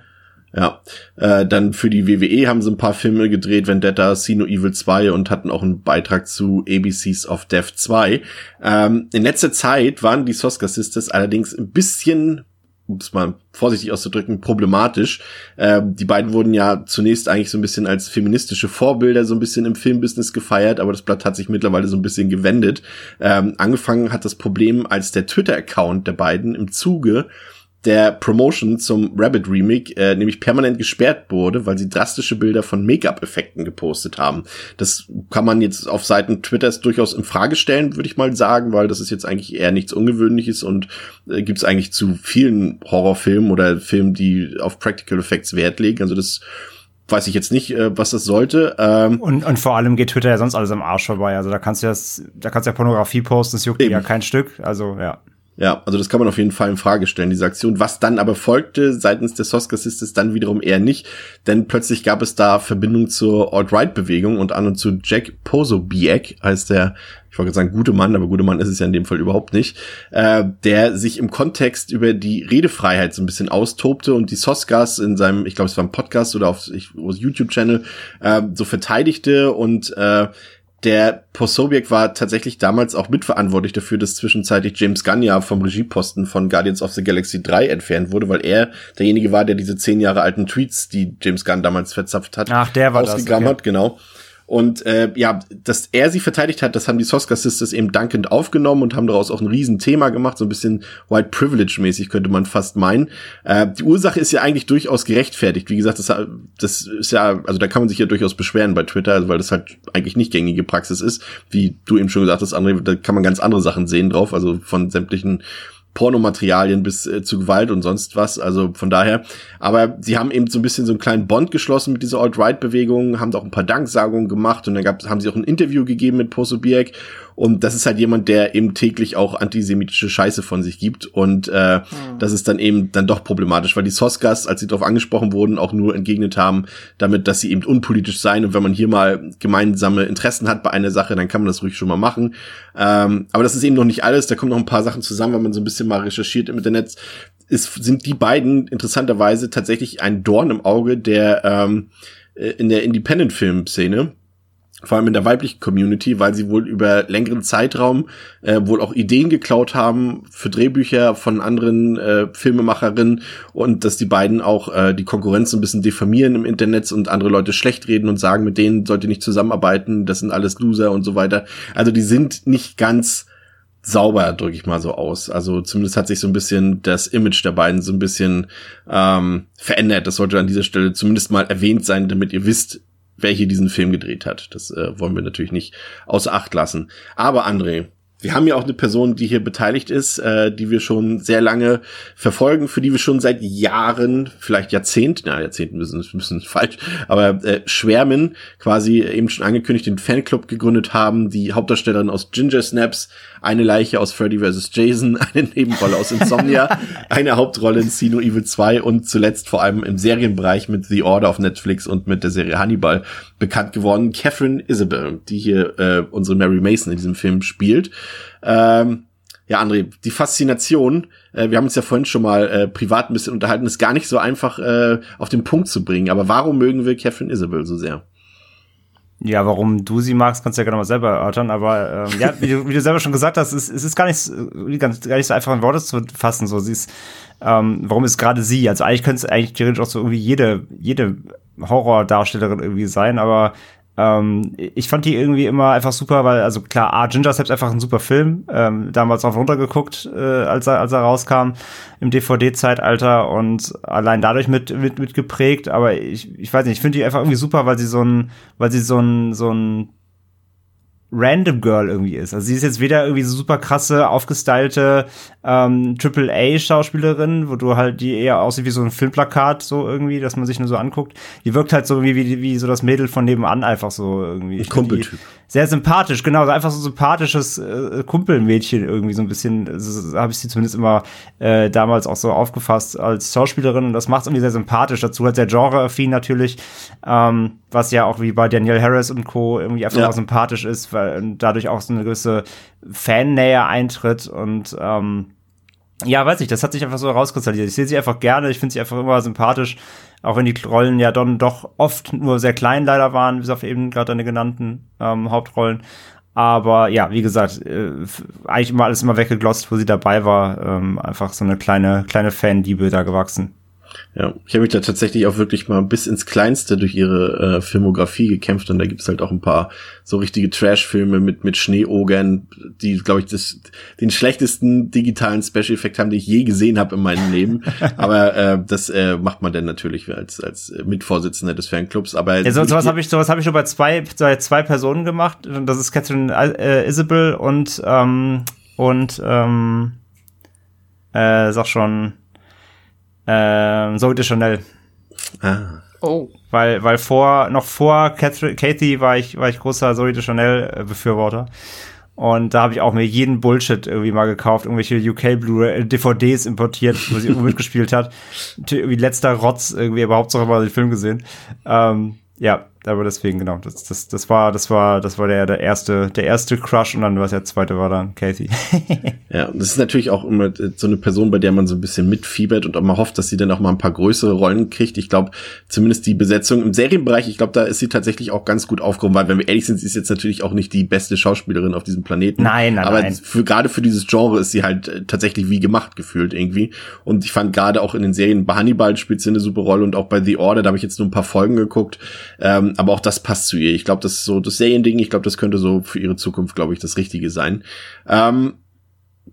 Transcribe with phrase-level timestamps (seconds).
[0.57, 0.83] Ja,
[1.17, 5.11] äh, dann für die WWE haben sie ein paar Filme gedreht, Vendetta, Sino Evil 2
[5.11, 8.23] und hatten auch einen Beitrag zu ABCs of Death 2.
[8.63, 12.45] Ähm, in letzter Zeit waren die Soska Sisters allerdings ein bisschen
[12.87, 15.21] um es mal vorsichtig auszudrücken, problematisch.
[15.57, 19.41] Ähm, die beiden wurden ja zunächst eigentlich so ein bisschen als feministische Vorbilder so ein
[19.41, 22.83] bisschen im Filmbusiness gefeiert, aber das Blatt hat sich mittlerweile so ein bisschen gewendet.
[23.21, 27.27] Ähm, angefangen hat das Problem, als der Twitter-Account der beiden im Zuge
[27.85, 32.87] der Promotion zum Rabbit Remake äh, nämlich permanent gesperrt wurde, weil sie drastische Bilder von
[32.87, 34.45] Make-up-Effekten gepostet haben.
[34.77, 38.73] Das kann man jetzt auf Seiten Twitters durchaus in Frage stellen, würde ich mal sagen,
[38.73, 40.89] weil das ist jetzt eigentlich eher nichts Ungewöhnliches und
[41.29, 46.03] äh, gibt es eigentlich zu vielen Horrorfilmen oder Filmen, die auf Practical Effects Wert legen.
[46.03, 46.41] Also das
[47.09, 48.77] weiß ich jetzt nicht, äh, was das sollte.
[48.79, 51.37] Ähm, und, und vor allem geht Twitter ja sonst alles am Arsch vorbei.
[51.37, 54.01] Also da kannst du das, da kannst du ja Pornografie posten, das juckt dir ja
[54.01, 54.59] kein Stück.
[54.63, 55.21] Also ja.
[55.57, 57.79] Ja, also das kann man auf jeden Fall in Frage stellen, diese Aktion.
[57.79, 61.07] Was dann aber folgte seitens des Soska Sisters dann wiederum eher nicht,
[61.47, 66.71] denn plötzlich gab es da Verbindung zur Alt-Right-Bewegung und an und zu Jack Posobiec, heißt
[66.71, 66.97] der,
[67.31, 69.55] ich wollte sagen gute Mann, aber gute Mann ist es ja in dem Fall überhaupt
[69.55, 69.77] nicht,
[70.11, 74.99] äh, der sich im Kontext über die Redefreiheit so ein bisschen austobte und die Soskas
[74.99, 77.85] in seinem, ich glaube es war ein Podcast oder auf, YouTube-Channel,
[78.21, 80.29] äh, so verteidigte und äh,
[80.85, 86.27] der Posobiec war tatsächlich damals auch mitverantwortlich dafür, dass zwischenzeitlich James Gunn ja vom Regieposten
[86.27, 90.01] von Guardians of the Galaxy 3 entfernt wurde, weil er derjenige war, der diese zehn
[90.01, 93.63] Jahre alten Tweets, die James Gunn damals verzapft hat, Ach, der war ausgegraben das, hat,
[93.63, 93.99] genau.
[94.47, 98.31] Und äh, ja, dass er sie verteidigt hat, das haben die Soska Sisters eben dankend
[98.31, 102.31] aufgenommen und haben daraus auch ein Riesenthema gemacht, so ein bisschen White Privilege mäßig könnte
[102.31, 103.09] man fast meinen.
[103.45, 105.71] Äh, die Ursache ist ja eigentlich durchaus gerechtfertigt.
[105.71, 106.13] Wie gesagt, das,
[106.59, 109.51] das ist ja, also da kann man sich ja durchaus beschweren bei Twitter, weil das
[109.51, 111.23] halt eigentlich nicht gängige Praxis ist.
[111.51, 114.35] Wie du eben schon gesagt hast, André, da kann man ganz andere Sachen sehen drauf,
[114.35, 115.43] also von sämtlichen
[115.95, 118.39] Pornomaterialien bis äh, zu Gewalt und sonst was.
[118.39, 119.23] Also von daher.
[119.61, 123.21] Aber sie haben eben so ein bisschen so einen kleinen Bond geschlossen mit dieser Alt-Right-Bewegung,
[123.21, 126.19] haben auch ein paar Danksagungen gemacht und dann gab, haben sie auch ein Interview gegeben
[126.19, 126.93] mit Posobiec.
[127.37, 131.07] Und das ist halt jemand, der eben täglich auch antisemitische Scheiße von sich gibt.
[131.07, 132.19] Und äh, mhm.
[132.19, 135.59] das ist dann eben dann doch problematisch, weil die Soskas, als sie darauf angesprochen wurden,
[135.59, 136.67] auch nur entgegnet haben,
[136.99, 138.45] damit, dass sie eben unpolitisch seien.
[138.45, 141.63] Und wenn man hier mal gemeinsame Interessen hat bei einer Sache, dann kann man das
[141.63, 142.35] ruhig schon mal machen.
[142.77, 144.27] Ähm, aber das ist eben noch nicht alles.
[144.27, 146.59] Da kommen noch ein paar Sachen zusammen, wenn man so ein bisschen mal recherchiert im
[146.59, 146.95] Internet.
[147.49, 151.89] Ist, sind die beiden interessanterweise tatsächlich ein Dorn im Auge der ähm,
[152.35, 154.13] äh, in der Independent-Film-Szene
[154.85, 158.09] vor allem in der weiblichen Community, weil sie wohl über längeren Zeitraum
[158.43, 163.23] äh, wohl auch Ideen geklaut haben für Drehbücher von anderen äh, Filmemacherinnen
[163.53, 167.31] und dass die beiden auch äh, die Konkurrenz ein bisschen diffamieren im Internet und andere
[167.31, 170.91] Leute schlecht reden und sagen, mit denen sollt ihr nicht zusammenarbeiten, das sind alles Loser
[170.91, 171.45] und so weiter.
[171.75, 173.27] Also die sind nicht ganz
[173.85, 175.31] sauber, drücke ich mal so aus.
[175.31, 178.47] Also zumindest hat sich so ein bisschen das Image der beiden so ein bisschen
[178.89, 180.07] ähm, verändert.
[180.07, 182.81] Das sollte an dieser Stelle zumindest mal erwähnt sein, damit ihr wisst,
[183.33, 184.55] hier diesen Film gedreht hat.
[184.55, 185.75] Das äh, wollen wir natürlich nicht
[186.07, 186.91] außer Acht lassen.
[187.17, 187.87] Aber André,
[188.25, 191.41] wir haben ja auch eine Person, die hier beteiligt ist, äh, die wir schon sehr
[191.41, 191.83] lange
[192.17, 197.45] verfolgen, für die wir schon seit Jahren, vielleicht Jahrzehnten, na, Jahrzehnten müssen, müssen falsch, aber
[197.45, 203.11] äh, schwärmen, quasi eben schon angekündigt, den Fanclub gegründet haben, die Hauptdarstellerin aus Ginger Snaps,
[203.43, 204.71] eine Leiche aus Freddy vs.
[204.73, 206.79] Jason, eine Nebenrolle aus Insomnia,
[207.11, 211.29] eine Hauptrolle in Sino Evil 2 und zuletzt vor allem im Serienbereich mit The Order
[211.29, 213.03] auf Netflix und mit der Serie Hannibal
[213.39, 217.91] bekannt geworden, Catherine Isabel, die hier äh, unsere Mary Mason in diesem Film spielt.
[218.43, 219.05] Ähm,
[219.47, 223.13] ja, André, die Faszination, äh, wir haben uns ja vorhin schon mal äh, privat ein
[223.13, 226.09] bisschen unterhalten, ist gar nicht so einfach äh, auf den Punkt zu bringen.
[226.09, 228.05] Aber warum mögen wir Catherine Isabel so sehr?
[229.21, 231.51] Ja, warum du sie magst, kannst du ja gerne mal selber erörtern.
[231.51, 234.07] Aber ähm, ja, wie du, wie du selber schon gesagt hast, es, es ist gar
[234.07, 234.31] nicht,
[234.79, 236.47] ganz, gar nicht so einfach in Worte zu fassen.
[236.47, 236.91] So, sie ist,
[237.41, 238.69] ähm, warum ist gerade sie?
[238.69, 241.17] Also eigentlich könnte es eigentlich theoretisch auch so irgendwie jede, jede
[241.61, 243.53] Horrordarstellerin irgendwie sein, aber
[243.97, 247.71] ähm, ich fand die irgendwie immer einfach super, weil, also klar, A, Ginger selbst einfach
[247.71, 251.53] ein super Film, ähm, damals auch runtergeguckt, äh, als, er, als er rauskam
[252.01, 256.81] im DVD-Zeitalter und allein dadurch mit, mit, mit geprägt, aber ich, ich weiß nicht, ich
[256.81, 259.91] finde die einfach irgendwie super, weil sie so ein, weil sie so ein, so ein
[261.15, 262.35] Random Girl irgendwie ist.
[262.35, 265.07] Also sie ist jetzt weder irgendwie so super krasse, aufgestylte
[265.45, 269.87] ähm, Triple A Schauspielerin, wo du halt die eher aussieht wie so ein Filmplakat so
[269.87, 271.15] irgendwie, dass man sich nur so anguckt.
[271.45, 274.59] Die wirkt halt so wie wie, wie so das Mädel von nebenan einfach so irgendwie.
[274.59, 275.19] Ich Kumpeltyp.
[275.47, 279.79] Sehr sympathisch, genau, einfach so ein sympathisches äh, Kumpelmädchen irgendwie so ein bisschen.
[279.79, 281.03] So, habe ich sie zumindest immer
[281.39, 285.01] äh, damals auch so aufgefasst als Schauspielerin und das macht irgendwie sehr sympathisch.
[285.01, 286.57] Dazu halt sehr genreaffin natürlich.
[287.07, 289.61] Ähm, was ja auch wie bei Daniel Harris und Co.
[289.61, 290.09] irgendwie einfach Ja.
[290.09, 292.45] auch sympathisch ist, weil dadurch auch so eine gewisse
[292.91, 295.33] Fannähe eintritt und ähm,
[296.05, 297.69] ja, weiß ich, das hat sich einfach so herauskristallisiert.
[297.69, 299.77] Ich sehe sie einfach gerne, ich finde sie einfach immer sympathisch,
[300.23, 303.63] auch wenn die Rollen ja dann doch oft nur sehr klein leider waren, bis auf
[303.63, 305.83] eben gerade deine genannten ähm, Hauptrollen.
[306.35, 307.93] Aber ja, wie gesagt, äh,
[308.47, 310.61] eigentlich immer alles immer weggeglotzt, wo sie dabei war.
[310.61, 313.55] Ähm, einfach so eine kleine, kleine Fanliebe da gewachsen.
[314.15, 317.61] Ja, ich habe mich da tatsächlich auch wirklich mal bis ins Kleinste durch ihre äh,
[317.61, 319.71] Filmografie gekämpft und da gibt's halt auch ein paar
[320.05, 322.47] so richtige Trash-Filme mit mit Schneeogern,
[322.81, 323.61] die, glaube ich, das,
[324.01, 327.63] den schlechtesten digitalen Special-Effekt haben, den ich je gesehen habe in meinem Leben.
[327.97, 332.15] Aber äh, das äh, macht man dann natürlich als als Mitvorsitzender des Fanclubs.
[332.15, 335.05] Aber Ja, so, sowas habe ich, sowas habe ich nur bei zwei, bei zwei Personen
[335.05, 335.47] gemacht.
[335.47, 338.45] Und Das ist Catherine äh, Isabel und ähm,
[338.77, 339.93] und ähm,
[341.13, 342.15] äh, sag schon
[343.27, 344.61] ähm, Zoe de Chanel.
[345.41, 346.29] ah, Oh.
[346.51, 350.71] Weil, weil vor, noch vor Catherine, Kathy war ich, war ich großer Zoe de Chanel
[350.77, 351.47] äh, Befürworter.
[352.15, 356.47] Und da habe ich auch mir jeden Bullshit irgendwie mal gekauft, irgendwelche UK Blu-ray DVDs
[356.47, 358.13] importiert, wo sie irgendwo mitgespielt hat.
[358.71, 361.25] Irgendwie letzter Rotz, irgendwie überhaupt so mal den Film gesehen.
[361.65, 363.59] Ähm, ja, aber deswegen, genau.
[363.59, 367.03] Das, das, das war, das war, das war der, der erste, der erste Crush und
[367.03, 368.49] dann was der zweite war dann Kathy.
[369.31, 371.81] Ja, und das ist natürlich auch immer so eine Person, bei der man so ein
[371.81, 374.71] bisschen mitfiebert und auch mal hofft, dass sie dann auch mal ein paar größere Rollen
[374.71, 374.97] kriegt.
[374.97, 375.33] Ich glaube,
[375.69, 379.17] zumindest die Besetzung im Serienbereich, ich glaube, da ist sie tatsächlich auch ganz gut aufgehoben,
[379.17, 381.83] weil wenn wir ehrlich sind, sie ist jetzt natürlich auch nicht die beste Schauspielerin auf
[381.83, 382.45] diesem Planeten.
[382.45, 383.13] Nein, nein, Aber nein.
[383.13, 386.73] für gerade für dieses Genre ist sie halt äh, tatsächlich wie gemacht gefühlt irgendwie.
[387.03, 389.83] Und ich fand gerade auch in den Serien bei Hannibal spielt sie eine super Rolle
[389.83, 391.99] und auch bei The Order, da habe ich jetzt nur ein paar Folgen geguckt.
[392.41, 393.73] Ähm, aber auch das passt zu ihr.
[393.73, 396.55] Ich glaube, das ist so das Seriending, ich glaube, das könnte so für ihre Zukunft,
[396.55, 397.65] glaube ich, das Richtige sein.
[398.09, 398.55] Ähm,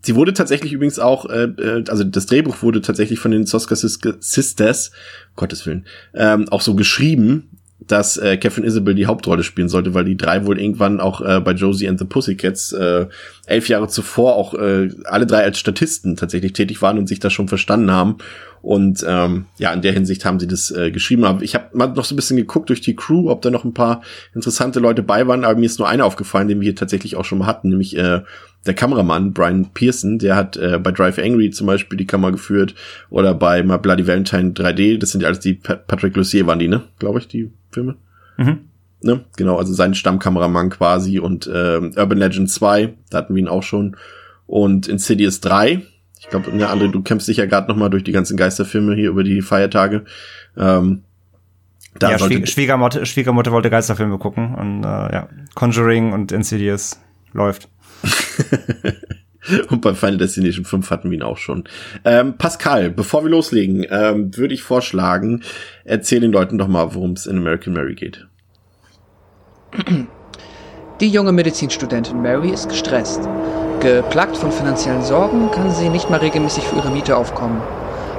[0.03, 3.75] Sie wurde tatsächlich übrigens auch, äh, äh, also das Drehbuch wurde tatsächlich von den Soska
[3.75, 4.91] Sis- Sisters,
[5.35, 7.59] Gottes Willen, ähm, auch so geschrieben,
[7.91, 11.41] dass äh, Catherine Isabel die Hauptrolle spielen sollte, weil die drei wohl irgendwann auch äh,
[11.41, 13.07] bei Josie and the Pussycats äh,
[13.45, 17.29] elf Jahre zuvor auch äh, alle drei als Statisten tatsächlich tätig waren und sich da
[17.29, 18.17] schon verstanden haben.
[18.61, 21.25] Und ähm, ja, in der Hinsicht haben sie das äh, geschrieben.
[21.25, 23.65] Aber ich habe mal noch so ein bisschen geguckt durch die Crew, ob da noch
[23.65, 24.03] ein paar
[24.35, 25.43] interessante Leute bei waren.
[25.43, 27.97] Aber mir ist nur einer aufgefallen, den wir hier tatsächlich auch schon mal hatten, nämlich
[27.97, 28.21] äh,
[28.65, 30.19] der Kameramann Brian Pearson.
[30.19, 32.75] Der hat äh, bei Drive Angry zum Beispiel die Kamera geführt
[33.09, 34.99] oder bei My Bloody Valentine 3D.
[34.99, 36.83] Das sind ja alles die Pat Patrick Lussier waren die, ne?
[36.99, 37.95] Glaube ich, die Filme.
[38.37, 38.59] Mhm.
[39.03, 39.25] Ne?
[39.35, 43.63] Genau, also sein Stammkameramann quasi und ähm, Urban Legend 2, da hatten wir ihn auch
[43.63, 43.97] schon.
[44.45, 45.81] Und Insidious 3,
[46.19, 48.95] ich glaube, ne, André, du kämpfst dich ja gerade noch mal durch die ganzen Geisterfilme
[48.95, 50.05] hier über die Feiertage.
[50.55, 51.03] Ähm,
[51.97, 56.99] da ja, Schwie Schwiegermutter, Schwiegermutter wollte Geisterfilme gucken und äh, ja, Conjuring und Insidious
[57.33, 57.69] läuft.
[59.69, 61.63] und bei Final Destination 5 hatten wir ihn auch schon.
[62.05, 65.43] Ähm, Pascal, bevor wir loslegen, ähm, würde ich vorschlagen,
[65.83, 68.27] erzähl den Leuten doch mal, worum es in American Mary geht.
[70.99, 73.27] Die junge Medizinstudentin Mary ist gestresst.
[73.79, 77.59] Geplagt von finanziellen Sorgen kann sie nicht mal regelmäßig für ihre Miete aufkommen.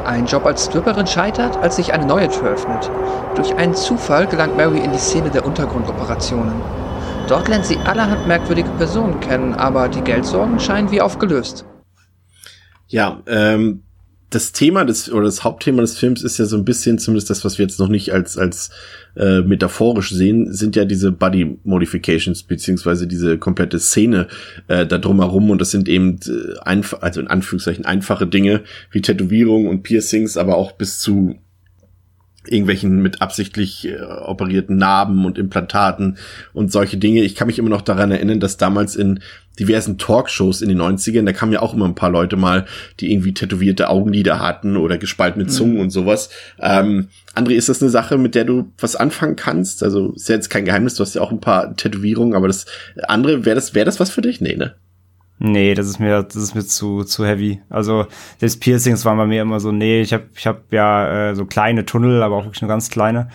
[0.05, 2.91] Ein Job als Stripperin scheitert, als sich eine neue Tür öffnet.
[3.37, 6.55] Durch einen Zufall gelangt Mary in die Szene der Untergrundoperationen.
[7.33, 11.65] Dort lernt sie allerhand merkwürdige Personen kennen, aber die Geldsorgen scheinen wie aufgelöst.
[12.89, 13.85] Ja, ähm,
[14.29, 17.43] das Thema des oder das Hauptthema des Films ist ja so ein bisschen, zumindest das,
[17.43, 18.69] was wir jetzt noch nicht als als
[19.17, 24.29] äh, metaphorisch sehen, sind ja diese Body Modifications beziehungsweise diese komplette Szene
[24.69, 28.61] äh, da drumherum und das sind eben äh, einfach, also in Anführungszeichen einfache Dinge
[28.91, 31.37] wie Tätowierungen und Piercings, aber auch bis zu
[32.47, 36.19] irgendwelchen mit absichtlich äh, operierten Narben und Implantaten
[36.53, 37.23] und solche Dinge.
[37.23, 39.21] Ich kann mich immer noch daran erinnern, dass damals in
[39.59, 42.67] diversen Talkshows in den 90ern, da kamen ja auch immer ein paar Leute mal,
[43.01, 46.31] die irgendwie tätowierte Augenlider hatten oder gespaltene Zungen und sowas.
[46.59, 49.83] Ähm, André, ist das eine Sache, mit der du was anfangen kannst?
[49.83, 52.67] Also ist ja jetzt kein Geheimnis, du hast ja auch ein paar Tätowierungen, aber das
[53.07, 54.41] andere, wäre das, wäre das was für dich?
[54.41, 54.75] Nee, ne?
[55.45, 57.61] Nee, das ist mir, das ist mir zu, zu heavy.
[57.69, 58.07] Also,
[58.39, 61.47] das Piercings waren bei mir immer so, nee, ich habe ich hab ja äh, so
[61.47, 63.29] kleine Tunnel, aber auch wirklich nur ganz kleine.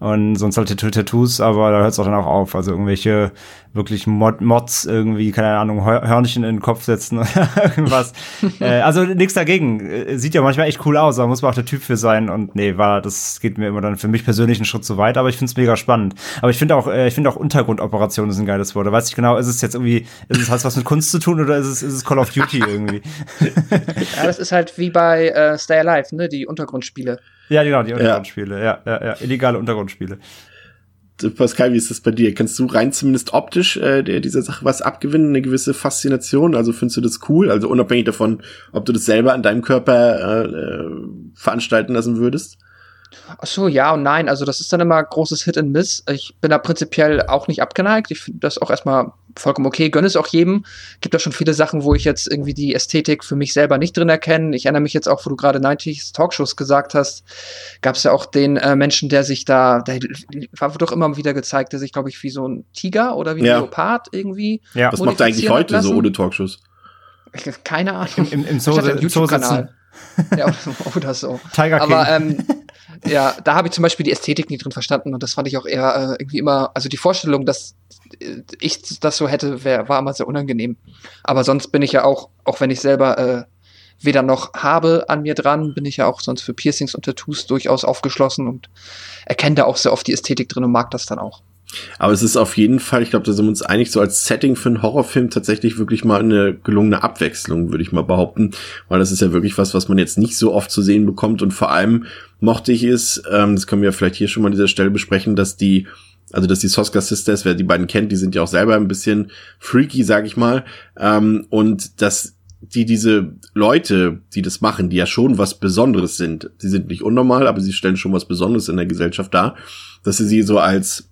[0.00, 2.54] Und sonst halt Tattoo- Tattoos, aber da hört es auch dann auch auf.
[2.54, 3.32] Also irgendwelche
[3.74, 7.28] wirklich Mod Mods irgendwie, keine Ahnung, Hör- Hörnchen in den Kopf setzen oder
[7.64, 8.12] irgendwas.
[8.60, 9.80] äh, also nichts dagegen.
[9.80, 12.30] Äh, Sieht ja manchmal echt cool aus, da muss man auch der Typ für sein.
[12.30, 15.16] Und nee, war, das geht mir immer dann für mich persönlich einen Schritt zu weit,
[15.18, 16.14] aber ich find's mega spannend.
[16.42, 18.86] Aber ich finde auch, äh, ich finde auch Untergrundoperationen ist ein geiles Wort.
[18.86, 21.18] Da weiß ich genau, ist es jetzt irgendwie, ist es, hat was mit Kunst zu
[21.18, 23.02] tun oder ist es, ist es Call of Duty irgendwie?
[24.16, 26.28] Ja, das ist halt wie bei äh, Stay Alive, ne?
[26.28, 27.18] Die Untergrundspiele.
[27.48, 30.18] Ja, genau, die Untergrundspiele, ja, ja, ja, illegale Untergrundspiele.
[31.36, 32.32] Pascal, wie ist das bei dir?
[32.32, 36.54] Kannst du rein zumindest optisch äh, der, dieser Sache was abgewinnen, eine gewisse Faszination?
[36.54, 37.50] Also findest du das cool?
[37.50, 40.90] Also unabhängig davon, ob du das selber an deinem Körper äh, äh,
[41.34, 42.58] veranstalten lassen würdest?
[43.38, 44.28] Ach so, ja und nein.
[44.28, 46.04] Also das ist dann immer großes Hit and Miss.
[46.10, 48.10] Ich bin da prinzipiell auch nicht abgeneigt.
[48.10, 49.90] Ich finde das auch erstmal vollkommen okay.
[49.90, 50.64] Gönne es auch jedem.
[51.00, 53.96] Gibt da schon viele Sachen, wo ich jetzt irgendwie die Ästhetik für mich selber nicht
[53.96, 54.54] drin erkenne.
[54.56, 57.24] Ich erinnere mich jetzt auch, wo du gerade 90s Talkshows gesagt hast,
[57.80, 60.00] gab es ja auch den äh, Menschen, der sich da, der
[60.58, 63.40] war doch immer wieder gezeigt, der sich, glaube ich, wie so ein Tiger oder wie
[63.40, 63.58] ein Ja.
[63.58, 64.60] Leopard irgendwie.
[64.74, 64.92] Ja.
[64.92, 65.98] Was macht er eigentlich heute so lassen.
[65.98, 66.58] ohne Talkshows?
[67.64, 68.10] Keine Ahnung.
[68.16, 69.56] Im, im, im Zoo, Zoo YouTube-Kanal.
[69.58, 69.74] sitzen.
[70.36, 70.52] ja,
[70.94, 71.40] oder so.
[71.52, 71.92] Tiger King.
[71.92, 72.44] Aber ähm,
[73.06, 75.56] ja, da habe ich zum Beispiel die Ästhetik nie drin verstanden und das fand ich
[75.56, 77.74] auch eher äh, irgendwie immer, also die Vorstellung, dass
[78.20, 80.76] äh, ich das so hätte, wär, war immer sehr unangenehm.
[81.22, 83.44] Aber sonst bin ich ja auch, auch wenn ich selber äh,
[84.00, 87.46] weder noch habe an mir dran, bin ich ja auch sonst für Piercings und Tattoos
[87.46, 88.70] durchaus aufgeschlossen und
[89.26, 91.42] erkenne da auch sehr oft die Ästhetik drin und mag das dann auch.
[91.98, 94.24] Aber es ist auf jeden Fall, ich glaube, da sind wir uns einig, so als
[94.24, 98.52] Setting für einen Horrorfilm tatsächlich wirklich mal eine gelungene Abwechslung, würde ich mal behaupten.
[98.88, 101.42] Weil das ist ja wirklich was, was man jetzt nicht so oft zu sehen bekommt.
[101.42, 102.06] Und vor allem
[102.40, 105.36] mochte ich es, ähm, das können wir vielleicht hier schon mal an dieser Stelle besprechen,
[105.36, 105.86] dass die
[106.30, 108.86] also dass die Soska Sisters, wer die beiden kennt, die sind ja auch selber ein
[108.88, 110.64] bisschen freaky, sag ich mal.
[110.98, 116.50] Ähm, und dass die diese Leute, die das machen, die ja schon was Besonderes sind,
[116.58, 119.56] sie sind nicht unnormal, aber sie stellen schon was Besonderes in der Gesellschaft dar,
[120.02, 121.07] dass sie sie so als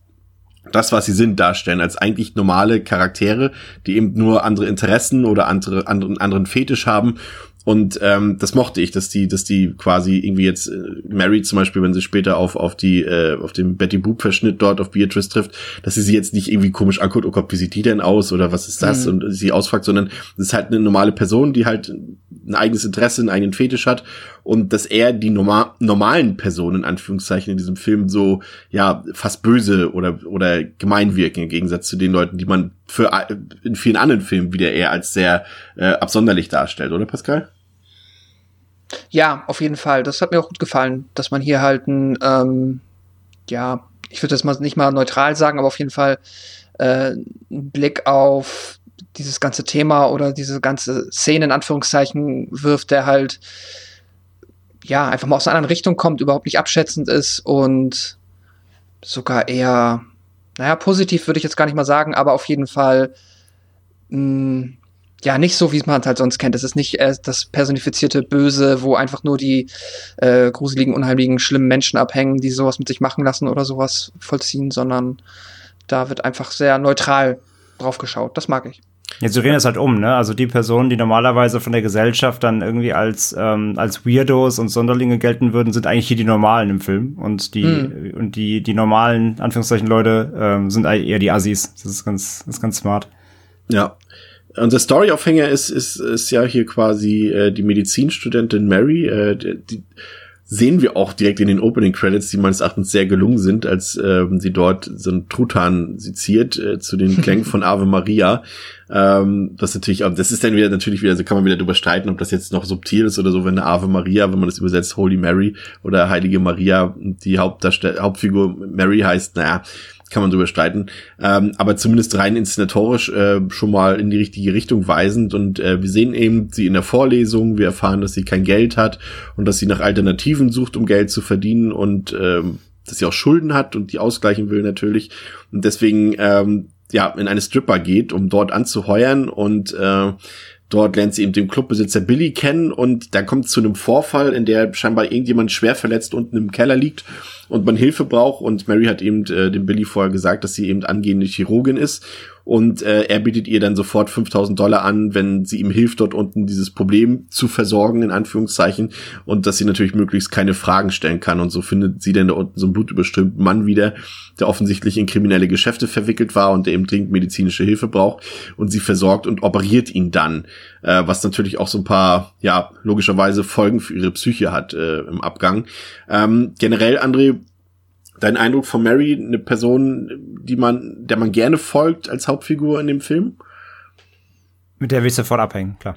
[0.76, 3.50] das, was sie sind, darstellen, als eigentlich normale Charaktere,
[3.86, 7.16] die eben nur andere Interessen oder andere, anderen, anderen Fetisch haben.
[7.64, 10.78] Und ähm, das mochte ich, dass die, dass die quasi irgendwie jetzt äh,
[11.08, 14.62] Mary zum Beispiel, wenn sie später auf auf die äh, auf den Betty Boop Verschnitt
[14.62, 15.50] dort auf Beatrice trifft,
[15.82, 18.32] dass sie sie jetzt nicht irgendwie komisch anguckt, oh Gott, wie sieht die denn aus
[18.32, 19.12] oder was ist das Mhm.
[19.12, 23.22] und sie ausfragt, sondern das ist halt eine normale Person, die halt ein eigenes Interesse,
[23.22, 24.04] einen eigenen Fetisch hat
[24.46, 29.42] und dass er die norma normalen Personen in Anführungszeichen in diesem Film so ja fast
[29.42, 33.74] böse oder oder gemein wirken im Gegensatz zu den Leuten, die man für äh, in
[33.74, 35.44] vielen anderen Filmen wieder eher als sehr
[35.76, 37.48] äh, absonderlich darstellt, oder Pascal?
[39.10, 40.04] Ja, auf jeden Fall.
[40.04, 42.80] Das hat mir auch gut gefallen, dass man hier halt ein, ähm,
[43.50, 46.18] ja, ich würde das mal nicht mal neutral sagen, aber auf jeden Fall
[46.78, 48.78] äh, einen Blick auf
[49.16, 53.40] dieses ganze Thema oder diese ganze Szene in Anführungszeichen wirft, der halt
[54.88, 58.18] ja einfach mal aus einer anderen Richtung kommt, überhaupt nicht abschätzend ist und
[59.04, 60.02] sogar eher,
[60.58, 63.14] naja, positiv würde ich jetzt gar nicht mal sagen, aber auf jeden Fall
[64.08, 64.68] mh,
[65.24, 66.54] ja, nicht so, wie man es halt sonst kennt.
[66.54, 69.68] Es ist nicht äh, das personifizierte Böse, wo einfach nur die
[70.18, 74.70] äh, gruseligen, unheimlichen, schlimmen Menschen abhängen, die sowas mit sich machen lassen oder sowas vollziehen,
[74.70, 75.18] sondern
[75.86, 77.38] da wird einfach sehr neutral
[77.78, 78.36] drauf geschaut.
[78.36, 78.80] Das mag ich.
[79.20, 80.14] Jetzt wir drehen das halt um, ne?
[80.14, 84.68] Also die Personen, die normalerweise von der Gesellschaft dann irgendwie als ähm, als Weirdos und
[84.68, 88.12] Sonderlinge gelten würden, sind eigentlich hier die Normalen im Film und die Hm.
[88.14, 91.72] und die die normalen Anführungszeichen Leute ähm, sind eher die Assis.
[91.74, 93.08] Das ist ganz das ist ganz smart.
[93.68, 93.96] Ja.
[94.58, 99.06] Unser Storyaufhänger ist, ist, ist ja hier quasi äh, die Medizinstudentin Mary.
[99.06, 99.82] Äh, die
[100.48, 104.00] sehen wir auch direkt in den Opening Credits, die meines Erachtens sehr gelungen sind, als
[104.02, 108.44] ähm, sie dort so einen Truthahn seziert äh, zu den Klängen von Ave Maria.
[108.88, 111.74] Ähm, das natürlich auch, das ist dann wieder natürlich wieder, so kann man wieder drüber
[111.74, 114.48] streiten, ob das jetzt noch subtil ist oder so, wenn eine Ave Maria, wenn man
[114.48, 119.62] das übersetzt, Holy Mary oder Heilige Maria, die Hauptdarstell Hauptfigur Mary heißt, naja,
[120.10, 120.86] kann man drüber streiten.
[121.20, 125.34] Ähm, aber zumindest rein inszenatorisch äh, schon mal in die richtige Richtung weisend.
[125.34, 128.76] Und äh, wir sehen eben sie in der Vorlesung, wir erfahren, dass sie kein Geld
[128.76, 128.98] hat
[129.36, 133.12] und dass sie nach Alternativen sucht, um Geld zu verdienen und ähm, dass sie auch
[133.12, 135.10] Schulden hat und die ausgleichen will natürlich.
[135.50, 140.12] Und deswegen ähm, ja in eine Stripper geht, um dort anzuheuern und äh,
[140.68, 144.32] Dort lernt sie eben den Clubbesitzer Billy kennen und dann kommt es zu einem Vorfall,
[144.32, 147.04] in der scheinbar irgendjemand schwer verletzt unten im Keller liegt
[147.48, 148.42] und man Hilfe braucht.
[148.42, 152.04] Und Mary hat eben äh, dem Billy vorher gesagt, dass sie eben angehende Chirurgin ist
[152.46, 156.14] und äh, er bietet ihr dann sofort 5000 Dollar an, wenn sie ihm hilft, dort
[156.14, 158.92] unten dieses Problem zu versorgen, in Anführungszeichen.
[159.24, 161.40] Und dass sie natürlich möglichst keine Fragen stellen kann.
[161.40, 163.94] Und so findet sie dann da unten so einen blutüberströmten Mann wieder,
[164.38, 168.24] der offensichtlich in kriminelle Geschäfte verwickelt war und der eben dringend medizinische Hilfe braucht.
[168.56, 170.44] Und sie versorgt und operiert ihn dann,
[170.82, 175.00] äh, was natürlich auch so ein paar, ja, logischerweise Folgen für ihre Psyche hat äh,
[175.00, 175.66] im Abgang.
[176.08, 177.40] Ähm, generell, André,
[178.20, 182.86] dein Eindruck von Mary, eine Person, die man, der man gerne folgt als Hauptfigur in
[182.86, 183.36] dem Film?
[184.78, 185.96] Mit der will ich sofort abhängen, klar.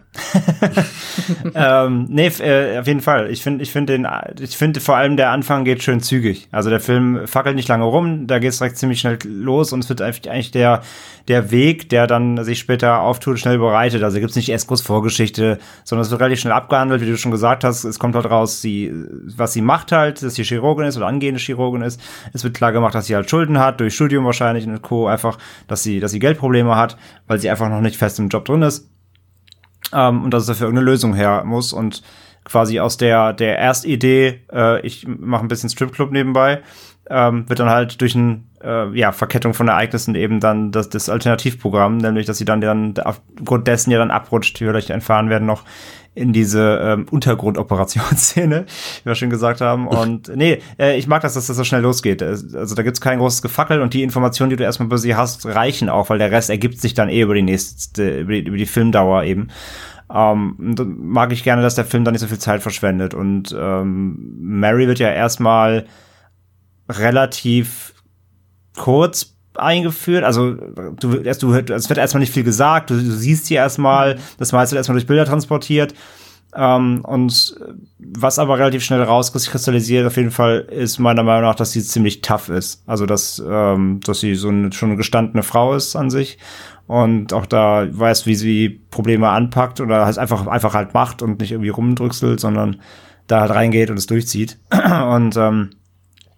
[1.54, 3.30] ähm, nee, äh, auf jeden Fall.
[3.30, 4.08] Ich finde, ich finde den,
[4.40, 6.48] ich finde vor allem der Anfang geht schön zügig.
[6.54, 9.82] Also der Film fackelt nicht lange rum, da geht es direkt ziemlich schnell los und
[9.82, 10.82] es wird eigentlich der,
[11.28, 14.02] der Weg, der dann sich später auftut, schnell bereitet.
[14.02, 17.18] Also gibt es nicht erst groß Vorgeschichte, sondern es wird relativ schnell abgehandelt, wie du
[17.18, 17.84] schon gesagt hast.
[17.84, 18.94] Es kommt halt raus, sie,
[19.36, 22.00] was sie macht halt, dass sie Chirurgin ist oder angehende Chirurgin ist.
[22.32, 25.08] Es wird klar gemacht, dass sie halt Schulden hat, durch Studium wahrscheinlich und Co.
[25.08, 25.38] Einfach,
[25.68, 26.96] dass sie, dass sie Geldprobleme hat,
[27.28, 28.69] weil sie einfach noch nicht fest im Job drin ist
[29.94, 31.74] ähm, und dass es dafür irgendeine Lösung her muss.
[31.74, 32.04] Und
[32.46, 36.62] quasi aus der, der Erstidee, äh, ich mache ein bisschen Stripclub nebenbei,
[37.10, 41.10] ähm, wird dann halt durch ein äh, ja, Verkettung von Ereignissen eben dann das, das
[41.10, 45.30] Alternativprogramm, nämlich dass sie dann, dann aufgrund dessen ja dann abrutscht, wie wir gleich erfahren
[45.30, 45.64] werden, noch
[46.16, 48.66] in diese ähm, Untergrundoperationsszene,
[49.04, 49.88] wie wir schon gesagt haben.
[49.88, 52.22] Und nee, äh, ich mag das, dass das so schnell losgeht.
[52.22, 55.46] Also da gibt's kein großes Gefackel und die Informationen, die du erstmal über sie hast,
[55.46, 58.58] reichen auch, weil der Rest ergibt sich dann eh über die nächste, über die, über
[58.58, 59.50] die Filmdauer eben.
[60.14, 60.56] Ähm,
[60.98, 63.14] mag ich gerne, dass der Film da nicht so viel Zeit verschwendet.
[63.14, 65.86] Und ähm, Mary wird ja erstmal
[66.90, 67.94] relativ
[68.76, 70.24] kurz eingeführt.
[70.24, 74.16] Also du, erst, du, es wird erstmal nicht viel gesagt, du, du siehst sie erstmal,
[74.16, 74.20] mhm.
[74.38, 75.94] das meiste wird erstmal durch Bilder transportiert.
[76.56, 77.56] Ähm, und
[78.00, 82.22] was aber relativ schnell rauskristallisiert auf jeden Fall ist meiner Meinung nach, dass sie ziemlich
[82.22, 82.84] tough ist.
[82.88, 86.40] Also dass, ähm, dass sie so eine, schon eine gestandene Frau ist an sich
[86.88, 91.40] und auch da weiß, wie sie Probleme anpackt oder halt einfach, einfach halt macht und
[91.40, 92.82] nicht irgendwie rumdrückselt, sondern
[93.28, 94.58] da halt reingeht und es durchzieht.
[94.72, 95.70] und ähm,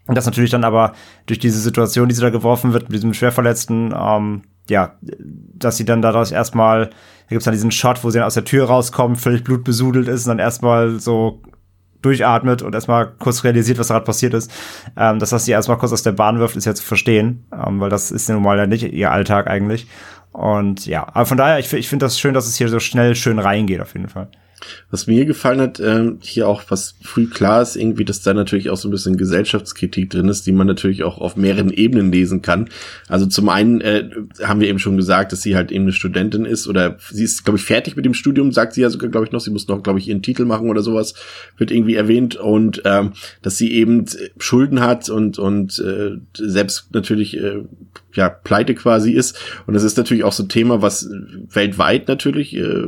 [0.07, 0.93] und das natürlich dann aber
[1.25, 5.85] durch diese Situation, die sie da geworfen wird, mit diesem Schwerverletzten, ähm, ja, dass sie
[5.85, 9.19] dann daraus erstmal, da gibt's dann diesen Shot, wo sie dann aus der Tür rauskommt,
[9.19, 11.41] völlig blutbesudelt ist und dann erstmal so
[12.01, 14.51] durchatmet und erstmal kurz realisiert, was gerade passiert ist.
[14.97, 17.79] Ähm, dass das sie erstmal kurz aus der Bahn wirft, ist ja zu verstehen, ähm,
[17.79, 19.87] weil das ist ja nun mal ja nicht ihr Alltag eigentlich.
[20.31, 23.15] Und ja, aber von daher, ich, ich finde das schön, dass es hier so schnell
[23.15, 24.29] schön reingeht, auf jeden Fall.
[24.89, 28.69] Was mir gefallen hat, äh, hier auch, was früh klar ist, irgendwie, dass da natürlich
[28.69, 32.41] auch so ein bisschen Gesellschaftskritik drin ist, die man natürlich auch auf mehreren Ebenen lesen
[32.41, 32.69] kann.
[33.07, 34.09] Also zum einen äh,
[34.43, 37.43] haben wir eben schon gesagt, dass sie halt eben eine Studentin ist oder sie ist,
[37.43, 39.67] glaube ich, fertig mit dem Studium, sagt sie ja sogar, glaube ich, noch, sie muss
[39.67, 41.13] noch, glaube ich, ihren Titel machen oder sowas,
[41.57, 44.05] wird irgendwie erwähnt und ähm, dass sie eben
[44.37, 47.63] Schulden hat und, und äh, selbst natürlich äh,
[48.13, 49.37] ja, pleite quasi ist.
[49.67, 51.09] Und das ist natürlich auch so ein Thema, was
[51.53, 52.87] weltweit natürlich äh,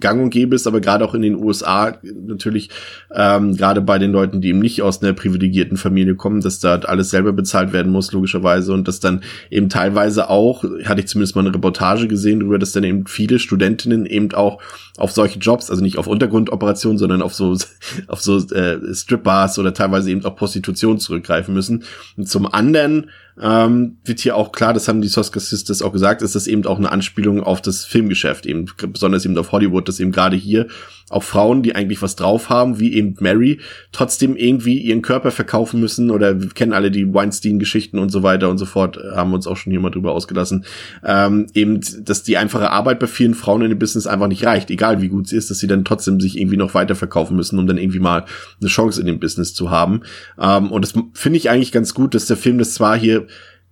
[0.00, 2.70] gang und gäbe ist, aber gerade auch in den USA natürlich,
[3.14, 6.78] ähm, gerade bei den Leuten, die eben nicht aus einer privilegierten Familie kommen, dass da
[6.80, 11.36] alles selber bezahlt werden muss, logischerweise, und dass dann eben teilweise auch, hatte ich zumindest
[11.36, 14.60] mal eine Reportage gesehen darüber, dass dann eben viele Studentinnen eben auch
[14.96, 17.56] auf solche Jobs, also nicht auf Untergrundoperationen, sondern auf so,
[18.08, 21.84] auf so äh, Strip-Bars oder teilweise eben auch Prostitution zurückgreifen müssen.
[22.16, 26.22] Und zum anderen ähm, wird hier auch klar, das haben die Soska Sisters auch gesagt,
[26.22, 30.00] ist das eben auch eine Anspielung auf das Filmgeschäft, eben besonders eben auf Hollywood, dass
[30.00, 30.68] eben gerade hier
[31.08, 33.60] auch Frauen, die eigentlich was drauf haben, wie eben Mary,
[33.92, 38.50] trotzdem irgendwie ihren Körper verkaufen müssen oder wir kennen alle die Weinstein-Geschichten und so weiter
[38.50, 40.64] und so fort, haben uns auch schon hier mal drüber ausgelassen,
[41.04, 44.70] ähm, eben, dass die einfache Arbeit bei vielen Frauen in dem Business einfach nicht reicht,
[44.70, 47.58] egal wie gut sie ist, dass sie dann trotzdem sich irgendwie noch weiter verkaufen müssen,
[47.58, 48.24] um dann irgendwie mal
[48.60, 50.02] eine Chance in dem Business zu haben.
[50.40, 53.26] Ähm, und das finde ich eigentlich ganz gut, dass der Film das zwar hier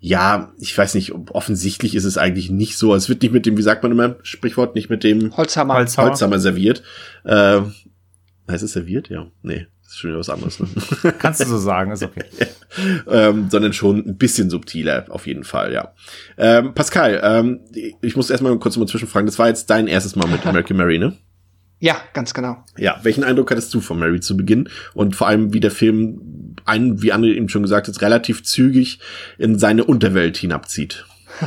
[0.06, 2.94] ja, ich weiß nicht, offensichtlich ist es eigentlich nicht so.
[2.94, 6.10] Es wird nicht mit dem, wie sagt man immer, Sprichwort, nicht mit dem Holzhammer, Holzhammer,
[6.10, 6.82] Holzhammer serviert.
[7.24, 7.62] Äh,
[8.46, 9.08] heißt es serviert?
[9.08, 10.60] Ja, nee, ist schon wieder was anderes.
[10.60, 10.68] Ne?
[11.18, 12.24] Kannst du so sagen, ist okay.
[13.10, 15.94] ähm, sondern schon ein bisschen subtiler, auf jeden Fall, ja.
[16.36, 17.60] Ähm, Pascal, ähm,
[18.02, 19.24] ich muss erstmal kurz mal zwischenfragen.
[19.24, 21.16] Das war jetzt dein erstes Mal mit American Mary, ne?
[21.84, 22.56] Ja, ganz genau.
[22.78, 26.56] Ja, welchen Eindruck hattest du von Mary zu Beginn und vor allem, wie der Film
[26.64, 29.00] einen, wie Anne eben schon gesagt hat, relativ zügig
[29.36, 31.04] in seine Unterwelt hinabzieht.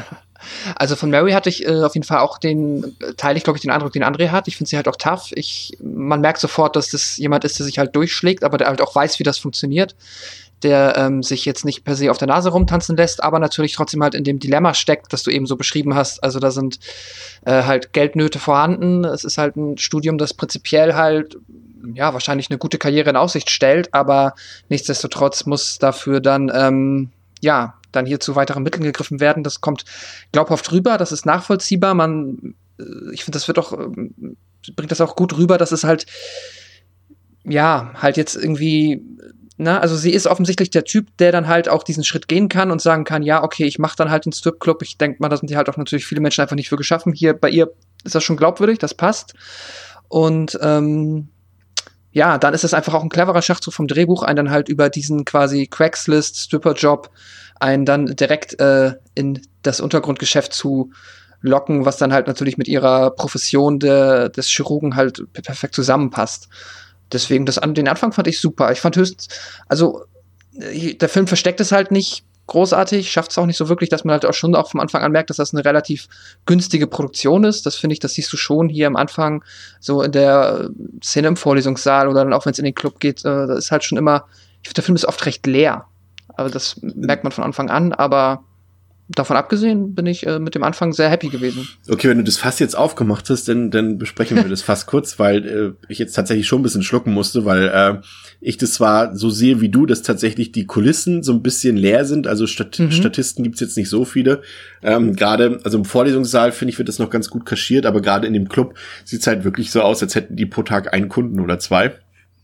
[0.76, 3.64] Also von Mary hatte ich äh, auf jeden Fall auch den, teile ich glaube ich
[3.64, 4.48] den Eindruck, den André hat.
[4.48, 5.32] Ich finde sie halt auch tough.
[5.34, 8.80] Ich, man merkt sofort, dass das jemand ist, der sich halt durchschlägt, aber der halt
[8.80, 9.96] auch weiß, wie das funktioniert.
[10.64, 14.02] Der ähm, sich jetzt nicht per se auf der Nase rumtanzen lässt, aber natürlich trotzdem
[14.02, 16.24] halt in dem Dilemma steckt, das du eben so beschrieben hast.
[16.24, 16.80] Also da sind
[17.46, 19.06] äh, halt Geldnöte vorhanden.
[19.06, 21.38] Es ist halt ein Studium, das prinzipiell halt
[21.94, 24.34] ja, wahrscheinlich eine gute Karriere in Aussicht stellt, aber
[24.70, 27.10] nichtsdestotrotz muss dafür dann, ähm,
[27.42, 29.44] ja, dann hier zu weiteren Mitteln gegriffen werden.
[29.44, 29.86] Das kommt
[30.32, 31.94] glaubhaft rüber, das ist nachvollziehbar.
[31.94, 34.38] Man, äh, ich finde, das wird doch, ähm,
[34.76, 36.06] bringt das auch gut rüber, dass es halt,
[37.44, 39.02] ja, halt jetzt irgendwie,
[39.58, 42.70] na, also sie ist offensichtlich der Typ, der dann halt auch diesen Schritt gehen kann
[42.70, 44.84] und sagen kann, ja, okay, ich mache dann halt den Stripclub.
[44.84, 47.12] Ich denke mal, da sind die halt auch natürlich viele Menschen einfach nicht für geschaffen.
[47.12, 47.72] Hier bei ihr
[48.04, 49.34] ist das schon glaubwürdig, das passt.
[50.10, 51.30] Und ähm,
[52.12, 54.90] ja, dann ist es einfach auch ein cleverer Schachzug vom Drehbuch, einen dann halt über
[54.90, 57.10] diesen quasi Craigslist-Stripper-Job
[57.60, 60.92] einen dann direkt äh, in das Untergrundgeschäft zu
[61.42, 66.50] locken, was dann halt natürlich mit ihrer Profession de, des Chirurgen halt perfekt zusammenpasst.
[67.12, 68.72] Deswegen, das, den Anfang fand ich super.
[68.72, 69.28] Ich fand höchstens,
[69.68, 70.04] also
[70.60, 74.06] äh, der Film versteckt es halt nicht großartig, schafft es auch nicht so wirklich, dass
[74.06, 76.08] man halt auch schon auch vom Anfang an merkt, dass das eine relativ
[76.46, 77.66] günstige Produktion ist.
[77.66, 79.44] Das finde ich, das siehst du schon hier am Anfang,
[79.80, 80.70] so in der
[81.04, 83.72] Szene im Vorlesungssaal oder dann auch wenn es in den Club geht, äh, da ist
[83.72, 84.26] halt schon immer,
[84.62, 85.86] ich finde, der Film ist oft recht leer.
[86.36, 88.44] Also das merkt man von Anfang an, aber
[89.10, 91.68] davon abgesehen bin ich äh, mit dem Anfang sehr happy gewesen.
[91.88, 95.18] Okay, wenn du das Fass jetzt aufgemacht hast, dann, dann besprechen wir das Fass kurz,
[95.20, 98.02] weil äh, ich jetzt tatsächlich schon ein bisschen schlucken musste, weil äh,
[98.42, 102.06] ich das zwar so sehe wie du, dass tatsächlich die Kulissen so ein bisschen leer
[102.06, 102.28] sind.
[102.28, 102.92] Also Stat mhm.
[102.92, 104.42] Statisten gibt's jetzt nicht so viele.
[104.84, 108.28] Ähm, gerade, also im Vorlesungssaal finde ich, wird das noch ganz gut kaschiert, aber gerade
[108.28, 111.40] in dem Club sieht's halt wirklich so aus, als hätten die pro Tag einen Kunden
[111.40, 111.96] oder zwei.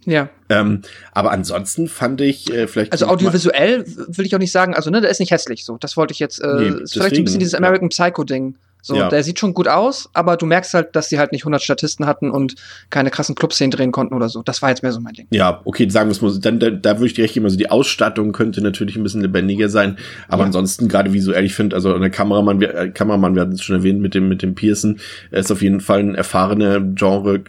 [0.06, 0.30] Ja.
[0.50, 2.92] Ähm, aber ansonsten fand ich äh, vielleicht.
[2.92, 5.78] Also audiovisuell will ich auch nicht sagen, also ne, der ist nicht hässlich so.
[5.78, 6.39] Das wollte ich jetzt.
[6.39, 8.06] Äh, nee, ist vielleicht ein bisschen dieses American ja.
[8.06, 8.56] Psycho-Ding.
[8.86, 9.08] So, ja.
[9.08, 12.06] der sieht schon gut aus, aber du merkst halt, dass sie halt nicht 100 Statisten
[12.06, 12.56] hatten und
[12.89, 14.44] keine krassen Clubszenen drehen konnten oder so.
[14.44, 15.26] Das war jetzt mehr so mein Ding.
[15.30, 17.56] Ja, okay, sagen wir es mal, dann da, da würde ich dir recht geben, also
[17.56, 20.48] die Ausstattung könnte natürlich ein bisschen lebendiger sein, aber ja.
[20.48, 23.78] ansonsten gerade visuell, ich finde, also der Kameramann, wir, äh, Kameramann, wir hatten es schon
[23.78, 25.00] erwähnt mit dem mit dem Pearson,
[25.32, 27.46] er ist auf jeden Fall ein erfahrener Genre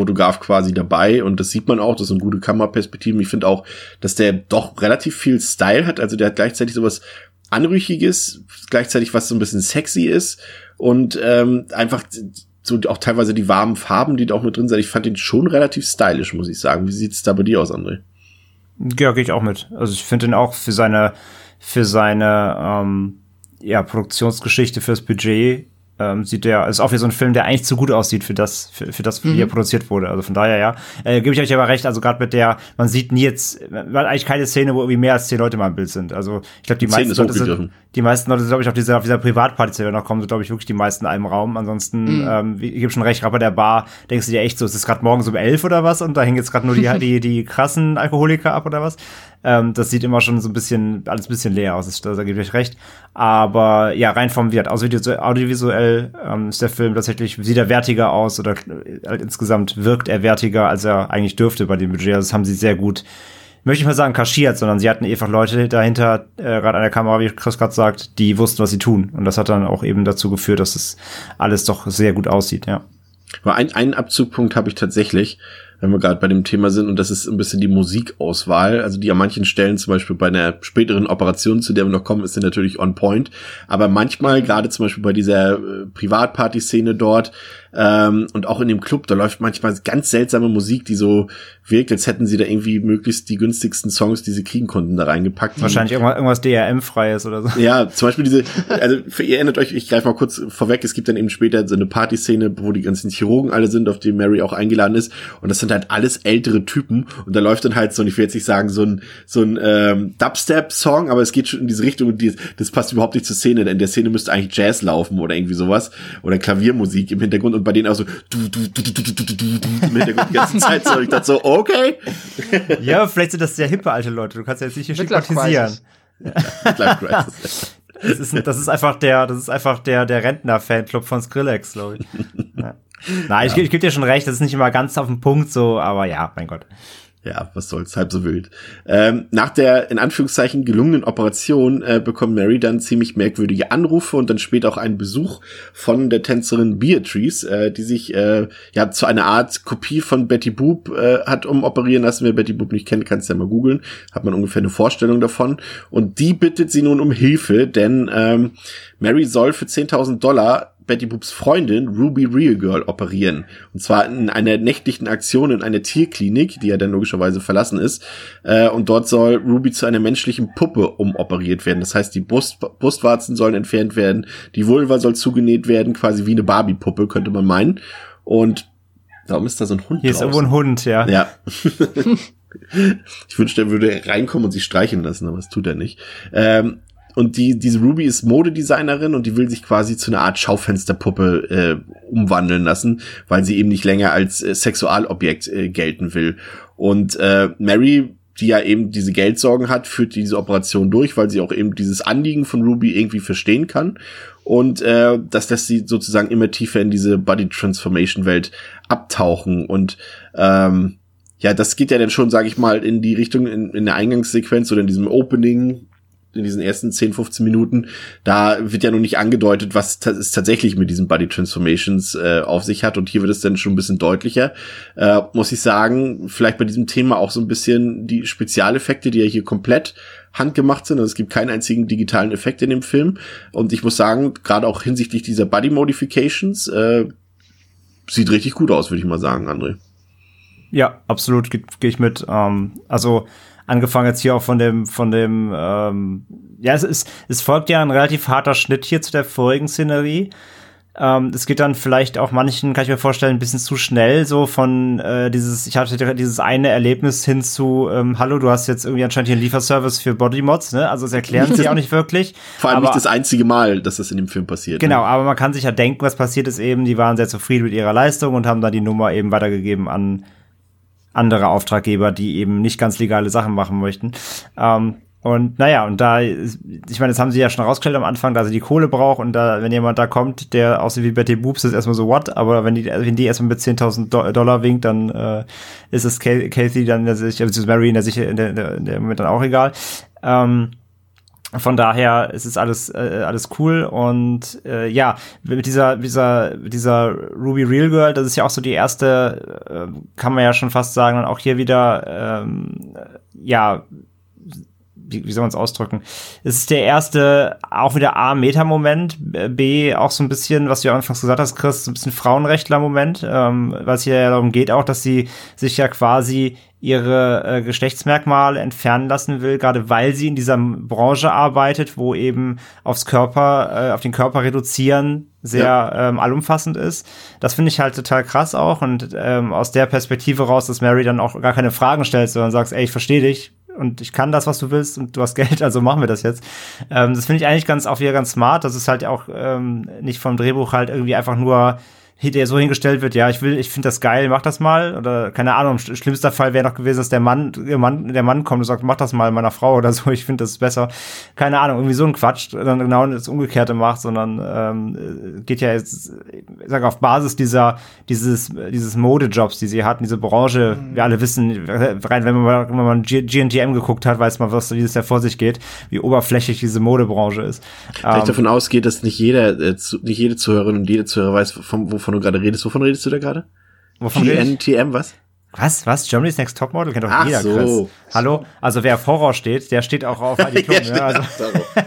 [0.00, 3.20] Fotograf quasi dabei und das sieht man auch, das sind gute Kameraperspektiven.
[3.20, 3.66] Ich finde auch,
[4.00, 7.02] dass der doch relativ viel Style hat, also der hat gleichzeitig sowas
[7.50, 10.40] Anrüchiges, gleichzeitig was so ein bisschen sexy ist
[10.78, 12.04] und ähm, einfach
[12.62, 14.78] so auch teilweise die warmen Farben, die da auch mit drin sind.
[14.78, 16.86] Ich fand ihn schon relativ stylisch, muss ich sagen.
[16.86, 17.98] Wie sieht's da bei dir aus, André?
[18.98, 19.68] Ja, gehe ich auch mit.
[19.76, 21.12] Also ich finde ihn auch für seine
[21.58, 23.18] für seine ähm,
[23.60, 25.66] ja, Produktionsgeschichte fürs Budget
[26.00, 28.34] ähm, sieht der, ist auch wie so ein Film, der eigentlich zu gut aussieht für
[28.34, 29.38] das, für, für das, wie mhm.
[29.38, 30.08] er produziert wurde.
[30.08, 30.74] Also von daher, ja.
[31.04, 33.92] Äh, Gebe ich euch aber recht, also gerade mit der, man sieht nie jetzt, man
[33.92, 36.12] hat eigentlich keine Szene, wo irgendwie mehr als zehn Leute mal im Bild sind.
[36.12, 38.74] Also ich glaube, die, die meisten Leute sind, die meisten Leute sind, glaube ich, auf
[38.74, 41.10] dieser, auf dieser Privatparty, die wir noch kommen, sind, glaube ich, wirklich die meisten in
[41.10, 41.56] einem Raum.
[41.56, 42.28] Ansonsten, mhm.
[42.28, 44.74] ähm, ich gebe schon recht, gerade bei der Bar, denkst du dir echt so, ist
[44.74, 46.00] es gerade morgens um elf oder was?
[46.00, 48.96] Und da hängen jetzt gerade nur die, die, die krassen Alkoholiker ab oder was?
[49.42, 52.24] Ähm, das sieht immer schon so ein bisschen, alles ein bisschen leer aus, das, da
[52.24, 52.76] gebe ich euch recht.
[53.14, 58.38] Aber ja, rein vom Wert, audiovisuell ähm, ist der Film tatsächlich, sieht er wertiger aus
[58.38, 62.14] oder äh, insgesamt wirkt er wertiger, als er eigentlich dürfte bei dem Budget.
[62.14, 63.04] Also das haben sie sehr gut
[63.64, 66.90] möchte ich mal sagen, kaschiert, sondern sie hatten einfach Leute dahinter, äh, gerade an der
[66.90, 69.10] Kamera, wie Chris gerade sagt, die wussten, was sie tun.
[69.14, 70.96] Und das hat dann auch eben dazu geführt, dass es
[71.38, 72.84] alles doch sehr gut aussieht, ja.
[73.42, 75.38] Aber ein, einen Abzugpunkt habe ich tatsächlich
[75.80, 78.98] wenn wir gerade bei dem Thema sind, und das ist ein bisschen die Musikauswahl, also
[78.98, 82.22] die an manchen Stellen, zum Beispiel bei einer späteren Operation, zu der wir noch kommen,
[82.22, 83.30] ist sie natürlich on point.
[83.66, 87.32] Aber manchmal, gerade zum Beispiel bei dieser äh, Privatparty-Szene dort,
[87.72, 91.28] ähm, und auch in dem Club, da läuft manchmal ganz seltsame Musik, die so
[91.64, 95.04] wirkt, als hätten sie da irgendwie möglichst die günstigsten Songs, die sie kriegen konnten, da
[95.04, 95.60] reingepackt.
[95.62, 97.60] Wahrscheinlich irgendwas, irgendwas DRM-freies oder so.
[97.60, 101.08] Ja, zum Beispiel diese, also ihr erinnert euch, ich greife mal kurz vorweg, es gibt
[101.08, 104.42] dann eben später so eine Partyszene, wo die ganzen Chirurgen alle sind, auf die Mary
[104.42, 105.12] auch eingeladen ist.
[105.40, 107.06] Und das sind halt alles ältere Typen.
[107.26, 109.42] Und da läuft dann halt so, und ich will jetzt nicht sagen, so ein, so
[109.42, 113.14] ein ähm, Dubstep-Song, aber es geht schon in diese Richtung und die, das passt überhaupt
[113.14, 115.90] nicht zur Szene, denn in der Szene müsste eigentlich Jazz laufen oder irgendwie sowas.
[116.22, 119.24] Oder Klaviermusik im Hintergrund und bei denen auch so du, du, du, du, du, du,
[119.24, 121.00] du, du, im Hintergrund die ganze Zeit so.
[121.00, 121.96] Ich dachte so, okay.
[122.80, 124.38] Ja, vielleicht sind das sehr hippe alte Leute.
[124.38, 125.78] Du kannst ja jetzt nicht hier stigmatisieren.
[128.02, 131.98] Das ist, das ist einfach der, das ist einfach der, der Rentner-Fanclub von Skrillex, glaube
[131.98, 132.06] ich.
[132.56, 132.74] Ja.
[133.28, 133.52] Nein, ja.
[133.54, 135.80] ich, ich gebe dir schon recht, das ist nicht immer ganz auf den Punkt so,
[135.80, 136.66] aber ja, mein Gott
[137.22, 138.50] ja, was soll's, halb so wild.
[138.86, 144.30] Ähm, nach der in Anführungszeichen gelungenen Operation äh, bekommt Mary dann ziemlich merkwürdige Anrufe und
[144.30, 145.42] dann später auch einen Besuch
[145.74, 150.50] von der Tänzerin Beatrice, äh, die sich äh, ja zu einer Art Kopie von Betty
[150.50, 152.24] Boop äh, hat umoperieren lassen.
[152.24, 153.82] Wer Betty Boop nicht kennt, kannst ja mal googeln,
[154.12, 155.60] hat man ungefähr eine Vorstellung davon.
[155.90, 158.52] Und die bittet sie nun um Hilfe, denn ähm,
[158.98, 163.44] Mary soll für 10.000 Dollar Betty Boops Freundin Ruby Real Girl operieren.
[163.72, 168.04] Und zwar in einer nächtlichen Aktion in einer Tierklinik, die ja dann logischerweise verlassen ist.
[168.42, 171.78] Äh, und dort soll Ruby zu einer menschlichen Puppe umoperiert werden.
[171.78, 174.26] Das heißt, die Brust, Brustwarzen sollen entfernt werden,
[174.56, 177.78] die Vulva soll zugenäht werden, quasi wie eine Barbie-Puppe, könnte man meinen.
[178.24, 178.68] Und
[179.28, 180.28] warum ist da so ein Hund Hier draußen?
[180.28, 181.08] ist irgendwo ein Hund, ja.
[181.08, 181.28] Ja.
[183.28, 186.00] ich wünschte, er würde reinkommen und sich streichen lassen, aber das tut er nicht.
[186.32, 186.80] Ähm,
[187.20, 191.82] und die, diese Ruby ist Modedesignerin und die will sich quasi zu einer Art Schaufensterpuppe
[191.84, 196.38] äh, umwandeln lassen, weil sie eben nicht länger als äh, Sexualobjekt äh, gelten will.
[196.76, 201.42] Und äh, Mary, die ja eben diese Geldsorgen hat, führt diese Operation durch, weil sie
[201.42, 203.98] auch eben dieses Anliegen von Ruby irgendwie verstehen kann.
[204.42, 208.50] Und äh, das lässt sie sozusagen immer tiefer in diese Body Transformation Welt
[208.88, 209.66] abtauchen.
[209.66, 209.98] Und
[210.34, 210.96] ähm,
[211.38, 213.96] ja, das geht ja dann schon, sage ich mal, in die Richtung in, in der
[213.96, 215.89] Eingangssequenz oder in diesem Opening
[216.32, 217.86] in diesen ersten 10, 15 Minuten,
[218.24, 222.62] da wird ja noch nicht angedeutet, was es tatsächlich mit diesen Body Transformations äh, auf
[222.64, 222.98] sich hat.
[222.98, 224.52] Und hier wird es dann schon ein bisschen deutlicher.
[224.96, 229.20] Äh, muss ich sagen, vielleicht bei diesem Thema auch so ein bisschen die Spezialeffekte, die
[229.20, 229.94] ja hier komplett
[230.32, 230.98] handgemacht sind.
[230.98, 233.18] Also es gibt keinen einzigen digitalen Effekt in dem Film.
[233.52, 237.06] Und ich muss sagen, gerade auch hinsichtlich dieser Body Modifications, äh,
[238.08, 239.76] sieht richtig gut aus, würde ich mal sagen, André.
[240.70, 242.24] Ja, absolut, gehe geh ich mit.
[242.28, 243.26] Ähm, also
[243.70, 246.26] angefangen jetzt hier auch von dem, von dem, ähm,
[246.60, 250.30] ja, es ist, es folgt ja ein relativ harter Schnitt hier zu der vorigen Szenerie.
[250.98, 254.26] Ähm, es geht dann vielleicht auch manchen, kann ich mir vorstellen, ein bisschen zu schnell,
[254.26, 258.66] so von äh, dieses, ich hatte dieses eine Erlebnis hin zu, ähm, hallo, du hast
[258.66, 260.90] jetzt irgendwie anscheinend hier einen Lieferservice für Bodymods, ne?
[260.90, 262.34] Also das erklären sie auch nicht wirklich.
[262.58, 264.80] Vor allem aber, nicht das einzige Mal, dass das in dem Film passiert.
[264.80, 265.06] Genau, Ne?
[265.06, 267.72] aber man kann sich ja denken, was passiert ist eben, die waren sehr zufrieden mit
[267.72, 270.24] ihrer Leistung und haben dann die Nummer eben weitergegeben an
[271.12, 274.12] andere Auftraggeber, die eben nicht ganz legale Sachen machen möchten.
[274.56, 278.32] Ähm, und naja, und da, ich meine, das haben sie ja schon rausgestellt am Anfang,
[278.32, 281.36] dass sie die Kohle braucht und da, wenn jemand da kommt, der aussieht wie Betty
[281.36, 284.62] Boobs, ist erstmal so what, aber wenn die, wenn die erstmal mit 10.000 Do Dollar
[284.62, 285.44] winkt, dann äh,
[285.90, 289.00] ist es Kathy dann also Mary in der Sicht in der, in der, in der
[289.00, 289.72] Moment dann auch egal.
[290.22, 290.70] Ähm,
[291.58, 297.12] von daher ist es alles äh, alles cool und äh, ja mit dieser dieser dieser
[297.34, 300.70] Ruby Real Girl das ist ja auch so die erste äh, kann man ja schon
[300.70, 302.94] fast sagen dann auch hier wieder ähm,
[303.34, 303.82] ja
[305.10, 306.02] wie, wie soll man es ausdrücken?
[306.44, 310.88] Es ist der erste, auch wieder A, Meta-Moment, B, auch so ein bisschen, was du
[310.88, 314.52] ja anfangs gesagt hast, Chris, so ein bisschen Frauenrechtler-Moment, ähm, weil es hier ja darum
[314.52, 320.14] geht auch, dass sie sich ja quasi ihre äh, Geschlechtsmerkmale entfernen lassen will, gerade weil
[320.14, 325.64] sie in dieser Branche arbeitet, wo eben aufs Körper, äh, auf den Körper reduzieren sehr
[325.64, 326.08] ja.
[326.08, 327.06] ähm, allumfassend ist.
[327.38, 331.04] Das finde ich halt total krass auch und ähm, aus der Perspektive raus, dass Mary
[331.04, 334.30] dann auch gar keine Fragen stellt, sondern sagst, ey, ich verstehe dich, und ich kann
[334.30, 336.44] das, was du willst und du hast Geld, also machen wir das jetzt.
[336.90, 338.62] Ähm, das finde ich eigentlich ganz auch wieder ganz smart.
[338.62, 341.78] Das ist halt auch ähm, nicht vom Drehbuch halt irgendwie einfach nur
[342.22, 344.94] der so hingestellt wird, ja, ich will, ich finde das geil, mach das mal.
[344.96, 348.44] Oder keine Ahnung, schlimmster Fall wäre noch gewesen, dass der Mann, der Mann, der Mann
[348.44, 350.88] kommt und sagt, mach das mal meiner Frau oder so, ich finde das besser.
[351.34, 355.72] Keine Ahnung, irgendwie so ein Quatsch, dann genau das Umgekehrte macht, sondern ähm, geht ja
[355.72, 357.78] jetzt, ich sag auf Basis dieser,
[358.10, 360.96] dieses, dieses Modejobs, die sie hatten, diese Branche, mhm.
[360.96, 364.72] wir alle wissen, rein, wenn man mal, wenn man GNTM geguckt hat, weiß man, was,
[364.72, 367.64] wie es da vor sich geht, wie oberflächlich diese Modebranche ist.
[367.94, 371.52] Vielleicht ähm, davon ausgeht, dass nicht jeder, äh, nicht jede Zuhörerin und jede Zuhörer weiß,
[371.52, 372.64] vom, wovon du gerade redest.
[372.64, 373.44] Wovon redest du da gerade?
[374.00, 375.14] Wovon GNTM, was?
[375.52, 375.86] Was?
[375.86, 376.08] Was?
[376.08, 377.54] Germany's Next Topmodel kennt doch Ach jeder, so.
[377.54, 377.90] Chris.
[378.12, 378.44] Hallo?
[378.60, 380.78] Also wer auf Horror steht, der steht auch auf Diplom.
[380.82, 381.22] ja, also.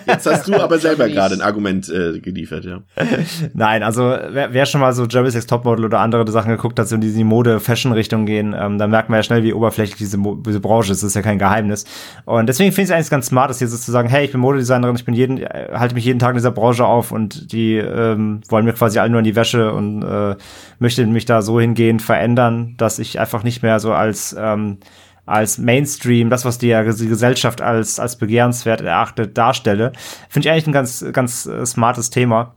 [0.05, 2.81] Jetzt hast du aber selber gerade ein Argument äh, geliefert, ja.
[3.53, 6.87] Nein, also wer, wer schon mal so Germany's Next Topmodel oder andere Sachen geguckt hat,
[6.87, 10.35] so in die Mode-Fashion-Richtung gehen, ähm, dann merkt man ja schnell, wie oberflächlich diese, Mo
[10.35, 11.03] diese Branche ist.
[11.03, 11.85] Das ist ja kein Geheimnis.
[12.25, 14.31] Und deswegen finde ich es eigentlich ganz smart, dass hier so zu sagen, hey, ich
[14.31, 17.51] bin Modedesignerin, ich bin jeden, äh, halte mich jeden Tag in dieser Branche auf und
[17.51, 20.35] die ähm, wollen mir quasi alle nur in die Wäsche und äh,
[20.79, 24.77] möchten mich da so hingehend verändern, dass ich einfach nicht mehr so als ähm,
[25.25, 29.93] als Mainstream, das, was die, die Gesellschaft als, als begehrenswert erachtet, darstelle,
[30.29, 32.55] finde ich eigentlich ein ganz, ganz äh, smartes Thema.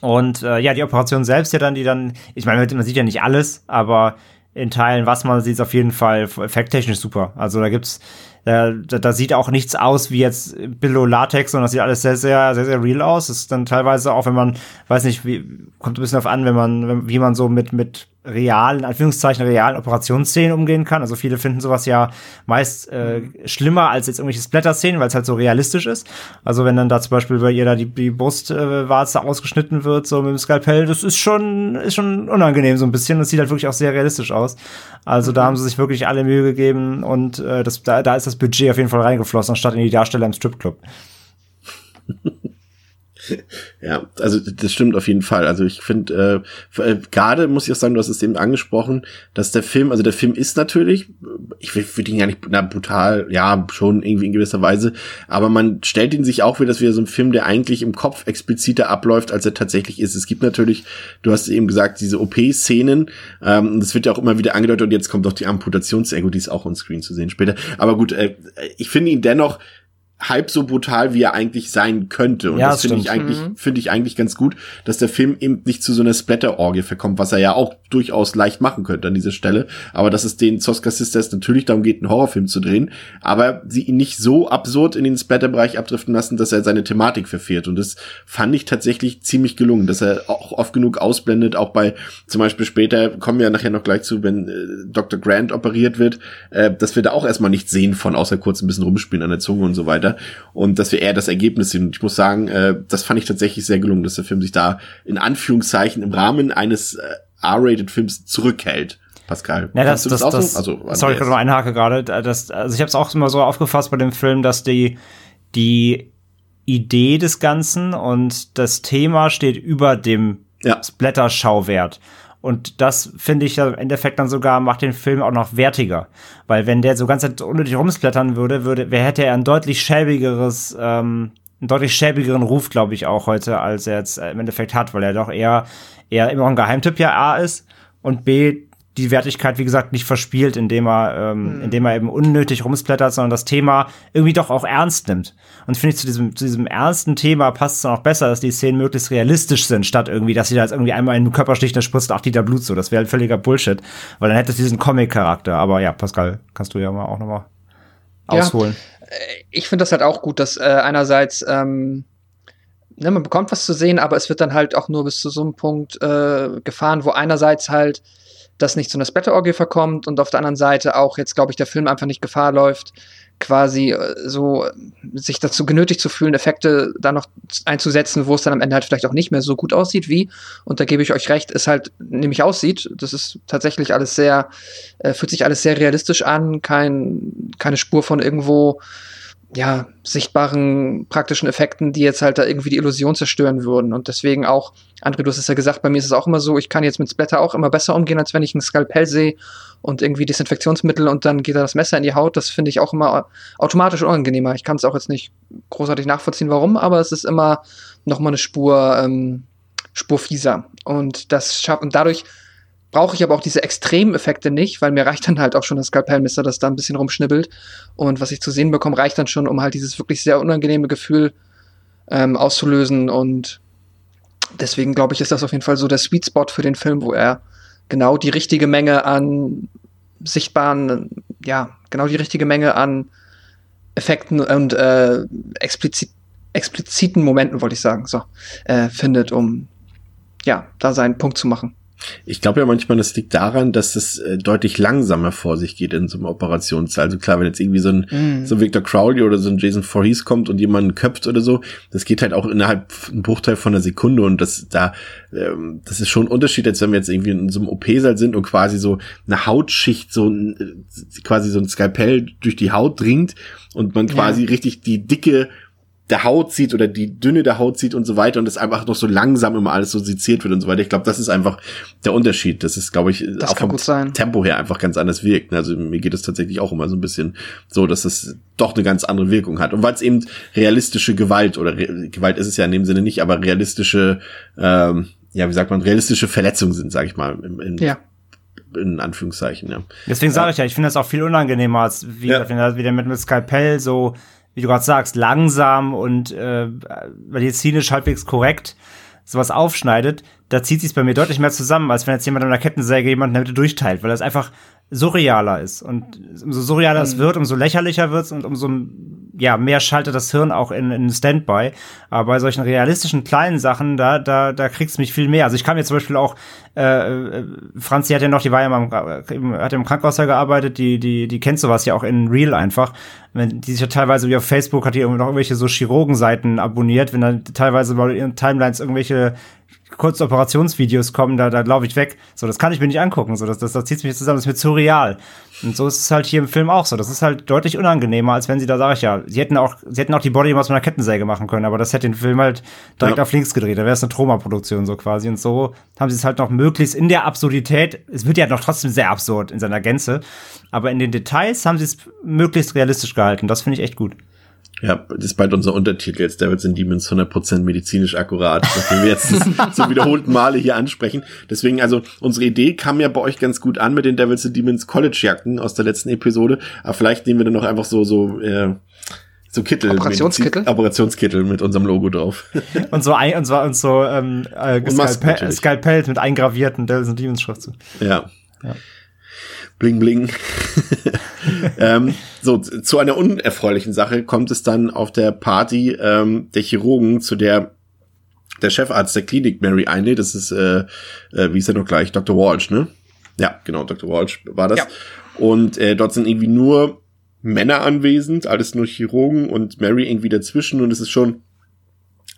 [0.00, 3.02] Und äh, ja, die Operation selbst ja dann, die dann, ich meine, man sieht ja
[3.02, 4.16] nicht alles, aber
[4.54, 7.32] in Teilen, was man sieht, ist auf jeden Fall effekttechnisch super.
[7.36, 8.00] Also da gibt's,
[8.44, 12.02] äh, da, da sieht auch nichts aus wie jetzt Billo Latex, sondern das sieht alles
[12.02, 13.28] sehr, sehr, sehr, sehr real aus.
[13.28, 14.56] Das ist dann teilweise auch, wenn man,
[14.88, 15.44] weiß nicht, wie,
[15.78, 19.76] kommt ein bisschen auf an, wenn man, wie man so mit, mit realen, Anführungszeichen, realen
[19.76, 21.00] Operationsszenen umgehen kann.
[21.00, 22.10] Also viele finden sowas ja
[22.44, 26.06] meist äh, schlimmer als jetzt irgendwelche Splatter-Szenen, weil es halt so realistisch ist.
[26.44, 30.06] Also wenn dann da zum Beispiel bei ihr da die, die Brustwarze äh, ausgeschnitten wird,
[30.06, 33.18] so mit dem Skalpell, das ist schon, ist schon unangenehm so ein bisschen.
[33.18, 34.56] Das sieht halt wirklich auch sehr realistisch aus.
[35.06, 35.34] Also mhm.
[35.36, 38.36] da haben sie sich wirklich alle Mühe gegeben und äh, das, da, da ist das
[38.36, 40.78] Budget auf jeden Fall reingeflossen, anstatt in die Darsteller im Stripclub.
[43.82, 45.46] Ja, also das stimmt auf jeden Fall.
[45.46, 46.44] Also ich finde,
[46.76, 49.90] äh, äh, gerade muss ich auch sagen, du hast es eben angesprochen, dass der Film,
[49.90, 51.08] also der Film ist natürlich,
[51.58, 54.92] ich würde ihn ja nicht na, brutal, ja, schon irgendwie in gewisser Weise,
[55.28, 57.94] aber man stellt ihn sich auch wieder, das wieder so ein Film, der eigentlich im
[57.94, 60.14] Kopf expliziter abläuft, als er tatsächlich ist.
[60.14, 60.84] Es gibt natürlich,
[61.22, 63.10] du hast eben gesagt, diese OP-Szenen,
[63.42, 66.38] ähm, das wird ja auch immer wieder angedeutet und jetzt kommt doch die Amputations-Ego, die
[66.38, 67.54] ist auch on Screen zu sehen später.
[67.78, 68.36] Aber gut, äh,
[68.76, 69.58] ich finde ihn dennoch
[70.20, 72.52] halb so brutal, wie er eigentlich sein könnte.
[72.52, 73.56] Und Ja, das das finde ich eigentlich, Mhm.
[73.56, 74.54] finde ich eigentlich ganz gut,
[74.84, 78.34] dass der Film eben nicht zu so einer Splatter-Orgie verkommt, was er ja auch durchaus
[78.34, 79.66] leicht machen könnte an dieser Stelle.
[79.92, 82.90] Aber dass es den Zoska Sisters natürlich darum geht, einen Horrorfilm zu drehen,
[83.22, 87.26] aber sie ihn nicht so absurd in den Splatter-Bereich abdriften lassen, dass er seine Thematik
[87.26, 87.66] verfehlt.
[87.66, 91.94] Und das fand ich tatsächlich ziemlich gelungen, dass er auch oft genug ausblendet, auch bei
[92.26, 94.52] zum Beispiel später, kommen wir ja nachher noch gleich zu, wenn äh,
[94.86, 95.18] Dr.
[95.18, 96.18] Grant operiert wird,
[96.50, 99.30] äh, dass wir da auch erstmal nichts sehen von, außer kurz ein bisschen rumspielen an
[99.30, 100.09] der Zunge und so weiter.
[100.52, 101.74] Und dass wir eher das Ergebnis.
[101.74, 104.52] Und ich muss sagen, äh, das fand ich tatsächlich sehr gelungen, dass der Film sich
[104.52, 107.02] da in Anführungszeichen im Rahmen eines äh,
[107.42, 108.98] R-Rated-Films zurückhält.
[109.26, 109.70] Pascal.
[109.74, 110.58] Ja, das, das, auch das, so?
[110.60, 112.02] Also, sorry, ich noch einhake gerade.
[112.02, 114.98] Das, also ich habe es auch immer so aufgefasst bei dem Film, dass die,
[115.54, 116.12] die
[116.66, 120.82] Idee des Ganzen und das Thema steht über dem Ja.
[120.82, 122.00] Splatter-Schauwert.
[122.40, 126.08] Und das finde ich ja im Endeffekt dann sogar macht den Film auch noch wertiger.
[126.46, 130.76] Weil wenn der so ganz unnötig rumsplattern würde, würde, wer hätte er ein deutlich schäbigeres,
[130.78, 134.94] ähm, einen deutlich schäbigeren Ruf, glaube ich, auch heute, als er jetzt im Endeffekt hat,
[134.94, 135.66] weil er doch eher,
[136.08, 137.66] eher immer ein Geheimtipp ja A ist
[138.00, 138.62] und B
[138.96, 141.62] die Wertigkeit, wie gesagt, nicht verspielt, indem er, ähm, mhm.
[141.62, 145.36] indem er eben unnötig rumsplattert, sondern das Thema irgendwie doch auch ernst nimmt.
[145.66, 148.40] Und finde ich, zu diesem, zu diesem ernsten Thema passt es dann auch besser, dass
[148.40, 151.32] die Szenen möglichst realistisch sind, statt irgendwie, dass sie da jetzt irgendwie einmal in den
[151.32, 152.74] Körper sticht, dann spritzt ach, die da Blut so.
[152.74, 153.80] Das wäre halt völliger Bullshit,
[154.18, 155.54] weil dann hätte es diesen Comic-Charakter.
[155.54, 157.44] Aber ja, Pascal, kannst du ja mal auch nochmal
[158.26, 158.74] ausholen.
[159.00, 162.04] Ja, äh, ich finde das halt auch gut, dass äh, einerseits, ähm,
[162.96, 165.30] ne, man bekommt was zu sehen, aber es wird dann halt auch nur bis zu
[165.30, 168.02] so einem Punkt äh, gefahren, wo einerseits halt
[168.60, 171.56] dass nicht zu einer Splatter-Orgie verkommt und auf der anderen Seite auch jetzt, glaube ich,
[171.56, 172.92] der Film einfach nicht Gefahr läuft,
[173.40, 174.66] quasi äh, so
[175.14, 177.26] sich dazu genötigt zu fühlen, Effekte da noch
[177.64, 180.28] einzusetzen, wo es dann am Ende halt vielleicht auch nicht mehr so gut aussieht, wie,
[180.64, 182.90] und da gebe ich euch recht, es halt nämlich aussieht.
[182.94, 184.50] Das ist tatsächlich alles sehr,
[184.98, 188.80] äh, fühlt sich alles sehr realistisch an, kein, keine Spur von irgendwo
[189.56, 193.92] ja, sichtbaren praktischen Effekten, die jetzt halt da irgendwie die Illusion zerstören würden.
[193.92, 194.72] Und deswegen auch,
[195.02, 196.84] André, du hast es ja gesagt, bei mir ist es auch immer so, ich kann
[196.84, 199.34] jetzt mit Splatter auch immer besser umgehen, als wenn ich ein Skalpell sehe
[199.82, 202.36] und irgendwie Desinfektionsmittel und dann geht da das Messer in die Haut.
[202.36, 203.26] Das finde ich auch immer
[203.58, 204.54] automatisch unangenehmer.
[204.54, 205.32] Ich kann es auch jetzt nicht
[205.70, 207.62] großartig nachvollziehen, warum, aber es ist immer
[208.04, 209.44] noch mal eine Spur, ähm,
[209.92, 210.66] Spur fieser.
[210.84, 212.24] Und das schafft, und dadurch
[212.90, 215.76] brauche ich aber auch diese extremen Effekte nicht, weil mir reicht dann halt auch schon
[215.76, 217.48] das Skalpellmesser, das da ein bisschen rumschnibbelt.
[217.96, 220.88] Und was ich zu sehen bekomme, reicht dann schon, um halt dieses wirklich sehr unangenehme
[220.88, 221.32] Gefühl
[222.10, 223.08] ähm, auszulösen.
[223.08, 223.60] Und
[224.58, 227.02] deswegen glaube ich, ist das auf jeden Fall so der Sweet Spot für den Film,
[227.02, 227.42] wo er
[227.88, 229.68] genau die richtige Menge an
[230.24, 231.10] sichtbaren,
[231.44, 233.08] ja, genau die richtige Menge an
[233.94, 235.24] Effekten und äh,
[235.60, 236.10] explizit,
[236.52, 238.22] expliziten Momenten, wollte ich sagen, so,
[238.64, 239.68] äh, findet, um
[240.44, 241.74] ja, da seinen Punkt zu machen.
[242.24, 245.92] Ich glaube ja manchmal, das liegt daran, dass es äh, deutlich langsamer vor sich geht
[245.92, 247.06] in so einem Operationssaal.
[247.06, 248.46] Also klar, wenn jetzt irgendwie so ein, mm.
[248.46, 252.04] so Victor Crowley oder so ein Jason Voorhees kommt und jemanden köpft oder so, das
[252.04, 254.92] geht halt auch innerhalb ein Bruchteil von einer Sekunde und das da,
[255.32, 258.16] ähm, das ist schon ein Unterschied, als wenn wir jetzt irgendwie in so einem OP-Saal
[258.16, 262.72] sind und quasi so eine Hautschicht, so ein, äh, quasi so ein Skalpell durch die
[262.72, 263.34] Haut dringt
[263.74, 264.48] und man quasi ja.
[264.48, 265.48] richtig die Dicke
[266.10, 268.86] der Haut sieht oder die Dünne der Haut sieht und so weiter und es einfach
[268.86, 270.82] noch so langsam immer alles so seziert wird und so weiter.
[270.82, 271.58] Ich glaube, das ist einfach
[272.04, 272.64] der Unterschied.
[272.64, 275.52] Das ist, glaube ich, das auch vom Tempo her einfach ganz anders wirkt.
[275.52, 277.36] Also mir geht es tatsächlich auch immer so ein bisschen
[277.68, 279.72] so, dass es doch eine ganz andere Wirkung hat.
[279.72, 283.02] Und weil es eben realistische Gewalt oder Re Gewalt ist es ja in dem Sinne
[283.02, 284.20] nicht, aber realistische,
[284.58, 287.98] ähm, ja, wie sagt man, realistische Verletzungen sind, sage ich mal, im, im ja
[288.76, 289.82] in Anführungszeichen, ja.
[290.06, 292.48] Deswegen sage ich ja, ich finde das auch viel unangenehmer, als wie ja.
[292.48, 294.14] wenn er wieder mit einem Skalpell so
[294.54, 296.68] wie du gerade sagst, langsam und äh,
[297.28, 298.76] medizinisch halbwegs korrekt
[299.24, 302.50] sowas aufschneidet, da zieht sich bei mir deutlich mehr zusammen, als wenn jetzt jemand an
[302.50, 304.50] der Kettensäge jemanden in der Mitte durchteilt, weil das einfach
[304.90, 305.80] surrealer ist.
[305.80, 307.04] Und umso surrealer mhm.
[307.04, 308.68] es wird, umso lächerlicher wird es und umso
[309.38, 311.70] ja, mehr schaltet das Hirn auch in, in Standby.
[312.10, 315.44] Aber bei solchen realistischen kleinen Sachen, da, da, da kriegt's mich viel mehr.
[315.44, 316.34] Also ich kam jetzt zum Beispiel auch,
[316.76, 317.44] äh, äh
[317.78, 321.26] Franzi hat ja noch, die war ja mal im, hat im Krankenhaus gearbeitet, die, die,
[321.26, 322.92] die kennt sowas ja auch in Real einfach.
[323.32, 327.12] Wenn die sich ja teilweise wie auf Facebook hat die noch irgendwelche so Chirurgenseiten abonniert,
[327.12, 329.34] wenn dann teilweise bei ihren Timelines irgendwelche
[329.96, 332.18] kurze Operationsvideos kommen, da, da laufe ich weg.
[332.34, 333.36] So, das kann ich mir nicht angucken.
[333.36, 335.18] So, das, das, das zieht mich zusammen, das ist mir zu real.
[335.62, 336.96] Und so ist es halt hier im Film auch so.
[336.96, 339.76] Das ist halt deutlich unangenehmer, als wenn sie da, sage ich ja, sie hätten auch,
[339.86, 342.40] sie hätten auch die Body aus einer Kettensäge machen können, aber das hätte den Film
[342.40, 342.62] halt
[343.00, 343.22] direkt ja.
[343.22, 343.76] auf links gedreht.
[343.76, 345.28] Da wäre es eine Troma-Produktion so quasi.
[345.28, 348.60] Und so haben sie es halt noch möglichst in der Absurdität, es wird ja noch
[348.60, 350.20] trotzdem sehr absurd in seiner Gänze,
[350.70, 353.46] aber in den Details haben sie es möglichst realistisch gehalten.
[353.46, 354.16] Das finde ich echt gut.
[354.82, 359.10] Ja, das ist bald unser Untertitel jetzt, Devils and Demons 100% medizinisch akkurat, nachdem wir
[359.10, 359.28] jetzt
[359.74, 361.22] zum wiederholten Male hier ansprechen.
[361.50, 364.56] Deswegen, also, unsere Idee kam ja bei euch ganz gut an mit den Devils and
[364.56, 368.40] Demons College-Jacken aus der letzten Episode, aber vielleicht nehmen wir dann noch einfach so, so,
[368.40, 368.74] äh,
[369.50, 369.90] so Kittel.
[369.90, 370.62] Operationskittel?
[370.62, 372.48] Medizin, Operationskittel mit unserem Logo drauf.
[372.90, 374.80] und so ein, und so, und so, ähm, äh,
[375.50, 377.74] Skalpell mit eingravierten Devils and Demons Schriftzug.
[378.00, 378.30] Ja.
[378.62, 378.76] ja.
[379.80, 380.30] Bling bling.
[381.78, 387.20] ähm, so, zu einer unerfreulichen Sache kommt es dann auf der Party ähm, der Chirurgen,
[387.20, 387.74] zu der
[388.62, 390.18] der Chefarzt der Klinik Mary einlädt.
[390.18, 390.80] Das ist, äh,
[391.32, 392.36] äh, wie ist er noch gleich, Dr.
[392.36, 392.88] Walsh, ne?
[393.38, 394.08] Ja, genau, Dr.
[394.08, 394.80] Walsh war das.
[394.80, 394.86] Ja.
[395.38, 397.02] Und äh, dort sind irgendwie nur
[397.40, 401.42] Männer anwesend, alles nur Chirurgen und Mary irgendwie dazwischen und es ist schon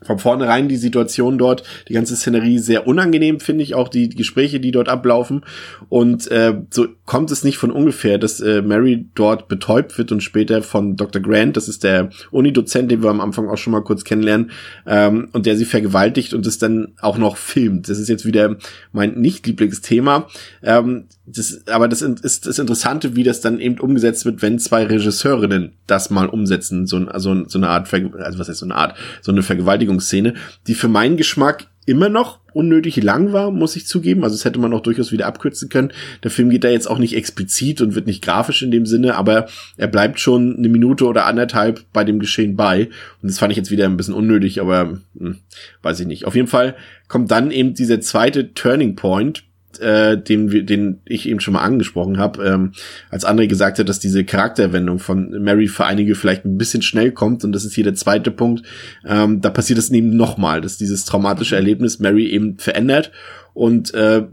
[0.02, 4.16] von vornherein die Situation dort, die ganze Szenerie sehr unangenehm, finde ich, auch die, die
[4.16, 5.44] Gespräche, die dort ablaufen.
[5.88, 10.22] Und äh, so kommt es nicht von ungefähr, dass äh, Mary dort betäubt wird und
[10.22, 11.22] später von Dr.
[11.22, 14.50] Grant, das ist der Unidozent, den wir am Anfang auch schon mal kurz kennenlernen,
[14.86, 17.88] ähm, und der sie vergewaltigt und es dann auch noch filmt.
[17.88, 18.56] Das ist jetzt wieder
[18.92, 20.28] mein nicht Lieblingsthema.
[20.62, 24.84] Ähm, das, aber das ist das Interessante, wie das dann eben umgesetzt wird, wenn zwei
[24.84, 28.96] Regisseurinnen das mal umsetzen, so, also, so eine Art, also was heißt so eine Art,
[29.20, 30.34] so eine Vergewaltigungsszene,
[30.66, 34.22] die für meinen Geschmack immer noch unnötig lang war, muss ich zugeben.
[34.22, 35.92] Also es hätte man auch durchaus wieder abkürzen können.
[36.22, 39.16] Der Film geht da jetzt auch nicht explizit und wird nicht grafisch in dem Sinne,
[39.16, 39.46] aber
[39.76, 42.88] er bleibt schon eine Minute oder anderthalb bei dem Geschehen bei.
[43.20, 45.38] Und das fand ich jetzt wieder ein bisschen unnötig, aber hm,
[45.82, 46.24] weiß ich nicht.
[46.24, 46.76] Auf jeden Fall
[47.08, 49.44] kommt dann eben dieser zweite Turning Point,
[49.80, 52.72] äh, den, den ich eben schon mal angesprochen habe, ähm,
[53.10, 57.12] als André gesagt hat, dass diese Charakterwendung von Mary für einige vielleicht ein bisschen schnell
[57.12, 58.64] kommt und das ist hier der zweite Punkt,
[59.06, 63.12] ähm, da passiert es eben nochmal, dass dieses traumatische Erlebnis Mary eben verändert
[63.54, 64.26] und äh,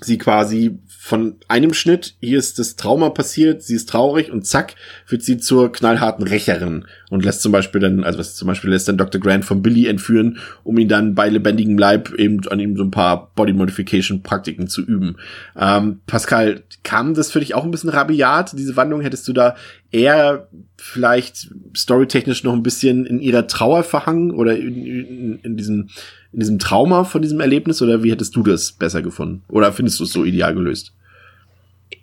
[0.00, 0.78] sie quasi
[1.08, 4.74] von einem Schnitt, hier ist das Trauma passiert, sie ist traurig und zack,
[5.08, 8.88] wird sie zur knallharten Rächerin und lässt zum Beispiel dann, also was zum Beispiel lässt
[8.88, 9.18] dann Dr.
[9.18, 12.90] Grant von Billy entführen, um ihn dann bei lebendigem Leib eben an ihm so ein
[12.90, 15.16] paar Body Modification Praktiken zu üben.
[15.58, 19.00] Ähm, Pascal, kam das für dich auch ein bisschen rabiat, diese Wandlung?
[19.00, 19.56] Hättest du da
[19.90, 25.88] eher vielleicht storytechnisch noch ein bisschen in ihrer Trauer verhangen oder in, in, in diesem
[26.38, 29.42] in diesem Trauma von diesem Erlebnis oder wie hättest du das besser gefunden?
[29.48, 30.92] Oder findest du es so ideal gelöst?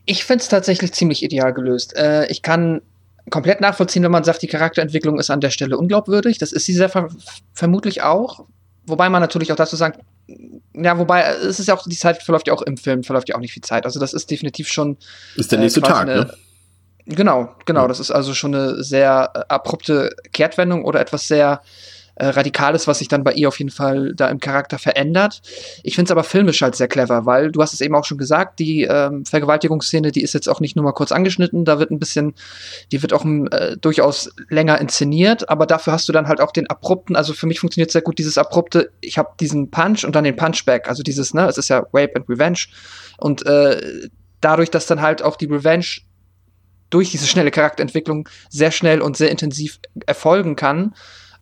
[0.05, 1.95] Ich finde es tatsächlich ziemlich ideal gelöst.
[1.95, 2.81] Äh, ich kann
[3.29, 6.37] komplett nachvollziehen, wenn man sagt, die Charakterentwicklung ist an der Stelle unglaubwürdig.
[6.37, 7.07] Das ist sie sehr ver
[7.53, 8.45] vermutlich auch.
[8.85, 10.01] Wobei man natürlich auch dazu sagt,
[10.73, 13.35] ja, wobei es ist ja auch, die Zeit verläuft ja auch im Film, verläuft ja
[13.37, 13.85] auch nicht viel Zeit.
[13.85, 14.97] Also das ist definitiv schon.
[15.37, 16.33] Ist der nächste äh, Tag, eine, ne?
[17.05, 17.83] Genau, genau.
[17.83, 17.87] Ja.
[17.87, 21.61] Das ist also schon eine sehr äh, abrupte Kehrtwendung oder etwas sehr
[22.15, 25.41] äh, Radikales, was sich dann bei ihr auf jeden Fall da im Charakter verändert.
[25.83, 28.17] Ich finde es aber filmisch halt sehr clever, weil du hast es eben auch schon
[28.17, 31.91] gesagt, die ähm, Vergewaltigungsszene, die ist jetzt auch nicht nur mal kurz angeschnitten, da wird
[31.91, 32.33] ein bisschen,
[32.91, 36.69] die wird auch äh, durchaus länger inszeniert, aber dafür hast du dann halt auch den
[36.69, 40.23] abrupten, also für mich funktioniert sehr gut dieses abrupte, ich habe diesen Punch und dann
[40.23, 42.65] den Punchback, also dieses, ne, es ist ja Rape and Revenge
[43.17, 44.09] und äh,
[44.41, 45.85] dadurch, dass dann halt auch die Revenge
[46.89, 50.93] durch diese schnelle Charakterentwicklung sehr schnell und sehr intensiv erfolgen kann,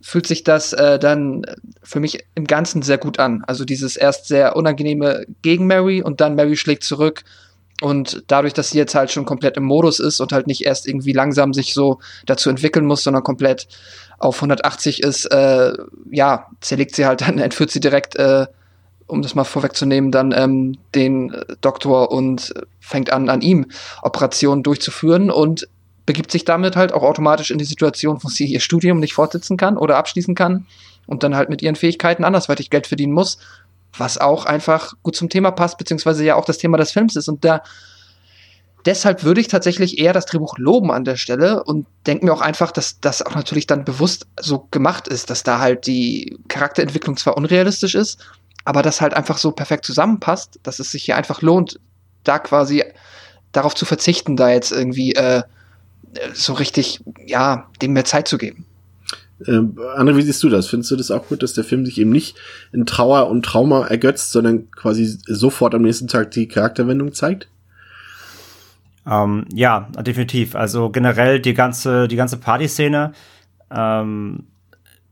[0.04, 1.44] fühlt sich das äh, dann
[1.82, 3.42] für mich im Ganzen sehr gut an.
[3.48, 7.24] Also dieses erst sehr unangenehme gegen Mary und dann Mary schlägt zurück.
[7.82, 10.88] Und dadurch, dass sie jetzt halt schon komplett im Modus ist und halt nicht erst
[10.88, 13.68] irgendwie langsam sich so dazu entwickeln muss, sondern komplett
[14.20, 15.74] auf 180 ist, äh,
[16.12, 18.46] ja, zerlegt sie halt dann, entführt sie direkt, äh,
[19.08, 23.68] um das mal vorwegzunehmen, dann ähm, den Doktor und fängt an, an ihm
[24.02, 25.32] Operationen durchzuführen.
[25.32, 25.68] Und
[26.06, 29.58] begibt sich damit halt auch automatisch in die Situation, wo sie ihr Studium nicht fortsetzen
[29.58, 30.68] kann oder abschließen kann
[31.08, 33.38] und dann halt mit ihren Fähigkeiten andersweitig Geld verdienen muss,
[33.98, 37.30] was auch einfach gut zum Thema passt, beziehungsweise ja auch das Thema des Films ist.
[37.30, 37.62] Und da
[38.86, 42.42] deshalb würde ich tatsächlich eher das Drehbuch loben an der Stelle und denke mir auch
[42.42, 47.18] einfach, dass das auch natürlich dann bewusst so gemacht ist, dass da halt die Charakterentwicklung
[47.18, 48.20] zwar unrealistisch ist,
[48.66, 51.80] aber das halt einfach so perfekt zusammenpasst, dass es sich hier einfach lohnt,
[52.24, 52.84] da quasi
[53.52, 55.44] darauf zu verzichten, da jetzt irgendwie äh,
[56.34, 58.66] so richtig, ja, dem mehr Zeit zu geben.
[59.48, 60.68] Ähm, André, wie siehst du das?
[60.68, 62.38] Findest du das auch gut, dass der Film sich eben nicht
[62.72, 67.48] in Trauer und Trauma ergötzt, sondern quasi sofort am nächsten Tag die Charakterwendung zeigt?
[69.10, 70.56] Ähm, ja, definitiv.
[70.56, 73.14] Also generell die ganze, die ganze Partyszene,
[73.70, 74.46] ähm,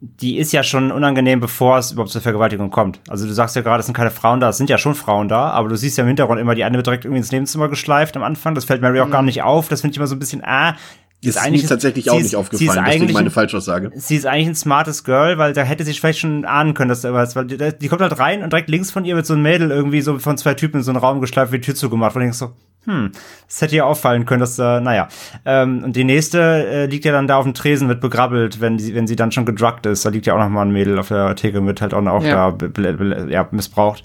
[0.03, 2.99] die ist ja schon unangenehm, bevor es überhaupt zur Vergewaltigung kommt.
[3.07, 5.27] Also du sagst ja gerade, es sind keine Frauen da, es sind ja schon Frauen
[5.27, 7.69] da, aber du siehst ja im Hintergrund immer, die eine wird direkt irgendwie ins Nebenzimmer
[7.69, 8.55] geschleift am Anfang.
[8.55, 9.11] Das fällt Mary auch mhm.
[9.11, 9.67] gar nicht auf.
[9.67, 10.75] Das finde ich immer so ein bisschen, ah,
[11.21, 13.91] ist, ist eigentlich tatsächlich auch ist, nicht aufgefallen, deswegen meine Falschaussage.
[13.93, 17.01] Sie ist eigentlich ein smartes Girl, weil da hätte sie vielleicht schon ahnen können, dass
[17.01, 19.35] da was, weil die, die, kommt halt rein und direkt links von ihr wird so
[19.35, 21.75] ein Mädel irgendwie so von zwei Typen in so einen Raum geschleift, wie die Tür
[21.75, 22.53] zugemacht, und ich so,
[22.85, 23.11] hm,
[23.47, 25.07] das hätte ja auffallen können, dass, äh, naja.
[25.45, 28.77] Ähm, und die nächste äh, liegt ja dann da auf dem Tresen, wird begrabbelt, wenn,
[28.77, 30.03] die, wenn sie dann schon gedruckt ist.
[30.03, 32.23] Da liegt ja auch noch mal ein Mädel auf der Theke, wird halt auch noch
[32.23, 32.51] ja.
[32.51, 34.03] da ja, missbraucht.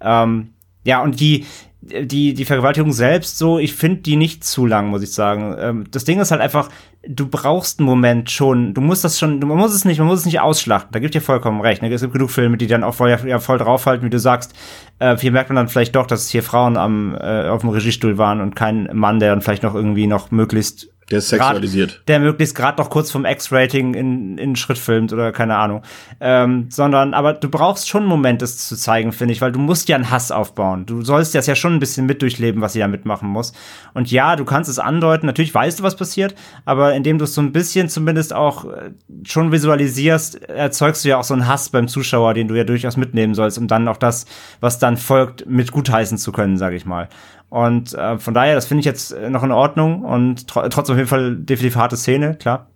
[0.00, 0.50] Ähm,
[0.82, 1.46] ja, und die,
[1.86, 5.56] die, die Vergewaltigung selbst so, ich finde die nicht zu lang, muss ich sagen.
[5.58, 6.68] Ähm, das Ding ist halt einfach,
[7.06, 10.20] du brauchst einen Moment schon, du musst das schon, man muss es nicht, man muss
[10.20, 11.82] es nicht ausschlachten, da gibt dir vollkommen recht.
[11.82, 11.92] Ne?
[11.92, 14.54] Es gibt genug Filme, die dann auch voll, ja, voll draufhalten, wie du sagst.
[14.98, 18.18] Äh, hier merkt man dann vielleicht doch, dass hier Frauen am, äh, auf dem Regiestuhl
[18.18, 21.90] waren und kein Mann, der dann vielleicht noch irgendwie noch möglichst Der ist sexualisiert.
[21.90, 25.82] Grad, der möglichst gerade noch kurz vom X-Rating in, in Schritt filmt oder keine Ahnung.
[26.18, 29.60] Ähm, sondern, aber du brauchst schon einen Moment, das zu zeigen, finde ich, weil du
[29.60, 30.84] musst ja einen Hass aufbauen.
[30.84, 33.52] Du sollst das ja schon ein bisschen mit durchleben, was sie da mitmachen muss.
[33.94, 36.34] Und ja, du kannst es andeuten, natürlich weißt du, was passiert,
[36.64, 38.90] aber indem du es so ein bisschen zumindest auch äh,
[39.24, 42.96] schon visualisierst, erzeugst du ja auch so einen Hass beim Zuschauer, den du ja durchaus
[42.96, 44.26] mitnehmen sollst, um dann auch das,
[44.58, 47.08] was dann folgt, mit gutheißen zu können, sage ich mal.
[47.56, 50.98] Und äh, von daher, das finde ich jetzt noch in Ordnung und tr trotzdem auf
[50.98, 52.68] jeden Fall definitiv harte Szene, klar.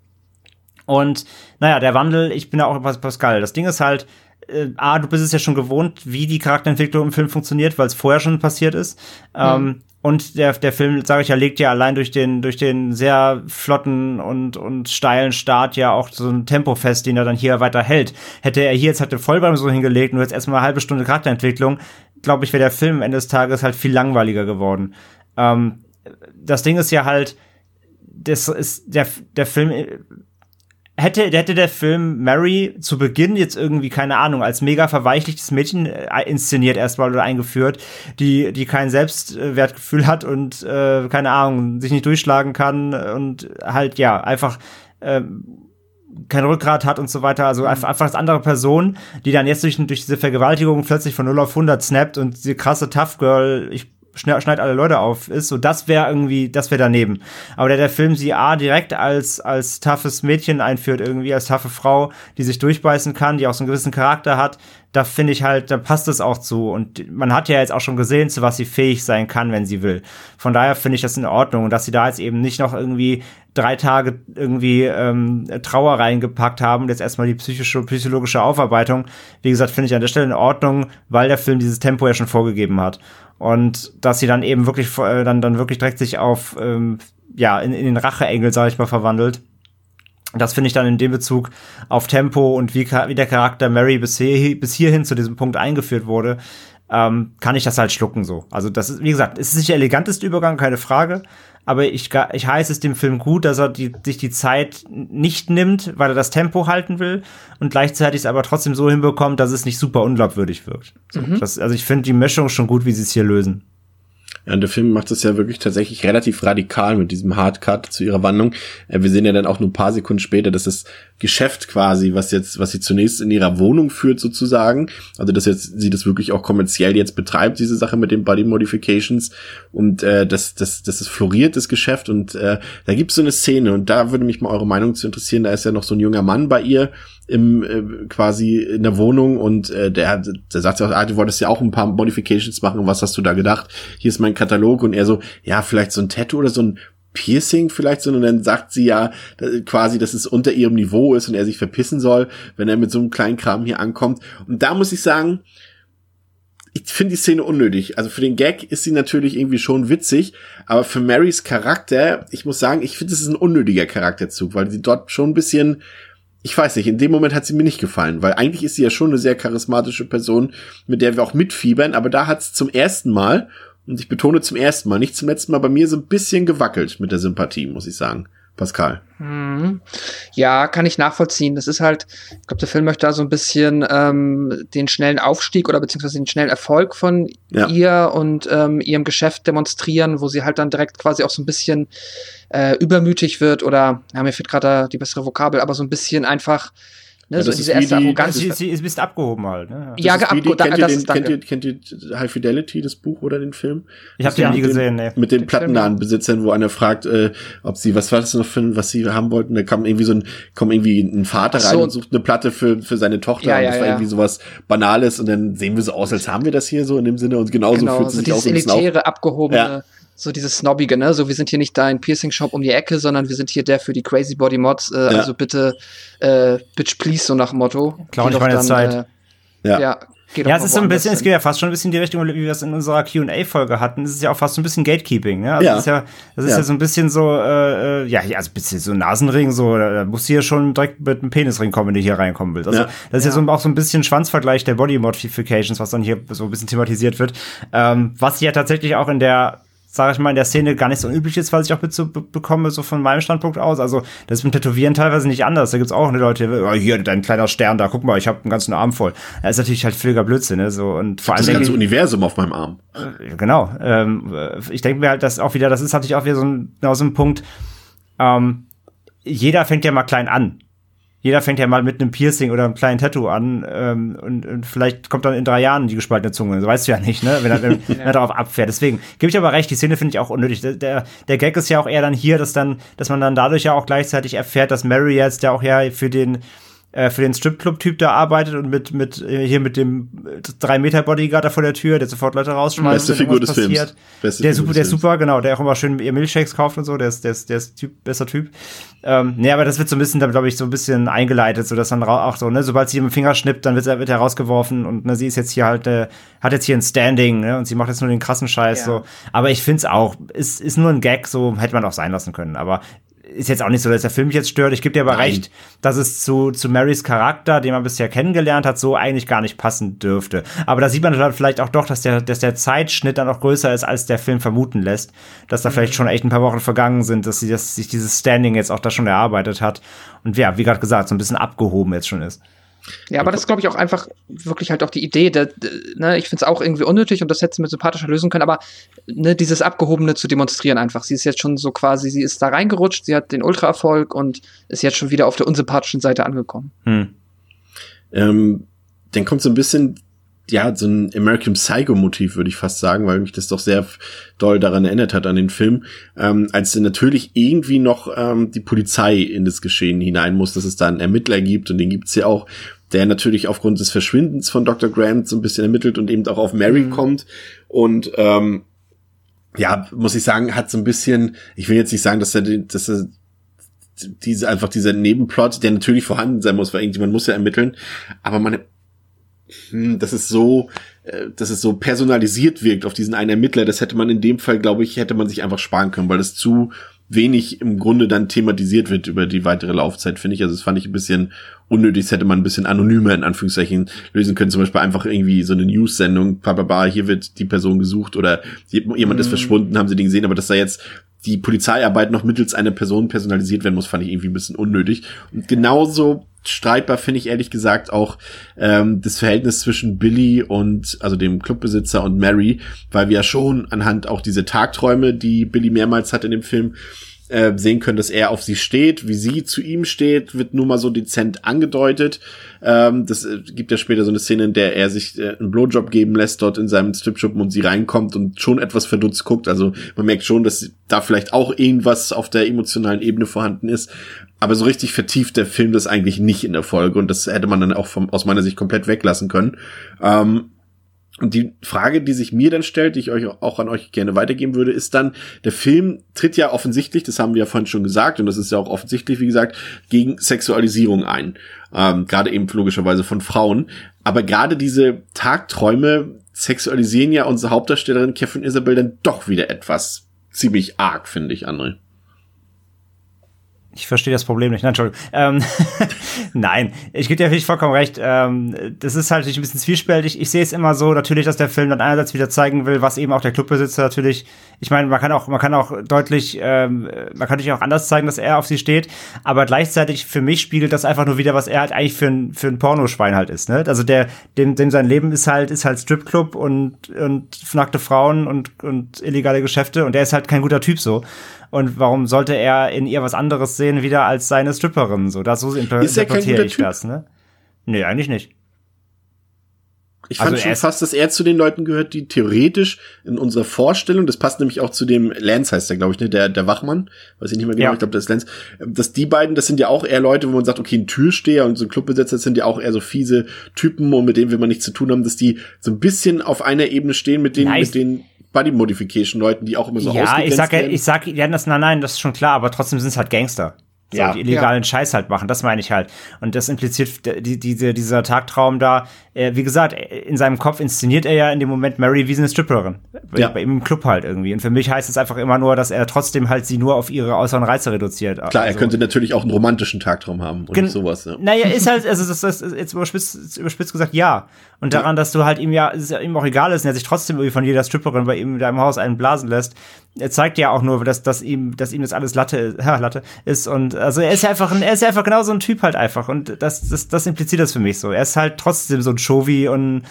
[0.86, 1.26] Und
[1.58, 3.42] naja, der Wandel, ich bin da auch bei Pascal.
[3.42, 4.06] Das Ding ist halt,
[4.48, 7.88] äh, A, du bist es ja schon gewohnt, wie die Charakterentwicklung im Film funktioniert, weil
[7.88, 8.98] es vorher schon passiert ist.
[9.34, 9.40] Mhm.
[9.42, 12.94] Ähm, und der, der Film, sage ich ja, legt ja allein durch den, durch den
[12.94, 17.36] sehr flotten und, und steilen Start ja auch so ein Tempo fest, den er dann
[17.36, 18.14] hier weiter hält.
[18.40, 21.78] Hätte er hier jetzt halt eine so hingelegt und jetzt erstmal eine halbe Stunde Charakterentwicklung,
[22.22, 24.94] glaube ich, wäre der Film am Ende des Tages halt viel langweiliger geworden.
[25.36, 25.84] Ähm,
[26.34, 27.36] das Ding ist ja halt,
[28.02, 29.06] das ist der,
[29.36, 29.72] der Film
[31.00, 35.86] hätte, hätte der Film Mary zu Beginn jetzt irgendwie, keine Ahnung, als mega verweichlichtes Mädchen
[35.86, 37.78] äh, inszeniert erstmal oder eingeführt,
[38.18, 43.98] die, die kein Selbstwertgefühl hat und, äh, keine Ahnung, sich nicht durchschlagen kann und halt,
[43.98, 44.58] ja, einfach,
[45.00, 45.22] äh,
[46.28, 49.62] kein Rückgrat hat und so weiter, also einfach, einfach als andere Person, die dann jetzt
[49.62, 53.68] durch, durch diese Vergewaltigung plötzlich von 0 auf 100 snappt und die krasse Tough Girl,
[53.72, 55.48] ich schneidet alle Leute auf ist.
[55.48, 57.20] So, das wäre irgendwie, das wäre daneben.
[57.56, 61.68] Aber der, der Film sie A direkt als, als toughes Mädchen einführt, irgendwie als taffe
[61.68, 64.58] Frau, die sich durchbeißen kann, die auch so einen gewissen Charakter hat,
[64.92, 66.70] da finde ich halt, da passt es auch zu.
[66.70, 69.66] Und man hat ja jetzt auch schon gesehen, zu was sie fähig sein kann, wenn
[69.66, 70.02] sie will.
[70.36, 71.64] Von daher finde ich das in Ordnung.
[71.64, 73.22] Und dass sie da jetzt eben nicht noch irgendwie
[73.54, 79.06] drei Tage irgendwie ähm, Trauer reingepackt haben, jetzt erstmal die psychische, psychologische Aufarbeitung,
[79.42, 82.14] wie gesagt, finde ich an der Stelle in Ordnung, weil der Film dieses Tempo ja
[82.14, 83.00] schon vorgegeben hat.
[83.38, 86.98] Und dass sie dann eben wirklich äh, dann, dann wirklich direkt sich auf ähm,
[87.34, 89.40] ja, in, in den Racheengel, sag ich mal, verwandelt
[90.32, 91.50] das finde ich dann in dem Bezug
[91.88, 95.56] auf Tempo und wie, wie der Charakter Mary bis, hier, bis hierhin zu diesem Punkt
[95.56, 96.38] eingeführt wurde,
[96.88, 98.46] ähm, kann ich das halt schlucken so.
[98.50, 101.22] Also das ist, wie gesagt, es ist nicht der eleganteste Übergang, keine Frage.
[101.66, 105.50] Aber ich, ich heiße es dem Film gut, dass er die, sich die Zeit nicht
[105.50, 107.22] nimmt, weil er das Tempo halten will
[107.60, 110.94] und gleichzeitig es aber trotzdem so hinbekommt, dass es nicht super unglaubwürdig wirkt.
[111.12, 111.38] So, mhm.
[111.38, 113.64] das, also ich finde die Mischung schon gut, wie sie es hier lösen.
[114.46, 118.04] Ja, und der Film macht das ja wirklich tatsächlich relativ radikal mit diesem Hardcut zu
[118.04, 118.54] ihrer Wandlung.
[118.88, 120.84] Äh, wir sehen ja dann auch nur ein paar Sekunden später, dass das
[121.18, 125.78] Geschäft quasi, was jetzt, was sie zunächst in ihrer Wohnung führt sozusagen, also dass jetzt
[125.78, 129.30] sie das wirklich auch kommerziell jetzt betreibt, diese Sache mit den Body Modifications
[129.70, 133.32] und äh, das, das, das ist floriert, das Geschäft und äh, da gibt's so eine
[133.32, 135.94] Szene und da würde mich mal eure Meinung zu interessieren, da ist ja noch so
[135.94, 136.90] ein junger Mann bei ihr,
[137.30, 141.16] im äh, quasi in der Wohnung und äh, der, der sagt ja auch, ah, du
[141.16, 143.70] wolltest ja auch ein paar Modifications machen, was hast du da gedacht?
[143.98, 146.78] Hier ist mein Katalog und er so, ja, vielleicht so ein Tattoo oder so ein
[147.12, 149.10] Piercing vielleicht so und dann sagt sie ja
[149.64, 152.90] quasi, dass es unter ihrem Niveau ist und er sich verpissen soll, wenn er mit
[152.90, 154.20] so einem kleinen Kram hier ankommt.
[154.46, 155.40] Und da muss ich sagen,
[156.72, 157.98] ich finde die Szene unnötig.
[157.98, 160.34] Also für den Gag ist sie natürlich irgendwie schon witzig,
[160.66, 164.70] aber für Marys Charakter, ich muss sagen, ich finde, es ist ein unnötiger Charakterzug, weil
[164.70, 165.82] sie dort schon ein bisschen
[166.42, 168.82] ich weiß nicht, in dem Moment hat sie mir nicht gefallen, weil eigentlich ist sie
[168.82, 170.52] ja schon eine sehr charismatische Person,
[170.86, 173.48] mit der wir auch mitfiebern, aber da hat es zum ersten Mal,
[173.86, 176.46] und ich betone zum ersten Mal, nicht zum letzten Mal, bei mir so ein bisschen
[176.46, 178.26] gewackelt mit der Sympathie, muss ich sagen.
[178.60, 179.00] Pascal.
[179.18, 179.80] Mhm.
[180.34, 181.54] Ja, kann ich nachvollziehen.
[181.54, 185.18] Das ist halt, ich glaube, der Film möchte da so ein bisschen ähm, den schnellen
[185.18, 187.68] Aufstieg oder beziehungsweise den schnellen Erfolg von ja.
[187.68, 191.46] ihr und ähm, ihrem Geschäft demonstrieren, wo sie halt dann direkt quasi auch so ein
[191.46, 191.88] bisschen
[192.50, 196.26] äh, übermütig wird oder, ja, mir fehlt gerade die bessere Vokabel, aber so ein bisschen
[196.26, 196.70] einfach
[197.30, 198.34] Ne, ja, so diese erste die, Arroganz.
[198.34, 199.70] Sie, sie ist ein bisschen abgehoben halt.
[199.70, 199.94] Ne?
[199.98, 200.56] Ja, ja abgehoben.
[200.56, 203.84] Kennt, ihr den, kennt, ihr, kennt ihr High Fidelity, das Buch oder den Film?
[204.18, 205.12] Ich habe den nie gesehen, ne.
[205.14, 207.30] Mit den Plattenladenbesitzern, wo einer fragt, äh,
[207.62, 209.54] ob sie, was war das noch für was sie haben wollten?
[209.54, 210.24] Da kam irgendwie so ein,
[210.56, 211.68] kommt irgendwie ein Vater so.
[211.68, 213.50] rein und sucht eine Platte für, für seine Tochter.
[213.50, 216.26] Ja, und das ja, war irgendwie sowas Banales und dann sehen wir so aus, als
[216.26, 218.32] haben wir das hier so in dem Sinne und genauso genau, fühlt es so sich
[218.32, 218.42] aus.
[218.42, 219.84] Dieses elitäre, abgehobene
[220.20, 221.14] so dieses Snobbige, ne?
[221.14, 223.80] So, wir sind hier nicht dein Piercing-Shop um die Ecke, sondern wir sind hier der
[223.80, 224.92] für die Crazy Body Mods.
[224.92, 225.08] Äh, ja.
[225.18, 225.76] Also bitte,
[226.20, 227.96] äh, bitch please, so nach Motto.
[228.12, 228.92] Klar, ich meine dann, Zeit.
[228.92, 229.80] Äh, ja.
[229.80, 229.98] ja.
[230.36, 231.98] ja, es ist so ein bisschen, es geht ja fast schon ein bisschen in die
[231.98, 234.04] Richtung, wie wir es in unserer Q&A-Folge hatten.
[234.04, 235.54] Es ist ja auch fast so ein bisschen Gatekeeping, ne?
[235.54, 235.72] Also ja.
[235.72, 236.04] Das ist ja,
[236.36, 236.56] das ist ja.
[236.58, 240.04] ja so ein bisschen so, äh, äh ja, also ein bisschen so Nasenring, so, da
[240.04, 242.68] musst du hier schon direkt mit einem Penisring kommen, wenn du hier reinkommen willst.
[242.68, 242.88] Also, ja.
[243.10, 246.20] das ist ja, so auch so ein bisschen Schwanzvergleich der Body Modifications, was dann hier
[246.28, 247.32] so ein bisschen thematisiert wird.
[247.72, 249.62] Ähm, was ja tatsächlich auch in der
[249.92, 252.70] sage ich mal, in der Szene gar nicht so unüblich ist, was ich auch mitbekomme,
[252.70, 253.80] so von meinem Standpunkt aus.
[253.80, 255.72] Also, das ist mit Tätowieren teilweise nicht anders.
[255.72, 258.38] Da gibt's auch eine Leute, oh, hier, dein kleiner Stern da, guck mal, ich habe
[258.44, 259.12] einen ganzen Arm voll.
[259.42, 260.70] Das ist natürlich halt völliger Blödsinn, ne?
[260.70, 261.44] So, und vor allem.
[261.44, 262.78] Das ganze Universum auf meinem Arm.
[262.94, 263.68] Äh, genau.
[263.80, 264.32] Ähm,
[264.70, 266.94] ich denke mir halt, dass auch wieder, das ist natürlich auch wieder so ein, genau
[266.94, 267.42] so ein Punkt,
[268.20, 268.66] ähm,
[269.24, 270.60] jeder fängt ja mal klein an.
[271.22, 274.64] Jeder fängt ja mal mit einem Piercing oder einem kleinen Tattoo an ähm, und, und
[274.64, 276.56] vielleicht kommt dann in drei Jahren die gespaltene Zunge.
[276.56, 277.38] Das weißt du ja nicht, ne?
[277.42, 278.68] wenn er, wenn er darauf abfährt.
[278.68, 280.62] Deswegen gebe ich aber recht, die Szene finde ich auch unnötig.
[280.62, 283.34] Der, der, der Gag ist ja auch eher dann hier, dass dann, dass man dann
[283.34, 286.38] dadurch ja auch gleichzeitig erfährt, dass Mary jetzt ja auch ja für den
[286.92, 290.08] äh, für den Stripclub-Typ da arbeitet und mit, mit, äh, hier mit dem
[290.60, 293.06] 3-Meter-Bodyguard da vor der Tür, der sofort Leute rausschmeißt.
[293.06, 293.70] Beste Figur des passiert.
[293.70, 293.96] Films.
[294.22, 296.78] Beste der, Figur super, der ist super, genau, der auch immer schön ihr Milchshakes kauft
[296.78, 298.50] und so, der ist, der ist, der ist typ, besser Typ.
[299.04, 301.66] Ähm, nee, aber das wird so ein bisschen, da glaube ich, so ein bisschen eingeleitet,
[301.66, 304.00] so dass dann auch so, ne, sobald sie ihm den Finger schnippt, dann wird er,
[304.00, 306.08] wird er rausgeworfen und ne, sie ist jetzt hier halt, äh,
[306.40, 308.84] hat jetzt hier ein Standing, ne, und sie macht jetzt nur den krassen Scheiß, ja.
[308.84, 309.04] so.
[309.32, 312.32] Aber ich find's auch, ist, ist nur ein Gag, so hätte man auch sein lassen
[312.32, 312.56] können.
[312.56, 312.80] Aber
[313.34, 314.72] ist jetzt auch nicht so, dass der Film mich jetzt stört.
[314.72, 315.30] Ich gebe dir aber Nein.
[315.30, 315.50] recht,
[315.80, 319.56] dass es zu, zu Marys Charakter, den man bisher kennengelernt hat, so eigentlich gar nicht
[319.56, 320.42] passen dürfte.
[320.66, 323.40] Aber da sieht man dann vielleicht auch doch, dass der, dass der Zeitschnitt dann auch
[323.40, 325.12] größer ist, als der Film vermuten lässt.
[325.48, 325.74] Dass da mhm.
[325.74, 328.70] vielleicht schon echt ein paar Wochen vergangen sind, dass sie das, sich dieses Standing jetzt
[328.70, 329.80] auch da schon erarbeitet hat.
[330.24, 332.42] Und ja, wie gerade gesagt, so ein bisschen abgehoben jetzt schon ist.
[333.08, 335.30] Ja, aber das ist, glaube ich, auch einfach wirklich halt auch die Idee.
[335.30, 335.50] Der,
[335.96, 338.42] ne, ich finde es auch irgendwie unnötig und das hätte sie mit sympathischer lösen können,
[338.42, 338.58] aber
[339.06, 341.04] ne, dieses Abgehobene zu demonstrieren einfach.
[341.04, 344.42] Sie ist jetzt schon so quasi, sie ist da reingerutscht, sie hat den Ultra-Erfolg und
[344.68, 346.70] ist jetzt schon wieder auf der unsympathischen Seite angekommen.
[346.84, 347.14] Hm.
[348.12, 348.66] Ähm,
[349.12, 350.00] dann kommt so ein bisschen
[350.50, 353.86] ja, so ein American Psycho-Motiv, würde ich fast sagen, weil mich das doch sehr
[354.38, 355.84] doll daran erinnert hat an den Film,
[356.16, 360.76] ähm, als natürlich irgendwie noch ähm, die Polizei in das Geschehen hinein muss, dass es
[360.76, 362.46] da einen Ermittler gibt und den gibt's ja auch,
[362.92, 364.90] der natürlich aufgrund des Verschwindens von Dr.
[364.90, 366.90] Grant so ein bisschen ermittelt und eben auch auf Mary mhm.
[366.90, 367.26] kommt
[367.68, 368.62] und ähm,
[369.56, 372.42] ja, muss ich sagen, hat so ein bisschen, ich will jetzt nicht sagen, dass er,
[372.42, 373.08] dass er
[374.22, 377.76] diese einfach dieser Nebenplot, der natürlich vorhanden sein muss, weil irgendjemand muss ja ermitteln,
[378.22, 378.58] aber man
[379.70, 380.68] hm, dass es so,
[381.04, 384.38] äh, dass es so personalisiert wirkt auf diesen einen Ermittler, das hätte man in dem
[384.38, 386.70] Fall, glaube ich, hätte man sich einfach sparen können, weil es zu
[387.10, 390.42] wenig im Grunde dann thematisiert wird über die weitere Laufzeit, finde ich.
[390.42, 391.32] Also das fand ich ein bisschen
[391.68, 392.04] unnötig.
[392.04, 394.52] Das hätte man ein bisschen anonymer in Anführungszeichen lösen können.
[394.52, 399.18] Zum Beispiel einfach irgendwie so eine News-Sendung, bababa, hier wird die Person gesucht oder jemand
[399.18, 399.30] ist mhm.
[399.30, 400.82] verschwunden, haben sie den gesehen, aber dass da jetzt
[401.26, 405.02] die Polizeiarbeit noch mittels einer Person personalisiert werden muss, fand ich irgendwie ein bisschen unnötig.
[405.32, 408.18] Und genauso streitbar finde ich ehrlich gesagt auch
[408.56, 412.60] ähm, das Verhältnis zwischen Billy und also dem Clubbesitzer und Mary,
[412.90, 416.74] weil wir ja schon anhand auch diese Tagträume, die Billy mehrmals hat in dem Film,
[417.30, 420.66] äh, sehen können, dass er auf sie steht, wie sie zu ihm steht, wird nur
[420.66, 422.20] mal so dezent angedeutet.
[422.62, 425.50] Ähm, das äh, gibt ja später so eine Szene, in der er sich äh, einen
[425.50, 429.48] Blowjob geben lässt dort in seinem Stripschuppen und sie reinkommt und schon etwas verdutzt guckt.
[429.48, 433.90] Also man merkt schon, dass da vielleicht auch irgendwas auf der emotionalen Ebene vorhanden ist.
[434.40, 437.46] Aber so richtig vertieft der Film das eigentlich nicht in der Folge und das hätte
[437.46, 439.58] man dann auch vom, aus meiner Sicht komplett weglassen können.
[440.02, 440.50] Ähm,
[441.20, 444.16] und die Frage, die sich mir dann stellt, die ich euch auch an euch gerne
[444.16, 445.14] weitergeben würde, ist dann,
[445.44, 448.50] der Film tritt ja offensichtlich, das haben wir ja vorhin schon gesagt, und das ist
[448.50, 449.56] ja auch offensichtlich, wie gesagt,
[449.90, 451.38] gegen Sexualisierung ein.
[451.74, 453.70] Ähm, gerade eben logischerweise von Frauen.
[454.02, 460.80] Aber gerade diese Tagträume sexualisieren ja unsere Hauptdarstellerin Catherine Isabel dann doch wieder etwas ziemlich
[460.80, 461.76] arg, finde ich, André.
[463.72, 464.62] Ich verstehe das Problem nicht.
[464.62, 465.00] Nein, Entschuldigung.
[465.12, 465.42] Ähm,
[466.32, 468.00] Nein, ich gebe dir natürlich vollkommen recht.
[468.02, 470.20] Ähm, das ist halt ein bisschen zwiespältig.
[470.20, 472.98] Ich sehe es immer so, natürlich, dass der Film dann einerseits wieder zeigen will, was
[472.98, 474.26] eben auch der Clubbesitzer natürlich.
[474.58, 477.86] Ich meine, man kann auch, man kann auch deutlich, ähm, man kann natürlich auch anders
[477.86, 478.88] zeigen, dass er auf sie steht.
[479.22, 482.34] Aber gleichzeitig für mich spiegelt das einfach nur wieder, was er halt eigentlich für ein
[482.34, 483.48] für ein Pornoschwein halt ist.
[483.48, 483.62] Ne?
[483.66, 488.26] Also der, dem, dem sein Leben ist halt ist halt Stripclub und und nackte Frauen
[488.26, 491.04] und und illegale Geschäfte und der ist halt kein guter Typ so.
[491.50, 495.10] Und warum sollte er in ihr was anderes sehen wieder als seine Stripperin?
[495.10, 496.64] So, das so interpretiere ich typ?
[496.64, 497.04] das, ne?
[497.66, 498.34] Nee, eigentlich nicht.
[500.10, 503.44] Ich fand also schon fast, dass er zu den Leuten gehört, die theoretisch in unserer
[503.44, 506.48] Vorstellung, das passt nämlich auch zu dem Lance heißt der, glaube ich, ne, der, der
[506.48, 506.90] Wachmann,
[507.20, 507.72] weiß ich nicht mehr genau, ja.
[507.74, 508.26] ich glaube, das ist Lance,
[508.58, 511.46] dass die beiden, das sind ja auch eher Leute, wo man sagt, okay, ein Türsteher
[511.46, 514.38] und so ein Clubbesetzer sind ja auch eher so fiese Typen und mit denen will
[514.38, 517.36] man nichts zu tun haben, dass die so ein bisschen auf einer Ebene stehen mit
[517.36, 517.68] denen, nice.
[517.68, 521.06] mit denen Body Modification Leuten, die auch immer so Ja, ich sag ja, ich sag,
[521.06, 523.56] ja, das, nein, nein, das ist schon klar, aber trotzdem sind es halt Gangster.
[523.92, 524.68] So, ja, die illegalen ja.
[524.68, 525.90] Scheiß halt machen, das meine ich halt.
[526.20, 528.86] Und das impliziert die, diese, dieser Tagtraum da,
[529.20, 532.28] äh, wie gesagt, in seinem Kopf inszeniert er ja in dem Moment Mary wie eine
[532.28, 532.76] Stripperin.
[533.16, 533.28] Ja.
[533.28, 534.32] Bei ihm im Club halt irgendwie.
[534.32, 536.90] Und für mich heißt es einfach immer nur, dass er trotzdem halt sie nur auf
[536.90, 538.18] ihre äußeren Reize reduziert.
[538.30, 541.04] Klar, also, er könnte natürlich auch einen romantischen Tagtraum haben und sowas.
[541.04, 541.16] Ja.
[541.20, 544.28] Naja, ist halt, also das, das ist jetzt überspitzt, überspitzt gesagt, ja.
[544.60, 546.82] Und daran, dass du halt ihm ja, es ihm auch egal ist, und er sich
[546.82, 549.54] trotzdem irgendwie von jeder Stripperin bei ihm in deinem Haus einen blasen lässt,
[549.98, 553.02] er zeigt ja auch nur, dass, dass ihm, dass ihm das alles Latte, ja, Latte
[553.24, 553.48] ist.
[553.48, 555.62] Und also er ist ja einfach ein, er ist ja einfach genau so ein Typ
[555.62, 556.08] halt einfach.
[556.08, 557.90] Und das, das, das impliziert das für mich so.
[557.90, 559.82] Er ist halt trotzdem so ein Showy und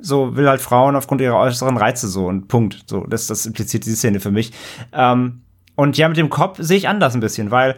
[0.00, 2.84] so will halt Frauen aufgrund ihrer äußeren Reize so und Punkt.
[2.86, 4.52] So, das, das impliziert diese Szene für mich.
[4.92, 5.42] Ähm,
[5.74, 7.76] Und ja, mit dem Kopf sehe ich anders ein bisschen, weil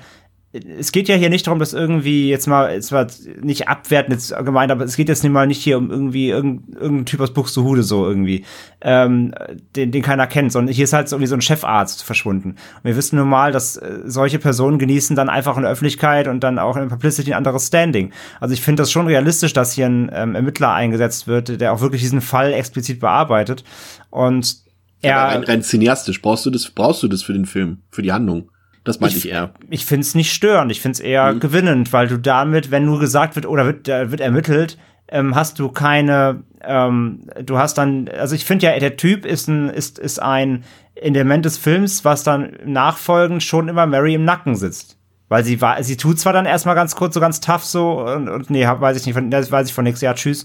[0.54, 3.08] es geht ja hier nicht darum, dass irgendwie jetzt mal, es war
[3.42, 6.80] nicht abwertend jetzt gemeint, aber es geht jetzt nicht mal nicht hier um irgendwie irgendein,
[6.80, 8.44] irgendein Typ aus Buxtehude so irgendwie,
[8.80, 9.34] ähm,
[9.74, 12.50] den, den keiner kennt, sondern hier ist halt so irgendwie so ein Chefarzt verschwunden.
[12.50, 16.28] Und wir wissen nun mal, dass äh, solche Personen genießen dann einfach in der Öffentlichkeit
[16.28, 18.12] und dann auch in der Publicity ein anderes Standing.
[18.38, 21.80] Also ich finde das schon realistisch, dass hier ein ähm, Ermittler eingesetzt wird, der auch
[21.80, 23.64] wirklich diesen Fall explizit bearbeitet.
[24.10, 24.58] Und
[25.02, 28.02] er, ja, rein, rein cineastisch brauchst du das, brauchst du das für den Film, für
[28.02, 28.50] die Handlung.
[28.84, 29.54] Das meinte ich, ich, eher.
[29.70, 31.40] Ich finde es nicht störend, ich finde es eher mhm.
[31.40, 34.78] gewinnend, weil du damit, wenn nur gesagt wird oder wird, äh, wird ermittelt,
[35.08, 39.48] ähm, hast du keine, ähm, du hast dann, also ich finde ja, der Typ ist
[39.48, 40.64] ein, ist, ist ein
[40.94, 44.93] Element des Films, was dann nachfolgend schon immer Mary im Nacken sitzt.
[45.28, 48.28] Weil sie war, sie tut zwar dann erstmal ganz kurz so ganz tough so und,
[48.28, 50.44] und nee, weiß ich nicht, von, das weiß ich von nix, ja, tschüss.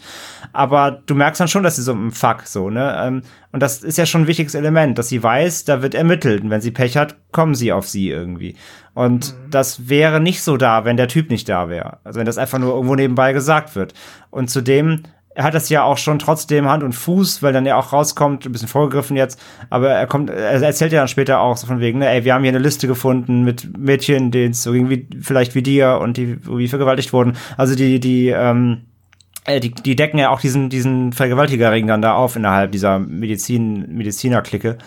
[0.53, 2.97] Aber du merkst dann schon, dass sie so ein Fuck so, ne?
[3.03, 3.21] Ähm,
[3.51, 6.43] und das ist ja schon ein wichtiges Element, dass sie weiß, da wird ermittelt.
[6.43, 8.55] Und wenn sie Pech hat, kommen sie auf sie irgendwie.
[8.93, 9.49] Und mhm.
[9.51, 11.97] das wäre nicht so da, wenn der Typ nicht da wäre.
[12.03, 13.93] Also wenn das einfach nur irgendwo nebenbei gesagt wird.
[14.29, 15.03] Und zudem
[15.35, 18.45] er hat das ja auch schon trotzdem Hand und Fuß, weil dann ja auch rauskommt,
[18.45, 21.79] ein bisschen vorgegriffen jetzt, aber er kommt, er erzählt ja dann später auch so von
[21.79, 24.89] wegen, ne, ey, wir haben hier eine Liste gefunden mit Mädchen, denen es so ging
[24.89, 27.37] wie, vielleicht wie dir und die wie vergewaltigt wurden.
[27.57, 28.81] Also die, die, ähm,
[29.45, 33.95] äh, die, die decken ja auch diesen, diesen Vergewaltigerring dann da auf innerhalb dieser Medizin,
[33.95, 34.77] Medizinerklicke.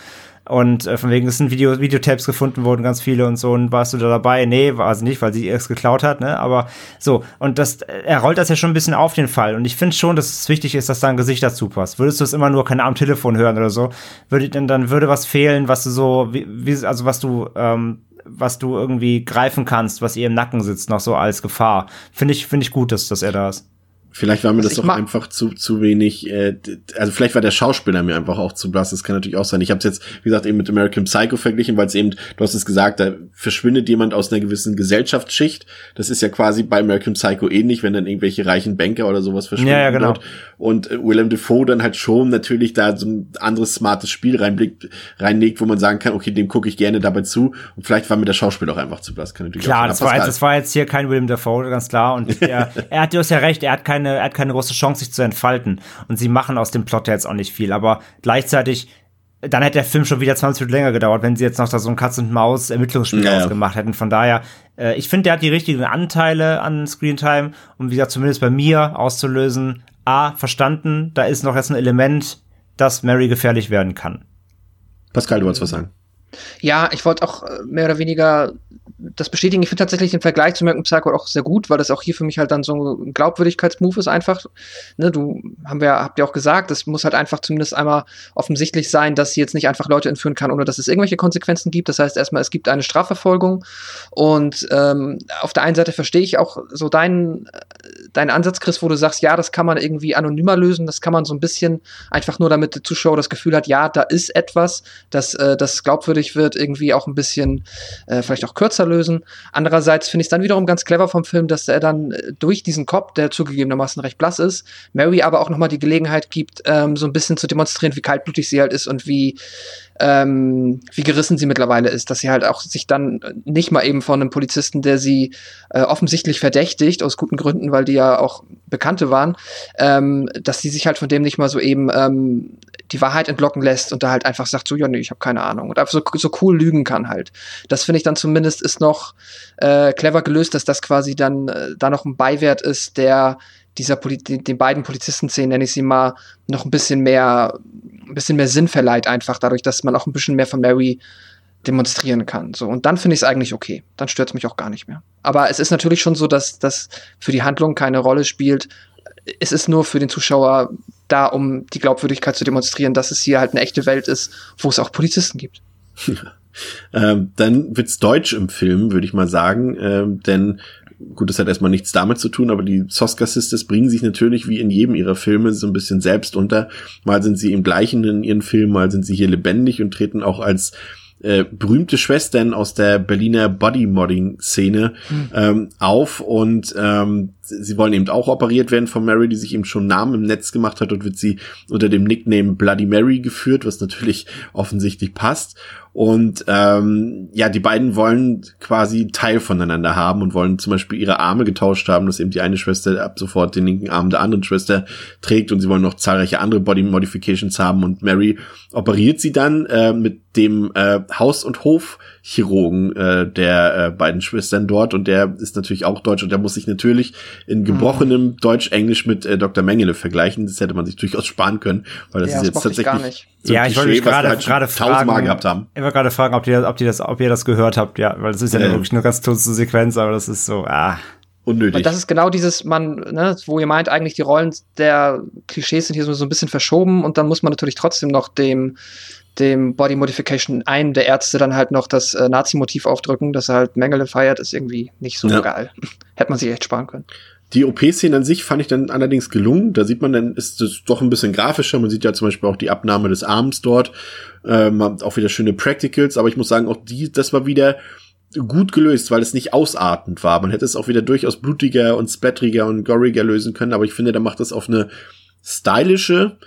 [0.49, 3.53] Und äh, von wegen, es sind Video, Videotapes gefunden worden, ganz viele und so.
[3.53, 4.45] Und warst du da dabei?
[4.45, 6.39] Nee, war also nicht, weil sie es geklaut hat, ne?
[6.39, 6.67] Aber
[6.99, 7.25] so.
[7.39, 9.55] Und das, er rollt das ja schon ein bisschen auf den Fall.
[9.55, 11.99] Und ich finde schon, dass es wichtig ist, dass da ein Gesicht dazu passt.
[11.99, 13.91] Würdest du es immer nur, keine Ahnung, Telefon hören oder so,
[14.29, 18.03] würde, dann, dann würde was fehlen, was du so, wie, wie also was du, ähm,
[18.25, 21.87] was du irgendwie greifen kannst, was ihr im Nacken sitzt, noch so als Gefahr.
[22.13, 23.72] Finde ich, finde ich gut, dass, dass er da ist.
[24.13, 26.57] Vielleicht war mir das doch einfach zu, zu wenig, äh,
[26.97, 29.63] also vielleicht war der Schauspieler mir einfach auch zu blass, das kann natürlich auch sein.
[29.63, 32.45] Ich habe es jetzt, wie gesagt, eben mit American Psycho verglichen, weil es eben, du
[32.45, 35.67] hast es gesagt, da verschwindet jemand aus einer gewissen Gesellschaftsschicht.
[35.95, 39.47] Das ist ja quasi bei American Psycho ähnlich, wenn dann irgendwelche reichen Banker oder sowas
[39.47, 39.73] verschwinden.
[39.73, 40.09] Ja, ja genau.
[40.09, 40.21] Wird.
[40.59, 44.91] Und äh, Willem Dafoe dann halt schon natürlich da so ein anderes smartes Spiel reinblickt,
[45.19, 47.55] reinlegt, wo man sagen kann, okay, dem gucke ich gerne dabei zu.
[47.77, 49.33] Und vielleicht war mir der Schauspieler auch einfach zu blass.
[49.33, 52.15] Kann natürlich klar, das war, jetzt, das war jetzt hier kein Willem Dafoe, ganz klar.
[52.15, 54.53] Und er, er hat, du hast ja recht, er hat keine keine, er hat keine
[54.53, 55.81] große Chance, sich zu entfalten.
[56.09, 57.73] Und sie machen aus dem Plot jetzt auch nicht viel.
[57.73, 58.89] Aber gleichzeitig,
[59.41, 61.79] dann hätte der Film schon wieder 20 Minuten länger gedauert, wenn sie jetzt noch da
[61.79, 63.95] so ein Katz und Maus Ermittlungsspiel ja, ausgemacht hätten.
[63.95, 64.43] Von daher,
[64.79, 68.51] äh, ich finde, der hat die richtigen Anteile an Screentime, um wie gesagt zumindest bei
[68.51, 69.83] mir auszulösen.
[70.05, 72.43] A, verstanden, da ist noch jetzt ein Element,
[72.77, 74.25] dass Mary gefährlich werden kann.
[75.13, 75.91] Pascal, du wolltest was sagen.
[76.61, 78.53] Ja, ich wollte auch äh, mehr oder weniger
[78.99, 79.63] das bestätigen.
[79.63, 82.15] Ich finde tatsächlich den Vergleich zu American Psycho auch sehr gut, weil das auch hier
[82.15, 84.47] für mich halt dann so ein Glaubwürdigkeitsmove ist einfach.
[84.97, 88.05] Ne, du haben wir, habt ihr auch gesagt, es muss halt einfach zumindest einmal
[88.35, 91.71] offensichtlich sein, dass sie jetzt nicht einfach Leute entführen kann, ohne dass es irgendwelche Konsequenzen
[91.71, 91.89] gibt.
[91.89, 93.65] Das heißt erstmal, es gibt eine Strafverfolgung
[94.11, 97.49] und ähm, auf der einen Seite verstehe ich auch so deinen,
[98.13, 101.13] deinen Ansatz, Chris, wo du sagst, ja, das kann man irgendwie anonymer lösen, das kann
[101.13, 101.81] man so ein bisschen
[102.11, 105.83] einfach nur, damit der Zuschauer das Gefühl hat, ja, da ist etwas, dass äh, das
[105.83, 107.65] glaubwürdig wird, irgendwie auch ein bisschen
[108.07, 109.25] äh, vielleicht auch kürzer lösen.
[109.53, 112.63] Andererseits finde ich es dann wiederum ganz clever vom Film, dass er dann äh, durch
[112.63, 116.97] diesen Kopf, der zugegebenermaßen recht blass ist, Mary aber auch nochmal die Gelegenheit gibt, ähm,
[116.97, 119.37] so ein bisschen zu demonstrieren, wie kaltblütig sie halt ist und wie
[120.01, 124.03] ähm, wie gerissen sie mittlerweile ist, dass sie halt auch sich dann nicht mal eben
[124.03, 125.35] von einem Polizisten, der sie
[125.71, 129.37] äh, offensichtlich verdächtigt, aus guten Gründen, weil die ja auch Bekannte waren,
[129.79, 132.59] ähm, dass sie sich halt von dem nicht mal so eben ähm,
[132.91, 135.43] die Wahrheit entlocken lässt und da halt einfach sagt, so, ja, nee, ich habe keine
[135.43, 135.71] Ahnung.
[135.71, 137.33] Und einfach so, so cool lügen kann halt.
[137.69, 139.15] Das finde ich dann zumindest ist noch
[139.59, 143.39] äh, clever gelöst, dass das quasi dann äh, da noch ein Beiwert ist, der
[143.79, 146.15] dieser Poli den, den beiden Polizisten-Szenen, nenne ich sie mal,
[146.47, 147.59] noch ein bisschen mehr,
[148.07, 150.99] ein bisschen mehr Sinn verleiht, einfach dadurch, dass man auch ein bisschen mehr von Mary
[151.67, 152.55] demonstrieren kann.
[152.55, 153.83] So, und dann finde ich es eigentlich okay.
[153.97, 155.03] Dann stört es mich auch gar nicht mehr.
[155.23, 158.69] Aber es ist natürlich schon so, dass das für die Handlung keine Rolle spielt.
[159.39, 160.71] Es ist nur für den Zuschauer
[161.09, 164.69] da, um die Glaubwürdigkeit zu demonstrieren, dass es hier halt eine echte Welt ist, wo
[164.69, 165.63] es auch Polizisten gibt.
[166.93, 170.61] ähm, dann wird's deutsch im Film, würde ich mal sagen, ähm, denn
[171.15, 174.49] gut, das hat erstmal nichts damit zu tun, aber die Soska Sisters bringen sich natürlich
[174.49, 176.69] wie in jedem ihrer Filme so ein bisschen selbst unter.
[177.05, 180.23] Mal sind sie im gleichen in ihren Filmen, mal sind sie hier lebendig und treten
[180.23, 180.73] auch als
[181.23, 185.29] äh, berühmte Schwestern aus der Berliner Bodymodding-Szene mhm.
[185.33, 189.65] ähm, auf und ähm, sie wollen eben auch operiert werden von Mary, die sich eben
[189.65, 191.39] schon Namen im Netz gemacht hat und wird sie
[191.71, 195.57] unter dem Nickname Bloody Mary geführt, was natürlich offensichtlich passt.
[195.93, 201.21] Und ähm, ja, die beiden wollen quasi Teil voneinander haben und wollen zum Beispiel ihre
[201.21, 204.43] Arme getauscht haben, dass eben die eine Schwester ab sofort den linken Arm der anderen
[204.43, 204.87] Schwester
[205.21, 207.85] trägt und sie wollen noch zahlreiche andere Body Modifications haben.
[207.85, 208.39] Und Mary
[208.73, 211.63] operiert sie dann äh, mit dem äh, Haus- und
[212.23, 216.39] Hofchirurgen äh, der äh, beiden Schwestern dort und der ist natürlich auch deutsch und der
[216.39, 217.15] muss sich natürlich
[217.47, 218.37] in gebrochenem mhm.
[218.37, 219.65] Deutsch-Englisch mit äh, Dr.
[219.65, 220.47] Mengele vergleichen.
[220.47, 223.67] Das hätte man sich durchaus sparen können, weil das ja, ist jetzt tatsächlich so ja,
[223.67, 225.67] ich wollte mich gerade halt gerade fragen, gehabt haben.
[225.75, 228.15] Ich wollte gerade fragen, ob ihr ob die das ob ihr das gehört habt, ja,
[228.21, 228.71] weil das ist ja äh.
[228.71, 230.99] wirklich eine ganz kurze Sequenz, aber das ist so ah
[231.45, 231.75] unnötig.
[231.75, 235.89] Und das ist genau dieses, man, ne, wo ihr meint, eigentlich die Rollen der Klischees
[235.89, 238.77] sind hier so ein bisschen verschoben und dann muss man natürlich trotzdem noch dem
[239.39, 243.57] dem Body Modification einen der Ärzte dann halt noch das äh, Nazi-Motiv aufdrücken, dass er
[243.57, 245.41] halt Mengele feiert, ist irgendwie nicht so ja.
[245.41, 245.71] geil.
[246.15, 247.05] Hätte man sich echt sparen können.
[247.55, 249.75] Die OP-Szene an sich fand ich dann allerdings gelungen.
[249.75, 251.79] Da sieht man dann, ist es doch ein bisschen grafischer.
[251.79, 253.93] Man sieht ja zum Beispiel auch die Abnahme des Arms dort.
[254.45, 256.17] Ähm, auch wieder schöne Practicals.
[256.17, 257.77] Aber ich muss sagen, auch die, das war wieder
[258.49, 260.41] gut gelöst, weil es nicht ausartend war.
[260.41, 263.75] Man hätte es auch wieder durchaus blutiger und splatteriger und goriger lösen können.
[263.75, 264.89] Aber ich finde, da macht das auf eine
[265.45, 266.39] stylische,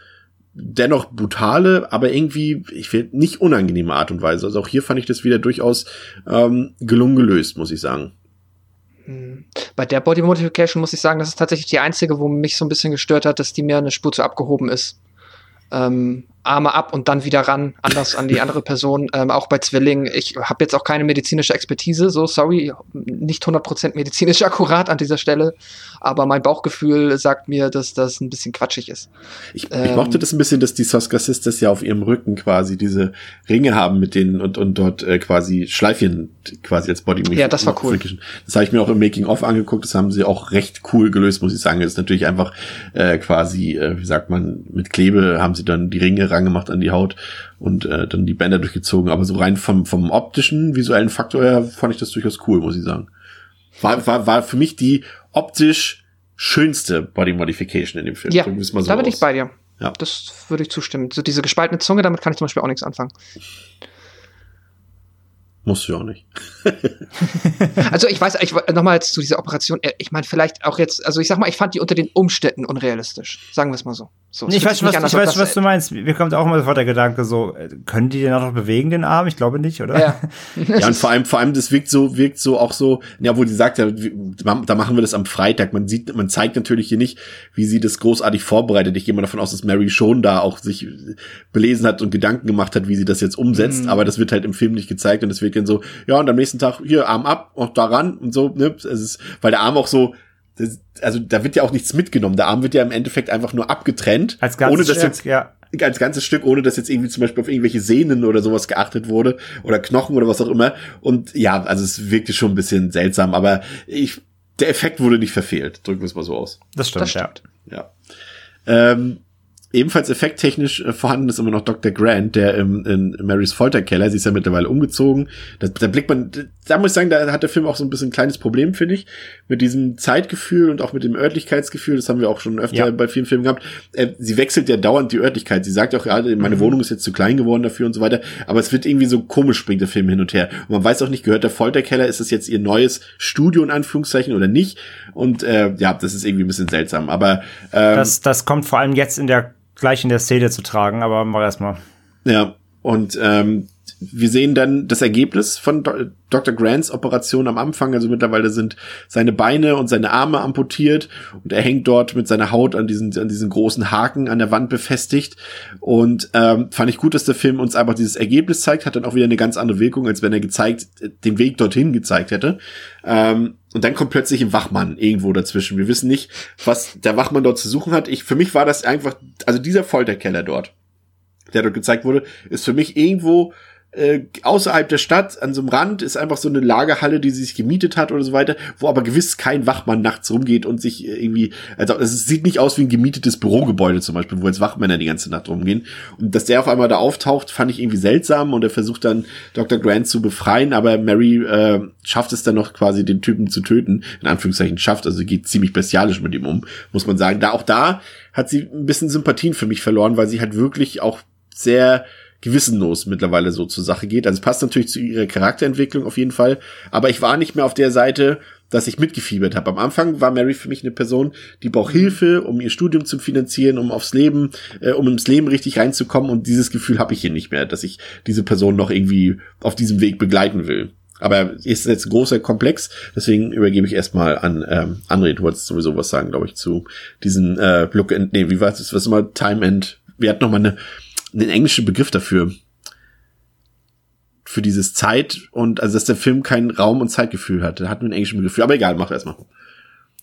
[0.55, 4.45] dennoch brutale, aber irgendwie, ich will nicht unangenehme Art und Weise.
[4.45, 5.85] Also auch hier fand ich das wieder durchaus
[6.27, 8.13] ähm, gelungen gelöst, muss ich sagen.
[9.03, 9.45] Hm.
[9.75, 12.65] Bei der Body Modification muss ich sagen, das ist tatsächlich die einzige, wo mich so
[12.65, 14.99] ein bisschen gestört hat, dass die mir eine Spur zu abgehoben ist.
[15.71, 19.07] Ähm, Arme ab und dann wieder ran, anders an die andere Person.
[19.13, 20.09] Ähm, auch bei Zwillingen.
[20.13, 25.17] Ich habe jetzt auch keine medizinische Expertise, so sorry, nicht 100% medizinisch akkurat an dieser
[25.17, 25.53] Stelle,
[25.99, 29.09] aber mein Bauchgefühl sagt mir, dass das ein bisschen quatschig ist.
[29.53, 32.35] Ich, ähm, ich mochte das ein bisschen, dass die Soska Sisters ja auf ihrem Rücken
[32.35, 33.13] quasi diese
[33.49, 37.65] Ringe haben mit denen und, und dort äh, quasi Schleifchen quasi als Body Ja, das
[37.65, 37.99] war cool.
[38.45, 41.41] Das habe ich mir auch im Making-of angeguckt, das haben sie auch recht cool gelöst,
[41.41, 41.79] muss ich sagen.
[41.79, 42.53] Das ist natürlich einfach
[42.93, 46.81] äh, quasi, äh, wie sagt man, mit Klebe haben sie dann die Ringe rangemacht an
[46.81, 47.15] die Haut
[47.59, 49.11] und äh, dann die Bänder durchgezogen.
[49.11, 52.75] Aber so rein vom, vom optischen, visuellen Faktor her fand ich das durchaus cool, muss
[52.75, 53.07] ich sagen.
[53.81, 56.05] War, war, war für mich die optisch
[56.35, 58.33] schönste Body Modification in dem Film.
[58.33, 59.49] Ja, so da bin ich bei dir.
[59.79, 59.91] Ja.
[59.97, 61.09] Das würde ich zustimmen.
[61.11, 63.11] So diese gespaltene Zunge, damit kann ich zum Beispiel auch nichts anfangen.
[65.65, 66.25] Musst du ja auch nicht.
[67.91, 71.19] also ich weiß, ich nochmal zu dieser Operation, äh, ich meine vielleicht auch jetzt, also
[71.19, 73.49] ich sag mal, ich fand die unter den Umständen unrealistisch.
[73.51, 74.09] Sagen wir es mal so.
[74.35, 75.93] So ich weiß, was, ich weiß was du meinst.
[75.93, 78.89] Mir kommt auch immer sofort der Gedanke so, äh, können die den auch noch bewegen,
[78.89, 79.27] den Arm?
[79.27, 79.97] Ich glaube nicht, oder?
[79.97, 80.19] Ja.
[80.77, 83.45] ja, und vor allem, vor allem, das wirkt so, wirkt so auch so, ja, wo
[83.45, 85.71] die sagt, ja, da machen wir das am Freitag.
[85.71, 87.17] Man sieht, man zeigt natürlich hier nicht,
[87.53, 88.97] wie sie das großartig vorbereitet.
[88.97, 90.85] Ich gehe mal davon aus, dass Mary schon da auch sich
[91.53, 93.89] belesen hat und Gedanken gemacht hat, wie sie das jetzt umsetzt, mhm.
[93.89, 96.29] aber das wird halt im Film nicht gezeigt und es wird dann so, ja, und
[96.29, 98.75] am nächsten Tag hier Arm ab und daran und so, ne?
[98.75, 100.13] Es ist, weil der Arm auch so,
[100.57, 102.37] das, also da wird ja auch nichts mitgenommen.
[102.37, 105.25] Der Arm wird ja im Endeffekt einfach nur abgetrennt, als ganzes ohne dass Stück, jetzt
[105.25, 105.53] ja.
[105.81, 109.09] als ganzes Stück, ohne dass jetzt irgendwie zum Beispiel auf irgendwelche Sehnen oder sowas geachtet
[109.09, 110.73] wurde oder Knochen oder was auch immer.
[111.01, 114.21] Und ja, also es wirkte schon ein bisschen seltsam, aber ich,
[114.59, 115.81] der Effekt wurde nicht verfehlt.
[115.85, 116.59] Drücken wir es mal so aus.
[116.75, 117.43] Das stimmt, das stimmt.
[117.65, 117.77] ja.
[117.77, 117.91] ja.
[118.67, 119.19] Ähm,
[119.75, 121.91] ebenfalls effekttechnisch äh, vorhanden ist immer noch Dr.
[121.91, 125.29] Grant, der im, in Marys Folterkeller, sie ist ja mittlerweile umgezogen.
[125.59, 126.31] Da, da blickt man,
[126.67, 128.73] da muss ich sagen, da hat der Film auch so ein bisschen ein kleines Problem,
[128.73, 129.05] finde ich,
[129.47, 131.97] mit diesem Zeitgefühl und auch mit dem Örtlichkeitsgefühl.
[131.97, 132.91] Das haben wir auch schon öfter ja.
[132.91, 133.63] bei vielen Filmen gehabt.
[133.93, 135.65] Äh, sie wechselt ja dauernd die Örtlichkeit.
[135.65, 136.59] Sie sagt auch, ja, meine mhm.
[136.59, 138.21] Wohnung ist jetzt zu klein geworden dafür und so weiter.
[138.47, 140.49] Aber es wird irgendwie so komisch, springt der Film hin und her.
[140.67, 143.71] Und man weiß auch nicht, gehört der Folterkeller, ist es jetzt ihr neues Studio in
[143.71, 144.79] Anführungszeichen oder nicht?
[145.13, 147.09] Und äh, ja, das ist irgendwie ein bisschen seltsam.
[147.09, 147.41] Aber
[147.73, 151.03] ähm, das, das kommt vor allem jetzt in der gleich in der Szene zu tragen,
[151.03, 151.77] aber mach erstmal.
[152.23, 153.67] Ja, und ähm,
[153.99, 155.83] wir sehen dann das Ergebnis von
[156.29, 156.53] Dr.
[156.53, 157.93] Grants Operation am Anfang.
[157.93, 158.75] Also mittlerweile sind
[159.07, 161.07] seine Beine und seine Arme amputiert
[161.43, 164.51] und er hängt dort mit seiner Haut an diesen, an diesen großen Haken an der
[164.51, 165.37] Wand befestigt.
[165.79, 169.05] Und ähm, fand ich gut, dass der Film uns einfach dieses Ergebnis zeigt, hat dann
[169.05, 170.87] auch wieder eine ganz andere Wirkung, als wenn er gezeigt,
[171.23, 172.57] den Weg dorthin gezeigt hätte.
[173.03, 175.77] Ähm, und dann kommt plötzlich ein Wachmann irgendwo dazwischen.
[175.77, 176.31] Wir wissen nicht,
[176.63, 178.07] was der Wachmann dort zu suchen hat.
[178.07, 179.15] Ich, für mich war das einfach,
[179.45, 180.73] also dieser Folterkeller dort,
[181.53, 183.53] der dort gezeigt wurde, ist für mich irgendwo
[183.95, 187.43] äh, außerhalb der Stadt, an so einem Rand, ist einfach so eine Lagerhalle, die sie
[187.43, 191.07] sich gemietet hat oder so weiter, wo aber gewiss kein Wachmann nachts rumgeht und sich
[191.07, 194.59] äh, irgendwie, also es sieht nicht aus wie ein gemietetes Bürogebäude zum Beispiel, wo jetzt
[194.59, 195.85] Wachmänner die ganze Nacht rumgehen.
[196.19, 199.25] Und dass der auf einmal da auftaucht, fand ich irgendwie seltsam und er versucht dann
[199.53, 199.79] Dr.
[199.79, 204.03] Grant zu befreien, aber Mary äh, schafft es dann noch quasi den Typen zu töten,
[204.21, 207.39] in Anführungszeichen schafft, also geht ziemlich bestialisch mit ihm um, muss man sagen.
[207.39, 208.01] Da auch da
[208.33, 211.19] hat sie ein bisschen Sympathien für mich verloren, weil sie halt wirklich auch
[211.53, 212.05] sehr
[212.45, 214.25] gewissenlos mittlerweile so zur Sache geht.
[214.27, 216.59] Also es passt natürlich zu ihrer Charakterentwicklung auf jeden Fall,
[216.91, 218.39] aber ich war nicht mehr auf der Seite,
[218.69, 219.71] dass ich mitgefiebert habe.
[219.71, 221.33] Am Anfang war Mary für mich eine Person,
[221.63, 225.47] die braucht Hilfe, um ihr Studium zu finanzieren, um aufs Leben, äh, um ins Leben
[225.47, 226.29] richtig reinzukommen.
[226.29, 229.75] Und dieses Gefühl habe ich hier nicht mehr, dass ich diese Person noch irgendwie auf
[229.75, 230.91] diesem Weg begleiten will.
[231.19, 235.33] Aber ist jetzt ein großer Komplex, deswegen übergebe ich erstmal an ähm, André.
[235.33, 236.85] Du wolltest sowieso was sagen, glaube ich, zu
[237.23, 238.93] diesen äh, Look and, nee, wie war das?
[238.93, 240.77] Was immer Time and, wir hatten noch mal eine,
[241.35, 242.51] einen englischen Begriff dafür
[244.45, 247.89] für dieses Zeit und also dass der Film kein Raum- und Zeitgefühl hatte.
[247.89, 249.35] Hat einen englischen Begriff für, aber egal, mach erstmal.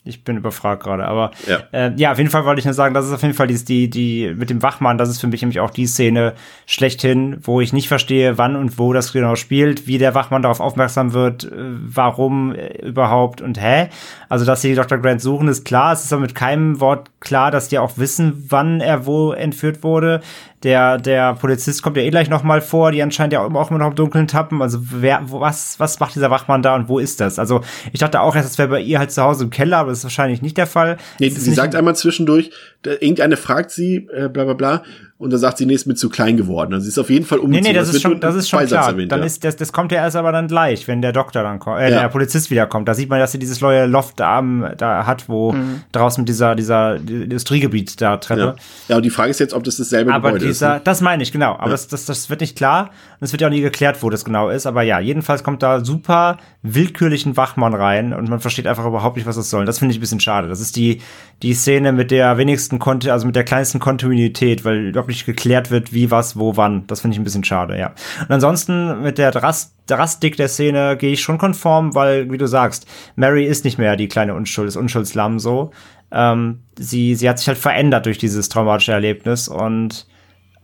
[0.05, 1.61] Ich bin überfragt gerade, aber ja.
[1.71, 3.65] Äh, ja, auf jeden Fall wollte ich nur sagen, das ist auf jeden Fall die,
[3.65, 6.35] die, die mit dem Wachmann, das ist für mich nämlich auch die Szene
[6.67, 10.59] schlechthin, wo ich nicht verstehe, wann und wo das genau spielt, wie der Wachmann darauf
[10.59, 13.91] aufmerksam wird, äh, warum äh, überhaupt und hä.
[14.29, 14.99] Also, dass sie Dr.
[14.99, 15.93] Grant suchen, ist klar.
[15.93, 19.85] Es ist aber mit keinem Wort klar, dass die auch wissen, wann er wo entführt
[19.85, 20.21] wurde.
[20.63, 23.89] Der, der Polizist kommt ja eh gleich nochmal vor, die anscheinend ja auch immer noch
[23.89, 24.63] im Dunkeln tappen.
[24.63, 27.39] Also wer, was, was macht dieser Wachmann da und wo ist das?
[27.39, 29.91] Also ich dachte auch erst, das wäre bei ihr halt zu Hause im Keller, aber
[29.91, 30.99] das ist wahrscheinlich nicht der Fall.
[31.19, 32.51] Nee, sie sagt einmal zwischendurch,
[32.85, 34.83] irgendeine fragt sie, äh, bla bla bla,
[35.23, 36.75] und dann sagt sie, nee, ist mir zu klein geworden.
[36.75, 37.63] Also sie ist auf jeden Fall umgezogen.
[37.63, 38.89] Nee, nee, das, das ist schon, das ist schon klar.
[38.89, 39.27] Erwähnt, dann ja.
[39.27, 41.93] ist, das, das kommt ja erst aber dann gleich, wenn der Doktor dann kommt, äh,
[41.93, 42.01] ja.
[42.01, 42.89] der Polizist wiederkommt.
[42.89, 44.43] Da sieht man, dass sie dieses neue Loft da,
[44.77, 45.83] da hat, wo mhm.
[45.93, 48.41] draußen dieser, dieser Industriegebiet da Treppe.
[48.41, 48.55] Ja.
[48.89, 50.79] ja, und die Frage ist jetzt, ob das dasselbe aber Gebäude dieser, ist.
[50.79, 50.81] Ne?
[50.85, 51.55] Das meine ich, genau.
[51.57, 52.91] Aber das, das, das wird nicht klar.
[53.21, 54.67] Und es wird ja auch nie geklärt, wo das genau ist.
[54.67, 59.27] Aber ja, jedenfalls kommt da super willkürlichen Wachmann rein und man versteht einfach überhaupt nicht,
[59.27, 59.65] was das soll.
[59.65, 60.49] Das finde ich ein bisschen schade.
[60.49, 61.01] Das ist die,
[61.43, 65.71] die Szene mit der wenigsten Konti, also mit der kleinsten Kontinuität, weil überhaupt nicht geklärt
[65.71, 66.87] wird, wie, was, wo, wann.
[66.87, 67.93] Das finde ich ein bisschen schade, ja.
[68.21, 72.47] Und ansonsten mit der Drast Drastik der Szene gehe ich schon konform, weil, wie du
[72.47, 72.87] sagst,
[73.17, 75.73] Mary ist nicht mehr die kleine Unschuld, das Unschuldslamm so.
[76.13, 80.07] Ähm, sie, sie hat sich halt verändert durch dieses traumatische Erlebnis und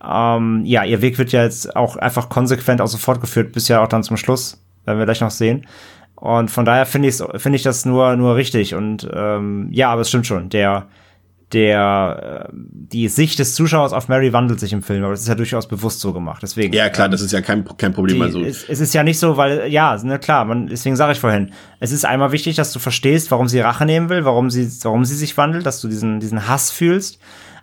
[0.04, 3.82] ähm, ja, ihr Weg wird ja jetzt auch einfach konsequent auch so fortgeführt, bis ja
[3.82, 5.66] auch dann zum Schluss, werden wir gleich noch sehen.
[6.14, 10.02] Und von daher finde ich finde ich das nur nur richtig und ähm, ja, aber
[10.02, 10.48] es stimmt schon.
[10.48, 10.86] Der
[11.52, 15.28] der, äh, die Sicht des Zuschauers auf Mary wandelt sich im Film, aber das ist
[15.28, 16.42] ja durchaus bewusst so gemacht.
[16.42, 16.74] Deswegen.
[16.74, 18.16] Ja, klar, ähm, das ist ja kein, kein Problem.
[18.18, 18.40] Die, also.
[18.40, 21.52] Es, es, ist ja nicht so, weil, ja, na klar, man, deswegen sage ich vorhin,
[21.80, 25.04] es ist einmal wichtig, dass du verstehst, warum sie Rache nehmen will, warum sie, warum
[25.04, 27.18] sie sich wandelt, dass du diesen, diesen Hass fühlst.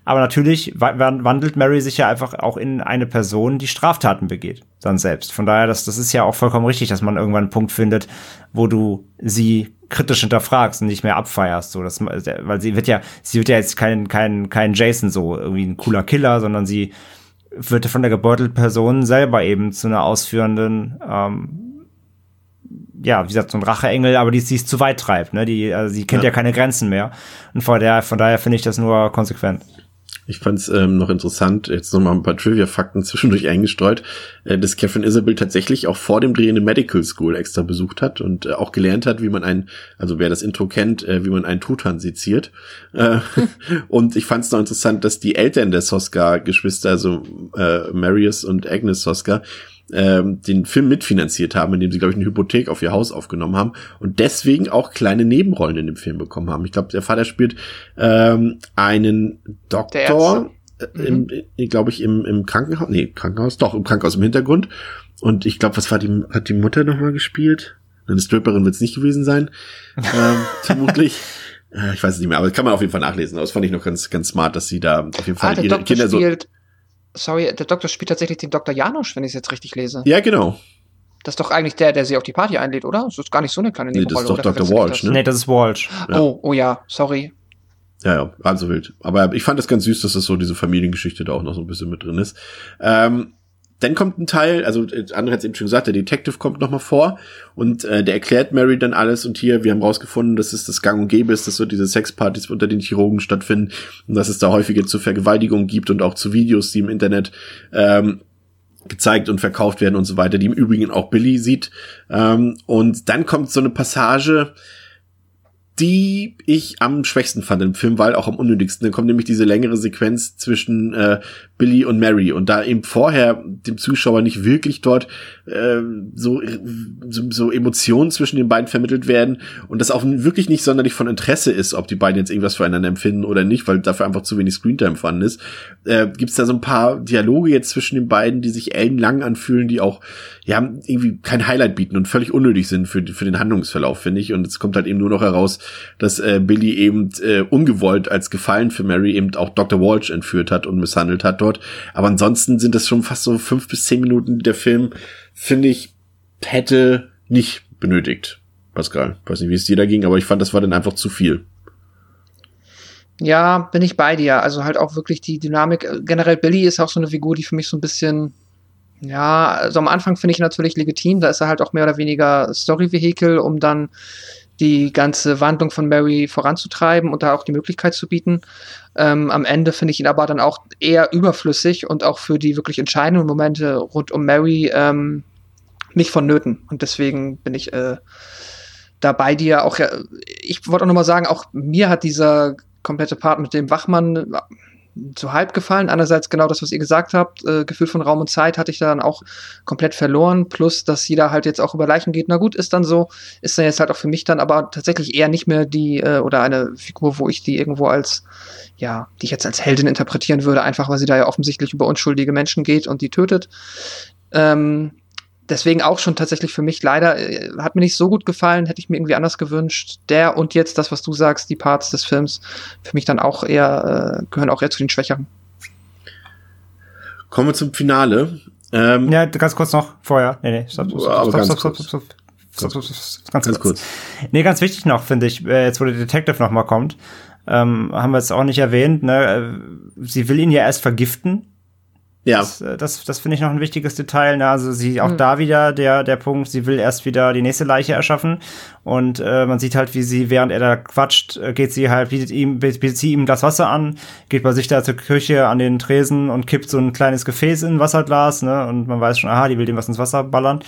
[0.06, 4.99] Aber natürlich wandelt Mary sich ja einfach auch in eine Person, die Straftaten begeht, dann
[4.99, 5.34] selbst.
[5.34, 8.08] Von daher, das, das ist ja auch vollkommen richtig, dass man irgendwann einen Punkt findet,
[8.53, 13.01] wo du sie kritisch hinterfragst und nicht mehr abfeierst, so das, weil sie wird ja,
[13.24, 16.93] sie wird ja jetzt kein kein kein Jason so irgendwie ein cooler Killer, sondern sie
[17.51, 21.62] wird von der gebeutelten Person selber eben zu einer ausführenden ähm,
[23.03, 25.45] ja, wie gesagt, so ein Racheengel, aber die, die es zu weit treibt, ne?
[25.45, 26.30] Die, also sie kennt ja.
[26.30, 27.12] ja keine Grenzen mehr.
[27.53, 29.62] Und von, der, von daher finde ich das nur konsequent.
[30.28, 34.01] Ich fand es ähm, noch interessant, jetzt noch mal ein paar Trivia-Fakten zwischendurch eingestreut,
[34.43, 38.21] äh, dass Catherine Isabel tatsächlich auch vor dem Dreh eine Medical School extra besucht hat
[38.21, 41.30] und äh, auch gelernt hat, wie man ein, also wer das Intro kennt, äh, wie
[41.30, 42.51] man einen Tutan seziert.
[42.93, 43.19] Äh,
[43.88, 47.23] und ich fand es noch interessant, dass die Eltern der Soska-Geschwister, also
[47.55, 49.43] äh, Marius und Agnes Soska,
[49.93, 53.55] ähm, den Film mitfinanziert haben, indem sie, glaube ich, eine Hypothek auf ihr Haus aufgenommen
[53.55, 56.65] haben und deswegen auch kleine Nebenrollen in dem Film bekommen haben.
[56.65, 57.55] Ich glaube, der Vater spielt
[57.97, 61.27] ähm, einen Doktor, äh, mhm.
[61.69, 64.69] glaube ich, im, im Krankenhaus, nee, Krankenhaus, doch, im Krankenhaus im Hintergrund.
[65.21, 67.77] Und ich glaube, was war die, hat die Mutter nochmal gespielt?
[68.07, 69.49] Eine Stripperin wird es nicht gewesen sein,
[69.97, 71.19] ähm, vermutlich.
[71.71, 73.38] Äh, ich weiß es nicht mehr, aber das kann man auf jeden Fall nachlesen.
[73.38, 75.83] Das fand ich noch ganz, ganz smart, dass sie da auf jeden Fall ah, ihre
[75.83, 76.49] Kinder spielt, so
[77.16, 78.74] sorry, der Doktor spielt tatsächlich den Dr.
[78.74, 80.03] Janosch, wenn ich es jetzt richtig lese.
[80.05, 80.59] Ja, genau.
[81.24, 83.03] Das ist doch eigentlich der, der sie auf die Party einlädt, oder?
[83.05, 84.26] Das ist gar nicht so eine kleine Nebenrolle.
[84.26, 84.70] Nee, das ist doch Dr.
[84.70, 85.11] Walsh, ne?
[85.11, 85.89] Nee, das ist Walsh.
[86.09, 86.20] Ja.
[86.20, 87.34] Oh, oh ja, sorry.
[88.03, 88.93] Ja, ja, also wild.
[89.01, 91.61] Aber ich fand es ganz süß, dass das so diese Familiengeschichte da auch noch so
[91.61, 92.38] ein bisschen mit drin ist.
[92.80, 93.34] Ähm,
[93.86, 96.59] dann kommt ein Teil, also äh, andere hat es eben schon gesagt, der Detective kommt
[96.59, 97.19] nochmal vor
[97.53, 100.81] und äh, der erklärt Mary dann alles und hier, wir haben rausgefunden, dass es das
[100.81, 103.71] Gang und Gäbe ist, dass so diese Sexpartys unter den Chirurgen stattfinden
[104.07, 107.31] und dass es da häufiger zu Vergewaltigungen gibt und auch zu Videos, die im Internet
[107.71, 108.21] ähm,
[108.88, 111.69] gezeigt und verkauft werden und so weiter, die im Übrigen auch Billy sieht.
[112.09, 114.53] Ähm, und dann kommt so eine Passage,
[115.80, 118.86] die ich am schwächsten fand im Film, weil auch am unnötigsten.
[118.86, 121.19] Dann kommt nämlich diese längere Sequenz zwischen äh,
[121.57, 122.32] Billy und Mary.
[122.32, 125.07] Und da eben vorher dem Zuschauer nicht wirklich dort
[125.45, 125.82] äh,
[126.13, 126.41] so,
[127.09, 129.41] so, so Emotionen zwischen den beiden vermittelt werden.
[129.67, 132.88] Und das auch wirklich nicht sonderlich von Interesse ist, ob die beiden jetzt irgendwas füreinander
[132.88, 135.41] empfinden oder nicht, weil dafür einfach zu wenig Screentime vorhanden ist,
[135.84, 139.23] äh, gibt es da so ein paar Dialoge jetzt zwischen den beiden, die sich ellenlang
[139.23, 139.99] anfühlen, die auch
[140.45, 144.31] ja irgendwie kein Highlight bieten und völlig unnötig sind für, für den Handlungsverlauf, finde ich.
[144.31, 145.57] Und es kommt halt eben nur noch heraus,
[145.97, 149.81] dass äh, Billy eben äh, ungewollt als Gefallen für Mary eben auch Dr.
[149.81, 151.59] Walsh entführt hat und misshandelt hat dort.
[151.95, 154.91] Aber ansonsten sind das schon fast so fünf bis zehn Minuten, der Film,
[155.33, 155.95] finde ich,
[156.43, 158.39] hätte nicht benötigt.
[158.76, 160.93] Pascal, weiß nicht, wie es dir da ging, aber ich fand, das war dann einfach
[160.93, 161.45] zu viel.
[163.19, 164.43] Ja, bin ich bei dir.
[164.43, 165.88] Also halt auch wirklich die Dynamik.
[166.05, 168.34] Generell Billy ist auch so eine Figur, die für mich so ein bisschen,
[169.07, 171.19] ja, also am Anfang finde ich natürlich legitim.
[171.19, 173.90] Da ist er halt auch mehr oder weniger Story-Vehikel, um dann
[174.60, 178.41] die ganze Wandlung von Mary voranzutreiben und da auch die Möglichkeit zu bieten.
[178.95, 182.56] Ähm, am Ende finde ich ihn aber dann auch eher überflüssig und auch für die
[182.56, 185.23] wirklich entscheidenden Momente rund um Mary ähm,
[185.94, 186.64] nicht vonnöten.
[186.69, 187.98] Und deswegen bin ich äh,
[189.02, 189.77] da dir auch,
[190.41, 194.36] ich wollte auch nochmal sagen, auch mir hat dieser komplette Part mit dem Wachmann
[195.15, 195.89] zu halb gefallen.
[195.89, 198.80] Andererseits genau das, was ihr gesagt habt, äh, Gefühl von Raum und Zeit hatte ich
[198.80, 199.23] da dann auch
[199.65, 200.49] komplett verloren.
[200.49, 202.27] Plus, dass jeder halt jetzt auch über Leichen geht.
[202.27, 203.09] Na gut, ist dann so.
[203.41, 206.19] Ist dann jetzt halt auch für mich dann aber tatsächlich eher nicht mehr die äh,
[206.19, 208.23] oder eine Figur, wo ich die irgendwo als,
[208.77, 211.88] ja, die ich jetzt als Heldin interpretieren würde, einfach weil sie da ja offensichtlich über
[211.88, 213.49] unschuldige Menschen geht und die tötet.
[214.31, 214.91] Ähm,
[215.49, 218.80] deswegen auch schon tatsächlich für mich leider, äh, hat mir nicht so gut gefallen, hätte
[218.80, 219.99] ich mir irgendwie anders gewünscht.
[220.09, 222.41] Der und jetzt das, was du sagst, die Parts des Films,
[222.84, 225.27] für mich dann auch eher, äh, gehören auch eher zu den Schwächeren.
[227.30, 228.39] Kommen wir zum Finale.
[228.72, 230.39] Ähm, ja, ganz kurz noch vorher.
[230.41, 233.84] Nee, nee, stopp, stopp, stopp, stopp, stopp, stopp, stopp, stopp, stopp, stopp, ganz, ganz kurz.
[234.31, 236.97] Nee, ganz wichtig noch, finde ich, äh, jetzt wo der Detective noch mal kommt,
[237.47, 239.61] ähm, haben wir es auch nicht erwähnt, ne?
[239.97, 241.55] Sie will ihn ja erst vergiften,
[242.26, 242.39] ja.
[242.39, 244.38] Das, äh, das, das finde ich noch ein wichtiges Detail.
[244.38, 244.47] Ne?
[244.47, 245.18] Also sie auch mhm.
[245.18, 248.39] da wieder der, der Punkt, sie will erst wieder die nächste Leiche erschaffen.
[248.84, 252.10] Und äh, man sieht halt, wie sie, während er da quatscht, äh, geht sie halt,
[252.10, 253.97] bietet ihm, bietet sie ihm das Wasser an,
[254.30, 257.64] geht bei sich da zur Küche an den Tresen und kippt so ein kleines Gefäß
[257.64, 258.68] in ein Wasserglas, ne?
[258.68, 260.60] Und man weiß schon, aha, die will dem was ins Wasser ballern.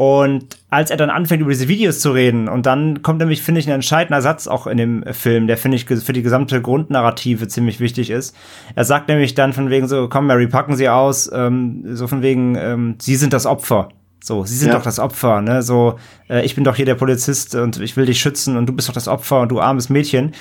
[0.00, 3.60] Und als er dann anfängt, über diese Videos zu reden, und dann kommt nämlich, finde
[3.60, 7.48] ich, ein entscheidender Satz auch in dem Film, der, finde ich, für die gesamte Grundnarrative
[7.48, 8.34] ziemlich wichtig ist.
[8.74, 12.22] Er sagt nämlich dann von wegen so, komm, Mary, packen Sie aus, ähm, so von
[12.22, 13.90] wegen, ähm, Sie sind das Opfer.
[14.24, 14.76] So, sie sind ja.
[14.76, 15.62] doch das Opfer, ne?
[15.62, 15.98] So,
[16.30, 18.88] äh, ich bin doch hier der Polizist und ich will dich schützen und du bist
[18.88, 20.32] doch das Opfer und du armes Mädchen.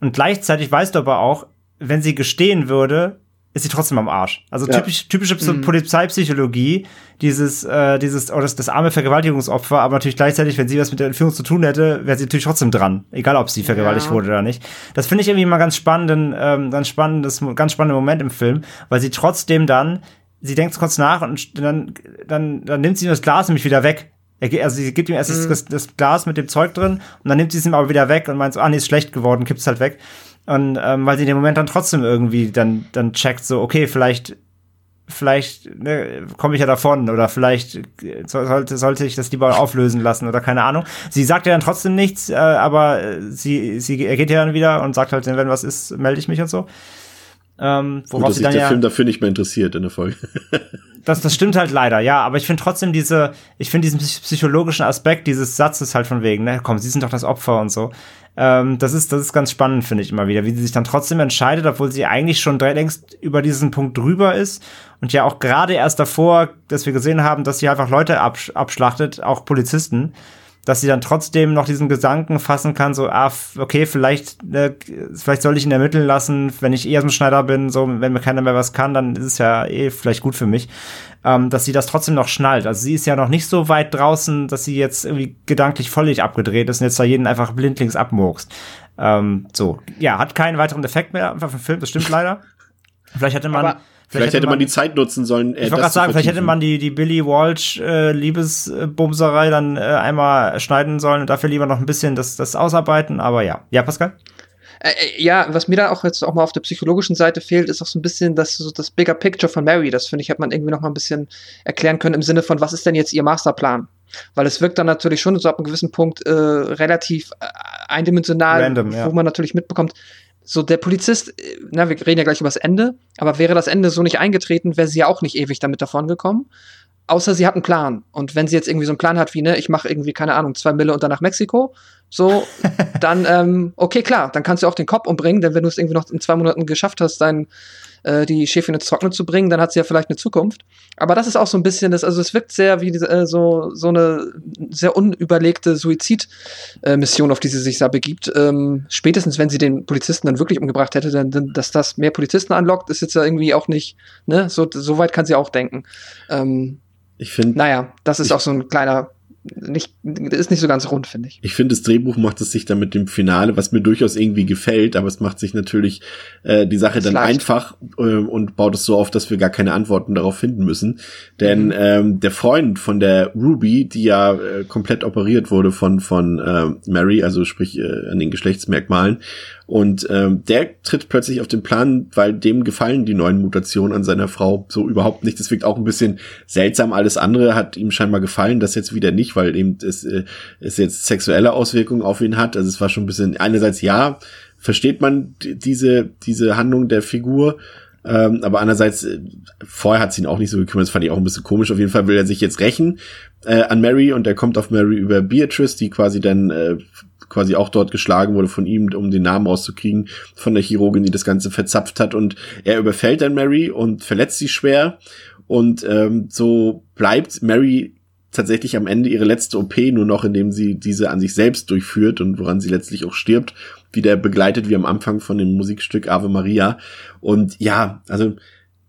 [0.00, 1.46] Und gleichzeitig weißt du aber auch,
[1.78, 3.20] wenn sie gestehen würde,
[3.54, 4.44] ist sie trotzdem am Arsch.
[4.50, 4.78] Also ja.
[4.78, 5.60] typisch, typische mhm.
[5.60, 6.86] Polizeipsychologie,
[7.20, 11.00] dieses, äh, dieses, oh, das, das arme Vergewaltigungsopfer, aber natürlich gleichzeitig, wenn sie was mit
[11.00, 14.12] der Entführung zu tun hätte, wäre sie natürlich trotzdem dran, egal ob sie vergewaltigt ja.
[14.12, 14.62] wurde oder nicht.
[14.94, 18.62] Das finde ich irgendwie mal ganz spannenden, ähm, ganz spannendes, ganz spannender Moment im Film,
[18.88, 20.00] weil sie trotzdem dann,
[20.40, 21.92] sie denkt kurz nach und dann,
[22.26, 24.12] dann, dann nimmt sie das Glas nämlich wieder weg.
[24.60, 25.48] Also sie gibt ihm erst mhm.
[25.48, 28.08] das, das, Glas mit dem Zeug drin und dann nimmt sie es ihm aber wieder
[28.08, 29.98] weg und meint so, ah nee, ist schlecht geworden, kippt's halt weg.
[30.46, 33.86] Und ähm, weil sie in dem Moment dann trotzdem irgendwie dann, dann checkt, so, okay,
[33.86, 34.36] vielleicht,
[35.08, 37.80] vielleicht ne, komme ich ja davon oder vielleicht
[38.26, 40.84] sollte, sollte ich das lieber auflösen lassen oder keine Ahnung.
[41.10, 44.82] Sie sagt ja dann trotzdem nichts, äh, aber sie, sie er geht ja dann wieder
[44.82, 46.66] und sagt halt, wenn was ist, melde ich mich und so.
[47.58, 50.16] Ähm, worauf Gut, dass sich der ja, Film dafür nicht mehr interessiert in der Folge.
[51.04, 52.20] das, das stimmt halt leider, ja.
[52.20, 56.44] Aber ich finde trotzdem diese, ich finde diesen psychologischen Aspekt dieses Satzes halt von wegen,
[56.44, 57.90] ne, komm, sie sind doch das Opfer und so.
[58.36, 60.84] Ähm, das ist, das ist ganz spannend, finde ich immer wieder, wie sie sich dann
[60.84, 64.64] trotzdem entscheidet, obwohl sie eigentlich schon längst über diesen Punkt drüber ist
[65.00, 68.50] und ja auch gerade erst davor, dass wir gesehen haben, dass sie einfach Leute absch
[68.54, 70.14] abschlachtet, auch Polizisten
[70.64, 74.72] dass sie dann trotzdem noch diesen Gedanken fassen kann, so, ah, okay, vielleicht, äh,
[75.14, 78.12] vielleicht soll ich ihn ermitteln lassen, wenn ich eh aus dem Schneider bin, so, wenn
[78.12, 80.68] mir keiner mehr was kann, dann ist es ja eh vielleicht gut für mich,
[81.24, 82.66] ähm, dass sie das trotzdem noch schnallt.
[82.66, 86.22] Also sie ist ja noch nicht so weit draußen, dass sie jetzt irgendwie gedanklich völlig
[86.22, 88.52] abgedreht ist und jetzt da jeden einfach blindlings abmurkst.
[88.98, 92.40] Ähm, so, ja, hat keinen weiteren Effekt mehr einfach für den Film, das stimmt leider.
[93.16, 93.66] Vielleicht hätte man.
[93.66, 93.80] Aber
[94.12, 95.54] Vielleicht, hätte man, man, die Zeit nutzen sollen.
[95.54, 99.78] Äh, ich wollte gerade sagen, vielleicht hätte man die, die Billy Walsh äh, Liebesbumserei dann
[99.78, 103.64] äh, einmal schneiden sollen und dafür lieber noch ein bisschen das, das ausarbeiten, aber ja.
[103.70, 104.12] Ja, Pascal?
[104.80, 107.68] Äh, äh, ja, was mir da auch jetzt auch mal auf der psychologischen Seite fehlt,
[107.68, 109.90] ist auch so ein bisschen das, so das Bigger Picture von Mary.
[109.90, 111.28] Das finde ich, hat man irgendwie noch mal ein bisschen
[111.64, 113.88] erklären können im Sinne von, was ist denn jetzt ihr Masterplan?
[114.34, 117.46] Weil es wirkt dann natürlich schon so ab einem gewissen Punkt äh, relativ äh,
[117.88, 119.06] eindimensional, Random, ja.
[119.06, 119.94] wo man natürlich mitbekommt,
[120.44, 123.66] so der Polizist, äh, na, wir reden ja gleich über das Ende, aber wäre das
[123.66, 126.50] Ende so nicht eingetreten, wäre sie ja auch nicht ewig damit davon gekommen.
[127.08, 128.04] Außer sie hat einen Plan.
[128.12, 130.34] Und wenn sie jetzt irgendwie so einen Plan hat wie, ne, ich mache irgendwie, keine
[130.34, 131.74] Ahnung, zwei Mille und dann nach Mexiko,
[132.08, 132.46] so,
[133.00, 135.78] dann, ähm, okay, klar, dann kannst du auch den Kopf umbringen, denn wenn du es
[135.78, 137.48] irgendwie noch in zwei Monaten geschafft hast, dein,
[138.02, 140.64] äh, die Chefin ins Trockene zu bringen, dann hat sie ja vielleicht eine Zukunft.
[140.96, 143.74] Aber das ist auch so ein bisschen das, also es wirkt sehr wie äh, so,
[143.74, 144.32] so eine
[144.70, 148.30] sehr unüberlegte Suizidmission, äh, auf die sie sich da begibt.
[148.34, 152.10] Ähm, spätestens, wenn sie den Polizisten dann wirklich umgebracht hätte, dann, dann, dass das mehr
[152.10, 153.96] Polizisten anlockt, ist jetzt ja irgendwie auch nicht,
[154.26, 155.84] ne, so, so weit kann sie auch denken.
[156.28, 156.78] Ähm,
[157.18, 157.56] ich finde.
[157.56, 159.10] Naja, das ist auch so ein kleiner
[159.44, 161.40] nicht, ist nicht so ganz rund, finde ich.
[161.42, 164.46] Ich finde, das Drehbuch macht es sich dann mit dem Finale, was mir durchaus irgendwie
[164.46, 166.00] gefällt, aber es macht sich natürlich
[166.44, 167.28] äh, die Sache dann leicht.
[167.28, 171.00] einfach äh, und baut es so auf, dass wir gar keine Antworten darauf finden müssen.
[171.40, 171.74] Denn Mhm.
[171.76, 176.90] ähm, der Freund von der Ruby, die ja äh, komplett operiert wurde von von äh,
[176.90, 179.18] Mary, also sprich äh, an den Geschlechtsmerkmalen,
[179.66, 184.04] und ähm, der tritt plötzlich auf den Plan, weil dem gefallen die neuen Mutationen an
[184.04, 185.38] seiner Frau so überhaupt nicht.
[185.38, 186.92] Das wirkt auch ein bisschen seltsam.
[186.92, 190.24] Alles andere hat ihm scheinbar gefallen, das jetzt wieder nicht, weil eben es, äh,
[190.60, 192.56] es jetzt sexuelle Auswirkungen auf ihn hat.
[192.56, 194.18] Also es war schon ein bisschen, einerseits ja,
[194.58, 197.58] versteht man diese, diese Handlung der Figur,
[198.04, 199.20] ähm, aber andererseits, äh,
[199.64, 201.70] vorher hat sie ihn auch nicht so gekümmert, das fand ich auch ein bisschen komisch.
[201.70, 202.98] Auf jeden Fall will er sich jetzt rächen
[203.44, 206.76] äh, an Mary und er kommt auf Mary über Beatrice, die quasi dann äh,
[207.28, 211.10] quasi auch dort geschlagen wurde von ihm, um den Namen rauszukriegen, von der Chirurgin, die
[211.10, 212.14] das Ganze verzapft hat.
[212.14, 214.98] Und er überfällt dann Mary und verletzt sie schwer.
[215.46, 217.94] Und ähm, so bleibt Mary
[218.32, 222.20] tatsächlich am Ende ihre letzte OP nur noch, indem sie diese an sich selbst durchführt
[222.20, 223.54] und woran sie letztlich auch stirbt,
[223.92, 226.78] wieder begleitet wie am Anfang von dem Musikstück Ave Maria.
[227.20, 228.34] Und ja, also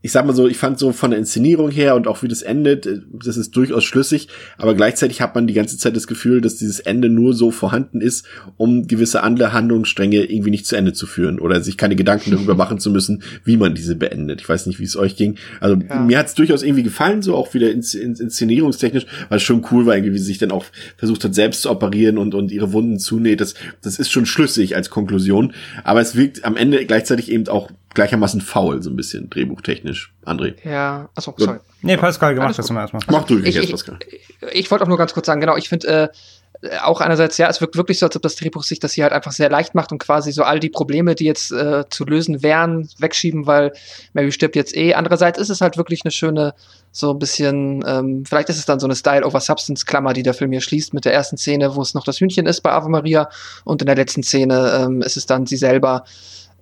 [0.03, 2.41] ich sag mal so, ich fand so von der Inszenierung her und auch wie das
[2.41, 4.27] endet, äh, das ist durchaus schlüssig,
[4.57, 8.01] aber gleichzeitig hat man die ganze Zeit das Gefühl, dass dieses Ende nur so vorhanden
[8.01, 8.25] ist,
[8.57, 12.53] um gewisse andere Handlungsstränge irgendwie nicht zu Ende zu führen oder sich keine Gedanken darüber
[12.63, 14.41] machen zu müssen, wie man diese beendet.
[14.41, 15.37] Ich weiß nicht, wie es euch ging.
[15.61, 16.01] Also Ja.
[16.01, 19.65] mir hat es durchaus irgendwie gefallen, so auch wieder ins, ins, inszenierungstechnisch, weil es schon
[19.71, 20.65] cool war, irgendwie, wie sie sich dann auch
[20.97, 23.39] versucht hat, selbst zu operieren und, und ihre Wunden zunäht.
[23.39, 25.53] Das, das ist schon schlüssig als Konklusion,
[25.85, 30.13] aber es wirkt am Ende gleichzeitig eben auch gleichermaßen faul, so ein bisschen drehbuchtechnisch.
[30.25, 30.55] André.
[30.63, 31.59] Ja, achso, sorry.
[31.81, 33.03] Nee, Pascal, gemacht das mal erstmal.
[33.09, 33.99] Mach du Ich, jetzt, ich, Pascal.
[34.51, 36.07] ich wollte auch nur ganz kurz sagen, genau, ich finde äh,
[36.81, 39.13] auch einerseits, ja, es wirkt wirklich so, als ob das Drehbuch sich das hier halt
[39.13, 42.41] einfach sehr leicht macht und quasi so all die Probleme, die jetzt äh, zu lösen
[42.41, 43.73] wären, wegschieben, weil
[44.13, 44.93] Mary stirbt jetzt eh.
[44.93, 46.53] Andererseits ist es halt wirklich eine schöne,
[46.91, 50.61] so ein bisschen, ähm, vielleicht ist es dann so eine Style-over-Substance-Klammer, die der Film hier
[50.61, 53.29] schließt mit der ersten Szene, wo es noch das Hühnchen ist bei Ave Maria
[53.65, 56.05] und in der letzten Szene ähm, ist es dann sie selber.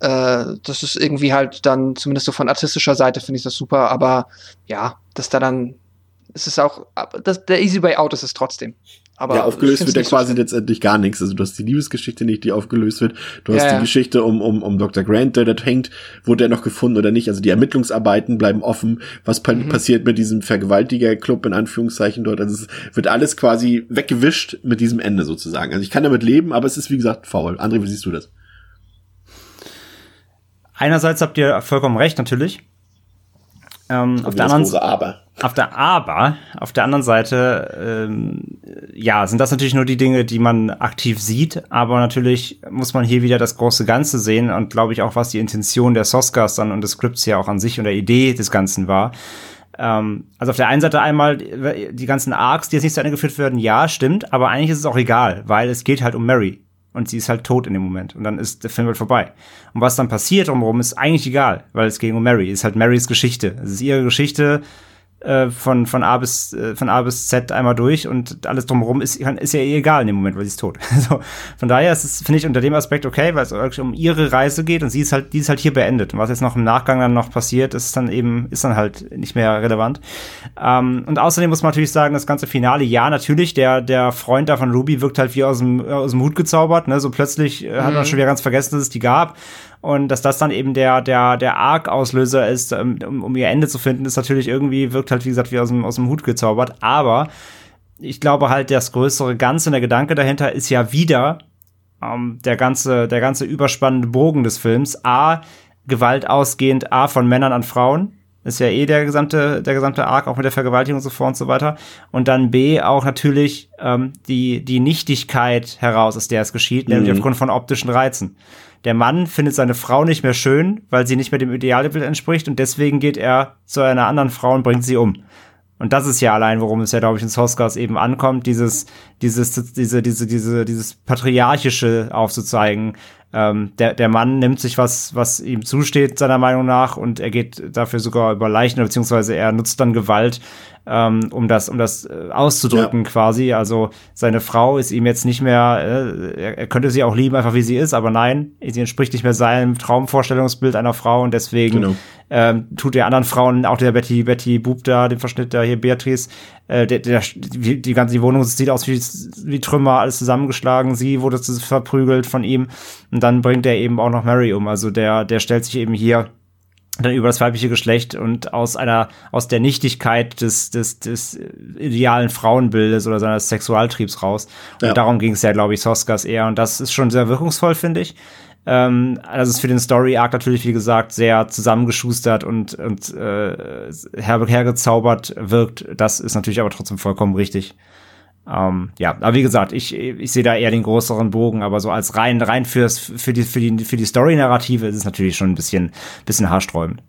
[0.01, 3.89] Äh, das ist irgendwie halt dann, zumindest so von artistischer Seite finde ich das super,
[3.91, 4.27] aber
[4.67, 5.75] ja, dass da dann,
[6.33, 6.87] es ist auch,
[7.23, 8.73] das, der Easy Way Out ist es trotzdem.
[9.17, 10.37] Aber ja, aufgelöst wird ja so quasi schlimm.
[10.37, 11.21] letztendlich gar nichts.
[11.21, 13.13] Also du hast die Liebesgeschichte nicht, die aufgelöst wird.
[13.43, 13.79] Du hast Ja, die ja.
[13.81, 15.03] Geschichte um, um, um Dr.
[15.03, 15.91] Grant, der dort hängt.
[16.23, 17.29] Wurde er noch gefunden oder nicht?
[17.29, 19.03] Also die Ermittlungsarbeiten bleiben offen.
[19.23, 19.69] Was pa Mhm.
[19.69, 22.41] passiert mit diesem Vergewaltiger-Club in Anführungszeichen dort?
[22.41, 25.71] Also es wird alles quasi weggewischt mit diesem Ende sozusagen.
[25.71, 27.59] Also ich kann damit leben, aber es ist wie gesagt faul.
[27.59, 28.31] André, wie siehst du das?
[30.81, 32.59] Einerseits habt ihr vollkommen recht, natürlich.
[33.87, 35.21] Ähm, auf, der anderen, Aber.
[35.43, 38.41] auf der aber, auf der anderen Seite, ähm,
[38.95, 43.03] ja, sind das natürlich nur die Dinge, die man aktiv sieht, aber natürlich muss man
[43.03, 46.55] hier wieder das große Ganze sehen und glaube ich auch, was die Intention der Soskas
[46.55, 49.11] dann und des Skripts ja auch an sich und der Idee des Ganzen war.
[49.77, 53.01] Ähm, also auf der einen Seite einmal die die ganzen Arcs, die jetzt nicht zu
[53.01, 56.15] Ende geführt werden, ja, stimmt, aber eigentlich ist es auch egal, weil es geht halt
[56.15, 56.63] um Mary.
[56.93, 58.15] Und sie ist halt tot in dem Moment.
[58.15, 59.31] Und dann ist der Film halt vorbei.
[59.73, 62.51] Und was dann passiert drumherum, ist eigentlich egal, weil es ging um Mary.
[62.51, 63.55] Es ist halt Marys Geschichte.
[63.63, 64.61] Es ist ihre Geschichte
[65.21, 69.01] äh, von, von, A bis, äh, von A bis Z einmal durch und alles drumherum
[69.01, 70.77] ist, ist ja eh egal in dem Moment, weil sie ist tot.
[70.99, 71.19] so,
[71.57, 74.31] von daher ist es, finde ich, unter dem Aspekt okay, weil es wirklich um ihre
[74.31, 76.13] Reise geht und sie ist halt, die ist halt hier beendet.
[76.13, 79.15] Und was jetzt noch im Nachgang dann noch passiert, ist dann eben, ist dann halt
[79.15, 80.01] nicht mehr relevant.
[80.59, 84.49] Ähm, und außerdem muss man natürlich sagen, das ganze Finale, ja, natürlich, der, der Freund
[84.49, 87.65] da von Ruby wirkt halt wie aus dem, aus dem Hut gezaubert, ne, so plötzlich
[87.65, 89.37] äh, hat man schon wieder ganz vergessen, dass es die gab.
[89.81, 93.67] Und dass das dann eben der, der, der Arc-Auslöser ist, ähm, um, um ihr Ende
[93.67, 96.23] zu finden, ist natürlich irgendwie, wirkt halt, wie gesagt, wie aus dem, aus dem Hut
[96.23, 96.75] gezaubert.
[96.81, 97.29] Aber
[97.99, 101.39] ich glaube halt, das größere Ganze und der Gedanke dahinter ist ja wieder
[102.01, 105.03] ähm, der ganze, der ganze überspannende Bogen des Films.
[105.03, 105.41] A,
[105.87, 108.13] Gewalt ausgehend, A, von Männern an Frauen.
[108.43, 111.29] Ist ja eh der gesamte, der gesamte Arc, auch mit der Vergewaltigung und so fort
[111.29, 111.75] und so weiter.
[112.11, 117.09] Und dann B, auch natürlich ähm, die, die Nichtigkeit heraus, aus der es geschieht, nämlich
[117.09, 117.17] Mhm.
[117.17, 118.35] aufgrund von optischen Reizen.
[118.83, 122.47] Der Mann findet seine Frau nicht mehr schön, weil sie nicht mehr dem Idealbild entspricht
[122.47, 125.23] und deswegen geht er zu einer anderen Frau und bringt sie um.
[125.81, 128.85] Und das ist ja allein, worum es ja, glaube ich, in Soskas eben ankommt, dieses,
[129.23, 132.93] dieses, diese, diese, diese, dieses Patriarchische aufzuzeigen.
[133.33, 137.31] Ähm, der, der Mann nimmt sich was, was ihm zusteht, seiner Meinung nach, und er
[137.31, 140.39] geht dafür sogar über Leichen, beziehungsweise er nutzt dann Gewalt,
[140.85, 143.53] ähm, um das, um das äh, auszudrücken quasi.
[143.53, 147.35] Also seine Frau ist ihm jetzt nicht mehr, äh, er, er könnte sie auch lieben,
[147.35, 151.33] einfach wie sie ist, aber nein, sie entspricht nicht mehr seinem Traumvorstellungsbild einer Frau und
[151.33, 151.95] deswegen Genau.
[152.29, 155.79] ähm, tut der anderen Frauen, auch der Betty, Betty Boop da, den Verschnitt da hier,
[155.79, 156.29] Beatrice,
[156.67, 158.99] äh, der, der, die, die ganze die Wohnung sieht aus wie,
[159.45, 162.67] wie Trümmer, alles zusammengeschlagen, sie wurde verprügelt von ihm
[163.11, 164.67] und dann bringt er eben auch noch Mary um.
[164.67, 166.29] Also der, der stellt sich eben hier
[166.99, 171.39] dann über das weibliche Geschlecht und aus einer, aus der Nichtigkeit des, des, des
[171.79, 174.47] idealen Frauenbildes oder seines Sexualtriebs raus.
[174.81, 174.93] Und Ja.
[174.93, 176.47] darum ging es ja, glaube ich, Soskas eher.
[176.47, 178.15] Und das ist schon sehr wirkungsvoll, finde ich.
[178.65, 184.45] Ähm, das ist für den Story-Arc natürlich, wie gesagt, sehr zusammengeschustert und, und äh, her,
[184.45, 185.87] hergezaubert wirkt.
[185.95, 187.75] Das ist natürlich aber trotzdem vollkommen richtig.
[188.51, 191.89] Ähm, ja, aber wie gesagt, ich, ich sehe da eher den größeren Bogen, aber so
[191.89, 195.51] als rein, rein fürs, für die, für die, für die Story-Narrative ist es natürlich schon
[195.51, 195.91] ein bisschen,
[196.25, 197.01] bisschen haarsträubend.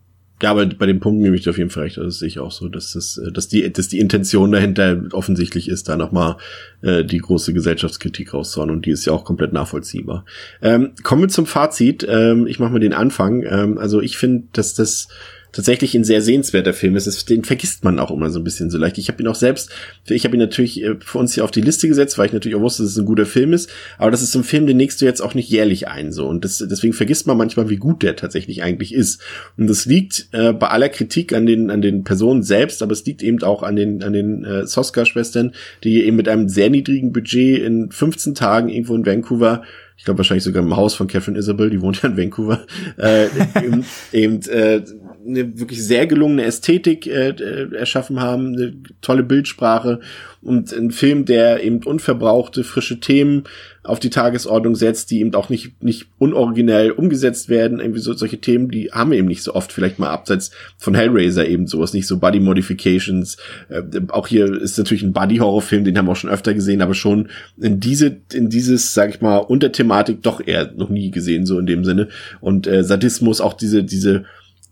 [0.42, 1.98] Ja, aber bei dem Punkt nehme ich dir auf jeden Fall recht.
[1.98, 5.00] Also das sehe ich auch so, dass das, äh, dass die, dass die Intention dahinter
[5.12, 6.36] offensichtlich ist, da nochmal
[6.82, 10.24] äh, die große Gesellschaftskritik rauszuhauen und die ist ja auch komplett nachvollziehbar.
[10.60, 12.04] Ähm, kommen wir zum Fazit.
[12.08, 13.44] Ähm, ich mache mal den Anfang.
[13.48, 15.08] Ähm, also ich finde, dass das
[15.52, 17.06] tatsächlich ein sehr sehenswerter Film ist.
[17.06, 18.98] Es- Den vergisst man auch immer so ein bisschen so leicht.
[18.98, 19.70] Ich habe ihn auch selbst,
[20.06, 22.56] ich habe ihn natürlich äh, für uns hier auf die Liste gesetzt, weil ich natürlich
[22.56, 23.70] auch wusste, dass es ein guter Film ist.
[23.98, 26.10] Aber das ist so ein Film, den legst du jetzt auch nicht jährlich ein.
[26.12, 29.20] so Und das, deswegen vergisst man manchmal, wie gut der tatsächlich eigentlich ist.
[29.56, 33.04] Und das liegt äh, bei aller Kritik an den, an den Personen selbst, aber es
[33.04, 35.52] liegt eben auch an den, an den äh, Soska-Schwestern,
[35.84, 39.62] die eben mit einem sehr niedrigen Budget in 15 Tagen irgendwo in Vancouver
[39.98, 42.66] ich glaube wahrscheinlich sogar im Haus von Catherine Isabel, die wohnt ja in Vancouver,
[42.98, 43.26] äh,
[43.62, 44.82] eben, eben äh,
[45.26, 50.00] eine wirklich sehr gelungene Ästhetik äh, äh, erschaffen haben, eine tolle Bildsprache
[50.42, 53.44] und ein Film, der eben unverbrauchte, frische Themen
[53.84, 57.80] auf die Tagesordnung setzt, die eben auch nicht, nicht unoriginell umgesetzt werden.
[57.80, 60.94] Irgendwie so solche Themen, die haben wir eben nicht so oft, vielleicht mal abseits von
[60.94, 63.36] Hellraiser eben sowas, nicht so Body Modifications.
[63.68, 66.94] Äh, auch hier ist natürlich ein Body-Horror-Film, den haben wir auch schon öfter gesehen, aber
[66.94, 67.28] schon
[67.60, 71.66] in diese, in dieses, sag ich mal, Unterthematik doch eher noch nie gesehen, so in
[71.66, 72.08] dem Sinne.
[72.40, 74.24] Und äh, Sadismus, auch diese, diese,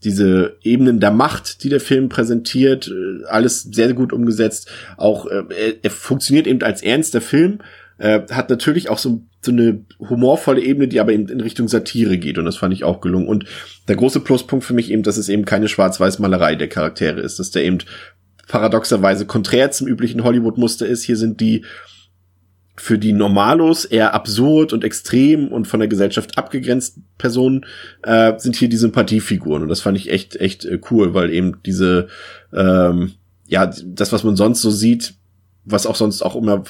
[0.04, 4.70] diese Ebenen der Macht, die der Film präsentiert, äh, alles sehr gut umgesetzt.
[4.96, 7.58] Auch äh, er, er funktioniert eben als ernster Film,
[7.98, 12.18] äh, hat natürlich auch so, so eine humorvolle Ebene, die aber in, in Richtung Satire
[12.18, 13.28] geht und das fand ich auch gelungen.
[13.28, 13.44] Und
[13.88, 17.50] der große Pluspunkt für mich eben, dass es eben keine Schwarz-Weiß-Malerei der Charaktere ist, dass
[17.50, 17.78] der eben
[18.48, 21.04] paradoxerweise konträr zum üblichen Hollywood-Muster ist.
[21.04, 21.64] Hier sind die
[22.80, 27.66] für die Normalos eher absurd und extrem und von der Gesellschaft abgegrenzt Personen
[28.02, 31.58] äh, sind hier die Sympathiefiguren und das fand ich echt echt äh, cool, weil eben
[31.66, 32.08] diese
[32.54, 33.12] ähm,
[33.46, 35.14] ja das was man sonst so sieht,
[35.64, 36.64] was auch sonst auch immer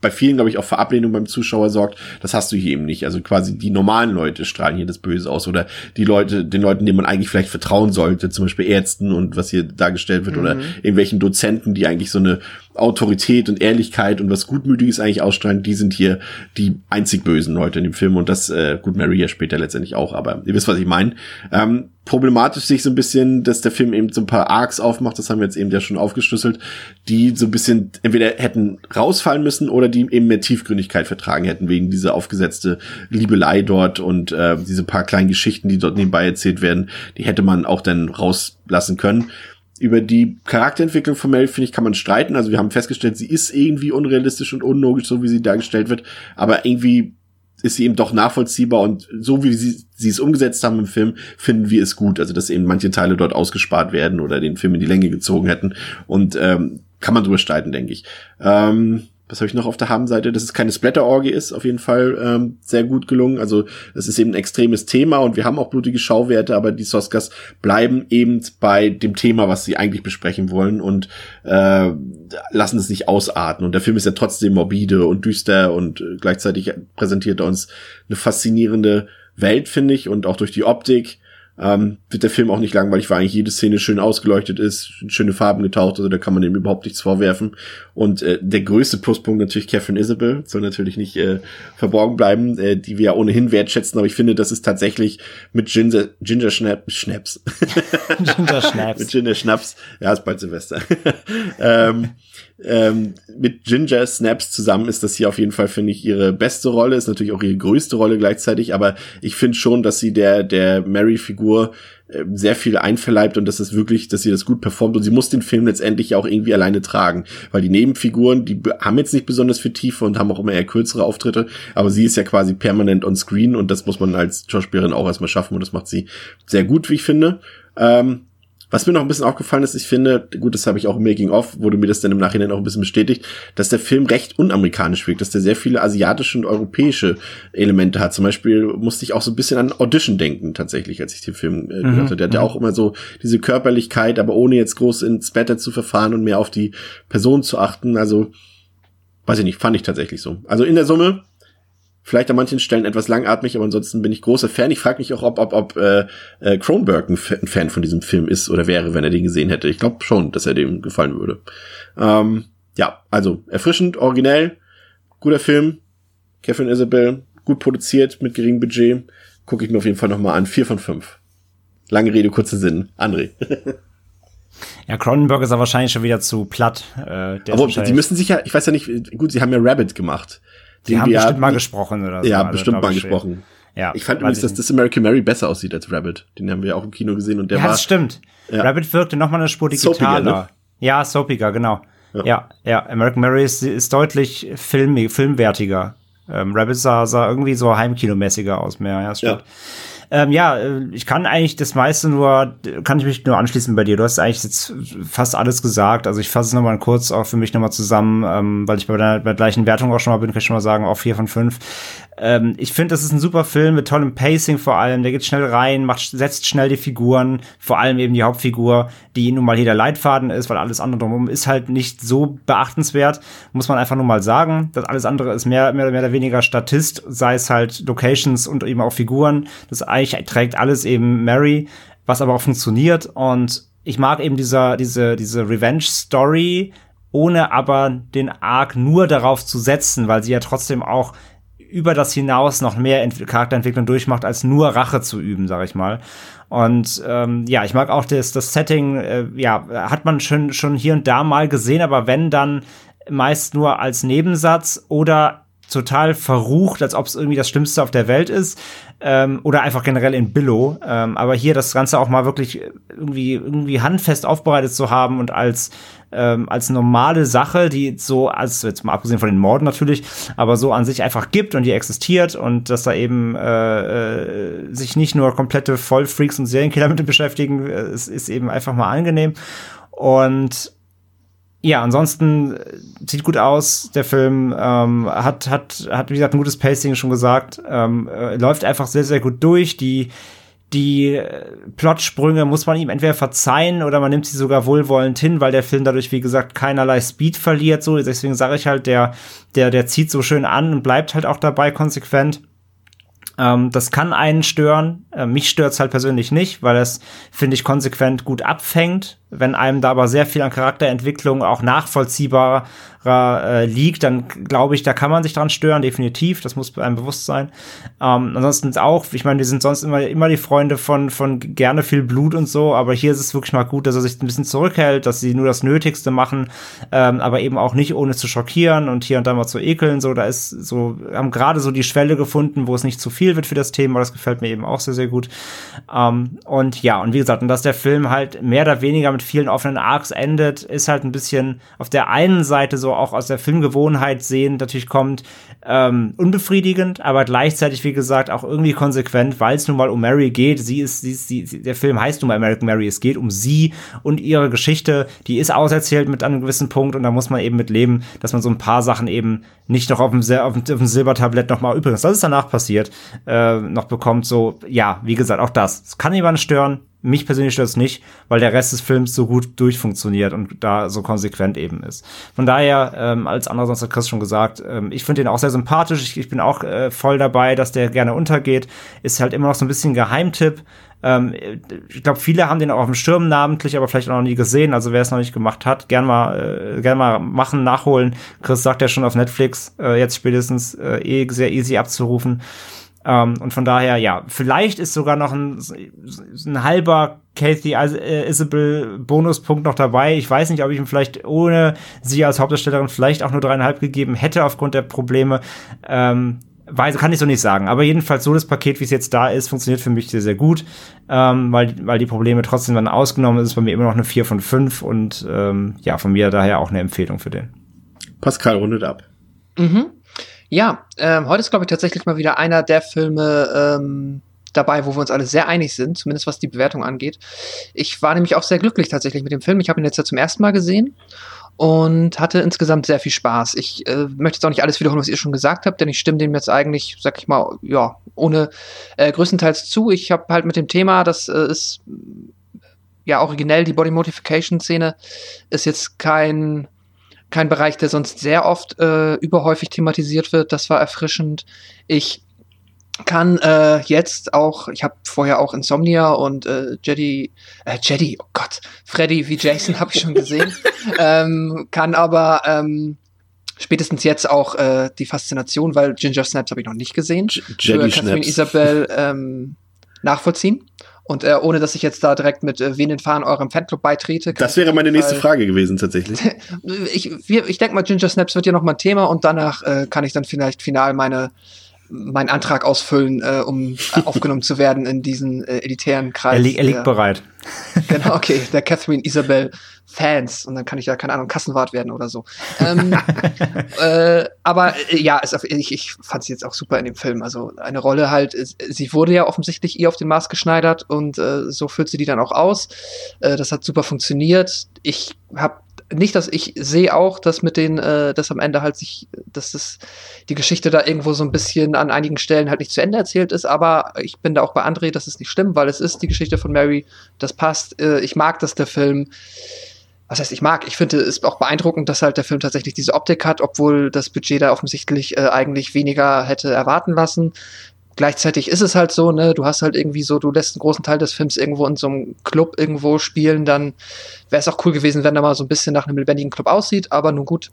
[0.00, 2.86] bei vielen, glaube ich, auch für Ablehnung beim Zuschauer sorgt, das hast du hier eben
[2.86, 3.04] nicht.
[3.04, 5.66] Also quasi die normalen Leute strahlen hier das Böse aus oder
[5.96, 9.50] die Leute, den Leuten, denen man eigentlich vielleicht vertrauen sollte, zum Beispiel Ärzten und was
[9.50, 12.40] hier dargestellt wird oder irgendwelchen Dozenten, die eigentlich so eine
[12.74, 16.20] Autorität und Ehrlichkeit und was Gutmütiges eigentlich ausstrahlen, die sind hier
[16.56, 19.96] die einzig bösen Leute in dem Film und das, äh, gut, Mary ja später letztendlich
[19.96, 21.14] auch, aber ihr wisst, was ich meine.
[21.50, 25.18] Ähm, problematisch sich so ein bisschen, dass der Film eben so ein paar Arcs aufmacht,
[25.18, 26.58] das haben wir jetzt eben ja schon aufgeschlüsselt,
[27.08, 31.68] die so ein bisschen entweder hätten rausfallen müssen oder die eben mehr Tiefgründigkeit vertragen hätten,
[31.68, 32.78] wegen dieser aufgesetzte
[33.10, 37.42] Liebelei dort und äh, diese paar kleinen Geschichten, die dort nebenbei erzählt werden, die hätte
[37.42, 39.30] man auch dann rauslassen können.
[39.80, 42.36] Über die Charakterentwicklung von Mary, finde ich, kann man streiten.
[42.36, 46.04] Also wir haben festgestellt, sie ist irgendwie unrealistisch und unlogisch, so wie sie dargestellt wird.
[46.36, 47.14] Aber irgendwie
[47.62, 51.14] ist sie eben doch nachvollziehbar und so wie sie, sie es umgesetzt haben im Film,
[51.36, 52.20] finden wir es gut.
[52.20, 55.48] Also dass eben manche Teile dort ausgespart werden oder den Film in die Länge gezogen
[55.48, 55.74] hätten.
[56.06, 58.04] Und ähm, kann man drüber streiten, denke ich.
[58.38, 60.32] Ähm, was habe ich noch auf der Habenseite?
[60.32, 63.38] Dass es keine Splatter-Orgie ist, auf jeden Fall ähm, sehr gut gelungen.
[63.38, 66.84] Also es ist eben ein extremes Thema und wir haben auch blutige Schauwerte, aber die
[66.84, 67.30] Soskas
[67.62, 71.08] bleiben eben bei dem Thema, was sie eigentlich besprechen wollen und
[71.44, 71.90] äh,
[72.50, 73.64] lassen es nicht ausarten.
[73.64, 77.68] Und der Film ist ja trotzdem morbide und düster und äh, gleichzeitig präsentiert er uns
[78.08, 81.19] eine faszinierende Welt, finde ich, und auch durch die Optik
[81.60, 85.34] ähm, wird der Film auch nicht langweilig, weil eigentlich jede Szene schön ausgeleuchtet ist, schöne
[85.34, 87.54] Farben getaucht, also da kann man dem überhaupt nichts vorwerfen.
[87.94, 91.40] Und äh, der größte Pluspunkt natürlich Catherine Isabel, soll natürlich nicht äh,
[91.76, 95.18] verborgen bleiben, äh, die wir ja ohnehin wertschätzen, aber ich finde, das ist tatsächlich
[95.52, 97.42] mit Ginger, Ginger Schnapp, Schnaps.
[98.18, 98.98] Ginger Schnaps.
[99.00, 100.80] mit Ginger Schnaps, ja, ist bald Silvester.
[101.60, 102.10] ähm,
[102.64, 106.68] ähm, mit Ginger Snaps zusammen ist das hier auf jeden Fall, finde ich, ihre beste
[106.68, 110.42] Rolle, ist natürlich auch ihre größte Rolle gleichzeitig, aber ich finde schon, dass sie der,
[110.42, 111.72] der Mary-Figur
[112.08, 115.10] äh, sehr viel einverleibt und dass es wirklich, dass sie das gut performt und sie
[115.10, 119.14] muss den Film letztendlich auch irgendwie alleine tragen, weil die Nebenfiguren, die be- haben jetzt
[119.14, 122.24] nicht besonders viel Tiefe und haben auch immer eher kürzere Auftritte, aber sie ist ja
[122.24, 125.72] quasi permanent on screen und das muss man als Schauspielerin auch erstmal schaffen und das
[125.72, 126.06] macht sie
[126.46, 127.40] sehr gut, wie ich finde.
[127.76, 128.22] Ähm,
[128.70, 131.02] was mir noch ein bisschen aufgefallen ist, ich finde, gut, das habe ich auch im
[131.02, 133.26] Making of, wurde mir das dann im Nachhinein auch ein bisschen bestätigt,
[133.56, 137.16] dass der Film recht unamerikanisch wirkt, dass der sehr viele asiatische und europäische
[137.52, 138.14] Elemente hat.
[138.14, 141.34] Zum Beispiel musste ich auch so ein bisschen an Audition denken, tatsächlich, als ich den
[141.34, 142.16] Film äh, gehört habe.
[142.16, 145.72] Der hat ja auch immer so diese Körperlichkeit, aber ohne jetzt groß ins Better zu
[145.72, 146.72] verfahren und mehr auf die
[147.08, 147.96] Person zu achten.
[147.96, 148.30] Also,
[149.26, 150.38] weiß ich nicht, fand ich tatsächlich so.
[150.46, 151.24] Also in der Summe
[152.02, 154.70] Vielleicht an manchen Stellen etwas langatmig, aber ansonsten bin ich großer Fan.
[154.70, 156.06] Ich frage mich auch, ob, ob, ob äh,
[156.40, 159.68] äh, Kronberg ein, Fan von diesem Film ist oder wäre, wenn er den gesehen hätte.
[159.68, 161.40] Ich glaube schon, dass er dem gefallen würde.
[161.98, 162.46] Ähm,
[162.76, 164.56] ja, also erfrischend, originell,
[165.20, 165.78] guter Film.
[166.42, 169.04] Catherine Isabel, gut produziert, mit geringem Budget.
[169.44, 170.46] Gucke ich mir auf jeden Fall nochmal an.
[170.46, 171.18] Vier von fünf.
[171.90, 172.88] Lange Rede, kurzer Sinn.
[172.96, 173.30] André.
[174.86, 176.84] Ja, Cronenberg ist ja wahrscheinlich schon wieder zu platt.
[176.96, 179.58] Äh, der Aber sie müssen sich ja, ich weiß ja nicht, gut, sie haben ja
[179.60, 180.40] Rabbit gemacht.
[180.86, 182.28] Die haben bestimmt mal gesprochen oder so.
[182.28, 183.42] Ja, also, bestimmt mal gesprochen.
[183.76, 186.26] Ja, ich fand übrigens, dass das American Mary besser aussieht als Rabbit.
[186.38, 187.70] Den haben wir ja auch im Kino gesehen und der ja, war.
[187.70, 188.20] das stimmt.
[188.50, 188.62] Ja.
[188.62, 190.24] Rabbit wirkte noch mal eine Spur digitaler.
[190.24, 190.48] Soapiger, ne?
[190.80, 191.80] Ja, soapiger, genau.
[192.12, 192.24] Ja.
[192.24, 192.48] Ja.
[192.64, 195.94] ja, American Mary ist, ist deutlich film, filmwertiger.
[196.28, 199.00] Ähm, Rabbit sah, sah irgendwie so heimkinomäßiger aus mehr.
[199.00, 199.40] Ja, das stimmt.
[199.40, 199.46] Ja.
[200.12, 203.84] Ähm, ja, äh, ich kann eigentlich das meiste nur, kann ich mich nur anschließen bei
[203.84, 203.96] dir.
[203.96, 204.74] Du hast eigentlich jetzt
[205.08, 206.06] fast alles gesagt.
[206.06, 208.96] Also ich fasse es nochmal kurz auch für mich nochmal zusammen, ähm, weil ich bei
[208.96, 210.98] der, bei der gleichen Wertung auch schon mal bin, kann ich schon mal sagen, auch
[210.98, 211.58] vier von fünf.
[212.20, 215.02] Ähm, ich finde, das ist ein super Film mit tollem Pacing vor allem.
[215.02, 219.32] Der geht schnell rein, macht, setzt schnell die Figuren, vor allem eben die Hauptfigur, die
[219.32, 223.20] nun mal hier der Leitfaden ist, weil alles andere drumherum ist halt nicht so beachtenswert,
[223.52, 224.68] muss man einfach nur mal sagen.
[224.74, 228.64] Das alles andere ist mehr, mehr, mehr oder weniger Statist, sei es halt Locations und
[228.64, 229.48] eben auch Figuren.
[229.70, 231.68] Das eigentlich trägt alles eben Mary,
[232.04, 233.06] was aber auch funktioniert.
[233.06, 236.74] Und ich mag eben dieser, diese, diese Revenge-Story,
[237.12, 241.12] ohne aber den Arc nur darauf zu setzen, weil sie ja trotzdem auch
[241.70, 245.74] über das hinaus noch mehr Ent Charakterentwicklung durchmacht, als nur Rache zu üben, sag ich
[245.74, 246.00] mal.
[246.48, 250.74] Und ähm, ja, ich mag auch das, das Setting, äh, ja, hat man schon, schon
[250.74, 252.62] hier und da mal gesehen, aber wenn dann
[253.08, 258.08] meist nur als Nebensatz oder total verrucht, als ob es irgendwie das Schlimmste auf der
[258.08, 258.60] Welt ist
[259.00, 260.78] ähm, oder einfach generell in Billow.
[260.84, 265.30] Ähm, aber hier das Ganze auch mal wirklich irgendwie irgendwie handfest aufbereitet zu haben und
[265.30, 265.70] als
[266.12, 270.02] ähm, als normale Sache, die so als jetzt mal abgesehen von den Morden natürlich,
[270.36, 274.74] aber so an sich einfach gibt und die existiert und dass da eben äh, äh,
[274.74, 278.90] sich nicht nur komplette Vollfreaks und Serienkiller mit beschäftigen, äh, es ist eben einfach mal
[278.90, 279.34] angenehm
[279.90, 280.72] und
[281.62, 282.76] ja, ansonsten äh,
[283.06, 283.90] sieht gut aus.
[283.94, 287.60] Der Film ähm, hat, hat, hat, wie gesagt, ein gutes Pacing schon gesagt.
[287.68, 289.76] Ähm, äh, läuft einfach sehr, sehr gut durch.
[289.76, 290.08] Die,
[290.72, 295.40] die äh, Plotsprünge muss man ihm entweder verzeihen oder man nimmt sie sogar wohlwollend hin,
[295.40, 297.82] weil der Film dadurch, wie gesagt, keinerlei Speed verliert.
[297.82, 299.14] So, deswegen sage ich halt, der,
[299.54, 302.42] der, der zieht so schön an und bleibt halt auch dabei konsequent.
[303.38, 305.06] Ähm, das kann einen stören.
[305.12, 307.00] Äh, mich stört's halt persönlich nicht, weil es,
[307.32, 309.19] finde ich, konsequent gut abfängt.
[309.30, 312.64] Wenn einem da aber sehr viel an Charakterentwicklung auch nachvollziehbarer
[313.06, 316.40] äh, liegt, dann glaube ich, da kann man sich dran stören, definitiv.
[316.40, 317.50] Das muss einem bewusst sein.
[318.00, 321.82] Ähm, ansonsten auch, ich meine, wir sind sonst immer, immer die Freunde von, von gerne
[321.82, 324.26] viel Blut und so, aber hier ist es wirklich mal gut, dass er sich ein
[324.26, 326.50] bisschen zurückhält, dass sie nur das Nötigste machen,
[326.92, 330.00] ähm, aber eben auch nicht ohne zu schockieren und hier und da mal zu ekeln.
[330.00, 333.36] So, da ist so, haben gerade so die Schwelle gefunden, wo es nicht zu viel
[333.36, 334.00] wird für das Thema.
[334.00, 335.28] Das gefällt mir eben auch sehr, sehr gut.
[335.94, 339.19] Ähm, und ja, und wie gesagt, und dass der Film halt mehr oder weniger mit
[339.22, 343.26] vielen offenen Arcs endet, ist halt ein bisschen auf der einen Seite so auch aus
[343.26, 345.22] der Filmgewohnheit sehen, natürlich kommt,
[345.64, 350.30] ähm, unbefriedigend, aber gleichzeitig, wie gesagt, auch irgendwie konsequent, weil es nun mal um Mary
[350.30, 350.58] geht.
[350.58, 352.86] Sie ist, sie ist, sie, der Film heißt nun mal American Mary.
[352.86, 355.06] Es geht um sie und ihre Geschichte.
[355.26, 358.32] Die ist auserzählt mit einem gewissen Punkt und da muss man eben mit leben, dass
[358.32, 361.50] man so ein paar Sachen eben nicht noch auf dem, auf dem, auf dem Silbertablett
[361.50, 362.90] noch mal übrigens, das ist danach passiert,
[363.26, 364.24] äh, noch bekommt.
[364.24, 365.82] So, ja, wie gesagt, auch das.
[365.82, 366.80] Es kann jemanden stören.
[367.02, 370.90] Mich persönlich stört es nicht, weil der Rest des Films so gut durchfunktioniert und da
[370.90, 372.06] so konsequent eben ist.
[372.34, 375.38] Von daher, ähm, als anderer sonst hat Chris schon gesagt, ähm, ich finde den auch
[375.38, 376.02] sehr sympathisch.
[376.02, 378.68] Ich, ich bin auch äh, voll dabei, dass der gerne untergeht.
[379.02, 380.62] Ist halt immer noch so ein bisschen Geheimtipp.
[381.02, 381.34] Ähm,
[381.88, 384.34] ich glaube, viele haben den auch auf dem Schirm namentlich, aber vielleicht auch noch nie
[384.34, 384.74] gesehen.
[384.74, 388.16] Also wer es noch nicht gemacht hat, gern mal, äh, gern mal machen, nachholen.
[388.42, 392.42] Chris sagt ja schon auf Netflix, äh, jetzt spätestens äh, eh sehr easy abzurufen.
[393.04, 395.58] Ähm, und von daher, ja, vielleicht ist sogar noch ein,
[396.46, 400.16] ein halber Kathy äh, Isabel Bonuspunkt noch dabei.
[400.16, 403.80] Ich weiß nicht, ob ich ihm vielleicht ohne sie als Hauptdarstellerin vielleicht auch nur dreieinhalb
[403.80, 405.40] gegeben hätte aufgrund der Probleme.
[405.88, 407.68] Ähm, weiß, kann ich so nicht sagen.
[407.68, 410.34] Aber jedenfalls so das Paket, wie es jetzt da ist, funktioniert für mich sehr, sehr
[410.34, 410.64] gut,
[411.08, 413.48] ähm, weil, weil die Probleme trotzdem dann ausgenommen ist.
[413.48, 416.58] Es bei mir immer noch eine 4 von 5 und ähm, ja, von mir daher
[416.58, 417.54] auch eine Empfehlung für den.
[418.20, 419.02] Pascal rundet ab.
[419.58, 419.86] Mhm.
[420.50, 424.20] Ja, ähm, heute ist, glaube ich, tatsächlich mal wieder einer der Filme ähm,
[424.52, 427.20] dabei, wo wir uns alle sehr einig sind, zumindest was die Bewertung angeht.
[427.72, 429.60] Ich war nämlich auch sehr glücklich tatsächlich mit dem Film.
[429.60, 430.96] Ich habe ihn jetzt ja zum ersten Mal gesehen
[431.56, 433.54] und hatte insgesamt sehr viel Spaß.
[433.54, 436.00] Ich äh, möchte jetzt auch nicht alles wiederholen, was ihr schon gesagt habt, denn ich
[436.00, 438.50] stimme dem jetzt eigentlich, sag ich mal, ja, ohne
[438.96, 439.90] äh, größtenteils zu.
[439.90, 441.80] Ich habe halt mit dem Thema, das äh, ist
[443.04, 444.96] ja originell, die Body Modification Szene
[445.48, 446.66] ist jetzt kein
[447.30, 450.52] kein Bereich, der sonst sehr oft äh, überhäufig thematisiert wird.
[450.52, 451.46] Das war erfrischend.
[451.86, 452.22] Ich
[453.06, 457.32] kann äh, jetzt auch, ich habe vorher auch Insomnia und äh, Jedi,
[457.64, 460.54] äh, Jedi, oh Gott, Freddy wie Jason habe ich schon gesehen,
[460.98, 462.98] ähm, kann aber ähm,
[463.58, 467.42] spätestens jetzt auch äh, die Faszination, weil Ginger Snaps habe ich noch nicht gesehen, J-
[467.44, 468.28] für Jedi Catherine Snaps.
[468.28, 469.56] Isabel ähm,
[470.02, 470.66] nachvollziehen.
[471.10, 474.32] Und äh, ohne dass ich jetzt da direkt mit äh, wen Fahren eurem Fanclub beitrete.
[474.32, 476.20] Das wäre meine nächste Fall- Frage gewesen, tatsächlich.
[476.94, 479.88] ich, ich denke mal, Ginger Snaps wird ja noch mal ein Thema und danach äh,
[479.90, 481.32] kann ich dann vielleicht final meine
[481.90, 486.34] meinen Antrag ausfüllen, äh, um äh, aufgenommen zu werden in diesen äh, elitären Kreis.
[486.34, 487.22] Er, li er liegt der- bereit.
[487.88, 489.50] Genau, okay, der Catherine Isabel
[489.86, 492.24] Fans und dann kann ich ja keine Ahnung Kassenwart werden oder so.
[492.60, 492.96] Ähm,
[493.80, 497.22] äh, aber äh, ja, es, ich, ich fand sie jetzt auch super in dem Film.
[497.22, 501.18] Also eine Rolle halt, äh, sie wurde ja offensichtlich ihr auf den Maß geschneidert und
[501.18, 502.68] äh, so führt sie die dann auch aus.
[503.18, 504.68] Äh, das hat super funktioniert.
[504.82, 505.56] Ich habe
[505.92, 509.52] nicht, dass ich sehe auch, dass mit den, äh, dass am Ende halt sich, dass
[509.52, 509.78] das
[510.28, 513.32] die Geschichte da irgendwo so ein bisschen an einigen Stellen halt nicht zu Ende erzählt
[513.32, 515.98] ist, aber ich bin da auch bei André, das ist nicht schlimm, weil es ist
[516.02, 516.86] die Geschichte von Mary,
[517.18, 517.80] das passt.
[517.80, 519.10] Äh, ich mag, dass der Film,
[520.08, 522.94] was heißt ich mag, ich finde es auch beeindruckend, dass halt der Film tatsächlich diese
[522.94, 527.32] Optik hat, obwohl das Budget da offensichtlich äh, eigentlich weniger hätte erwarten lassen.
[528.00, 530.82] Gleichzeitig ist es halt so, ne, du hast halt irgendwie so, du lässt einen großen
[530.82, 533.74] Teil des Films irgendwo in so einem Club irgendwo spielen, dann
[534.30, 536.46] wäre es auch cool gewesen, wenn er mal so ein bisschen nach einem lebendigen Club
[536.46, 537.50] aussieht, aber nun gut,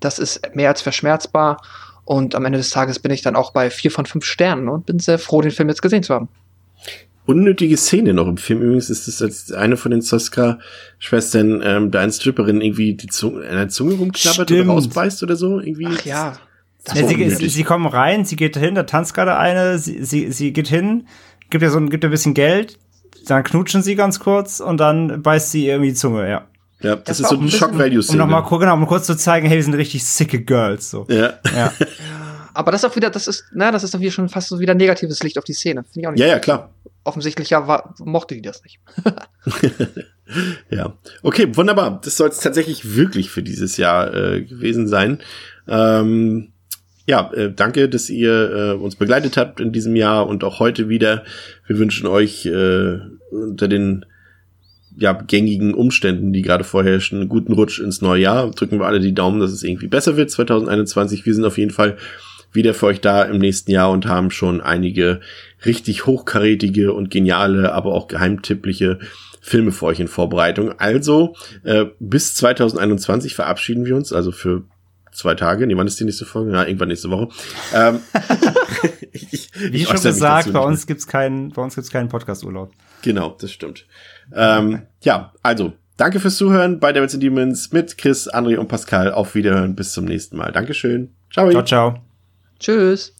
[0.00, 1.62] das ist mehr als verschmerzbar
[2.04, 4.84] und am Ende des Tages bin ich dann auch bei vier von fünf Sternen und
[4.84, 6.28] bin sehr froh, den Film jetzt gesehen zu haben.
[7.24, 8.62] Unnötige Szene noch im Film.
[8.62, 13.48] Übrigens ist es als eine von den Soska-Schwestern, ähm, da eine Stripperin irgendwie die Zunge,
[13.48, 14.60] an der Zunge rumknabbert Stimmt.
[14.62, 15.60] oder rausbeißt oder so.
[15.60, 15.86] Irgendwie.
[15.86, 16.36] Ach ja,
[16.92, 20.30] Ja, sie, sie, sie kommen rein, sie geht hin, da tanzt gerade eine, sie, sie,
[20.32, 21.06] sie geht hin,
[21.50, 22.78] gibt ihr so ein, gibt ihr ein bisschen Geld,
[23.26, 26.46] dann knutschen sie ganz kurz und dann beißt sie irgendwie die Zunge, ja.
[26.80, 28.18] Ja, das, Das ist so ein bisschen- Um Shock-Value-Szene.
[28.18, 31.06] nochmal genau, um kurz zu zeigen, hey, wir sind richtig sicke Girls, so.
[31.08, 31.32] ja.
[31.56, 31.72] Ja.
[32.54, 34.60] aber das ist auch wieder, das ist, na, das ist doch wieder schon fast so
[34.60, 35.84] wieder negatives Licht auf die Szene.
[35.84, 36.20] Finde ich auch nicht.
[36.20, 36.70] ja, ja, klar.
[37.04, 38.80] Offensichtlich ja war, mochte die das nicht.
[40.70, 40.94] Ja.
[41.22, 42.00] Okay, wunderbar.
[42.02, 45.18] Das soll es tatsächlich wirklich für dieses Jahr äh, gewesen sein.
[45.68, 46.52] Ähm,
[47.06, 50.88] ja, äh, danke, dass ihr äh, uns begleitet habt in diesem Jahr und auch heute
[50.88, 51.24] wieder.
[51.66, 52.98] Wir wünschen euch äh,
[53.30, 54.06] unter den
[54.96, 58.50] ja, gängigen Umständen, die gerade vorherrschen, einen guten Rutsch ins neue Jahr.
[58.50, 61.26] Drücken wir alle die Daumen, dass es irgendwie besser wird 2021.
[61.26, 61.96] Wir sind auf jeden Fall
[62.52, 65.20] wieder für euch da im nächsten Jahr und haben schon einige
[65.66, 69.00] richtig hochkarätige und geniale, aber auch geheimtippliche
[69.40, 70.72] Filme für euch in Vorbereitung.
[70.78, 74.62] Also äh, bis 2021 verabschieden wir uns, also für
[75.14, 75.66] zwei Tage.
[75.66, 76.52] Nee, wann ist die nächste Folge?
[76.52, 77.28] Ja, irgendwann nächste Woche.
[77.74, 78.00] Ähm,
[79.12, 82.72] ich, Wie ich schon gesagt, bei uns gibt's keinen, bei uns gibt's keinen Podcast-Urlaub.
[83.02, 83.86] Genau, das stimmt.
[84.32, 89.12] Ähm, ja, also, danke fürs Zuhören bei Devils and Demons mit Chris, André und Pascal.
[89.12, 89.74] Auf Wiederhören.
[89.74, 90.52] Bis zum nächsten Mal.
[90.52, 91.14] Dankeschön.
[91.30, 91.50] Ciao.
[91.50, 91.98] Ciao, ciao.
[92.58, 93.14] Tschüss.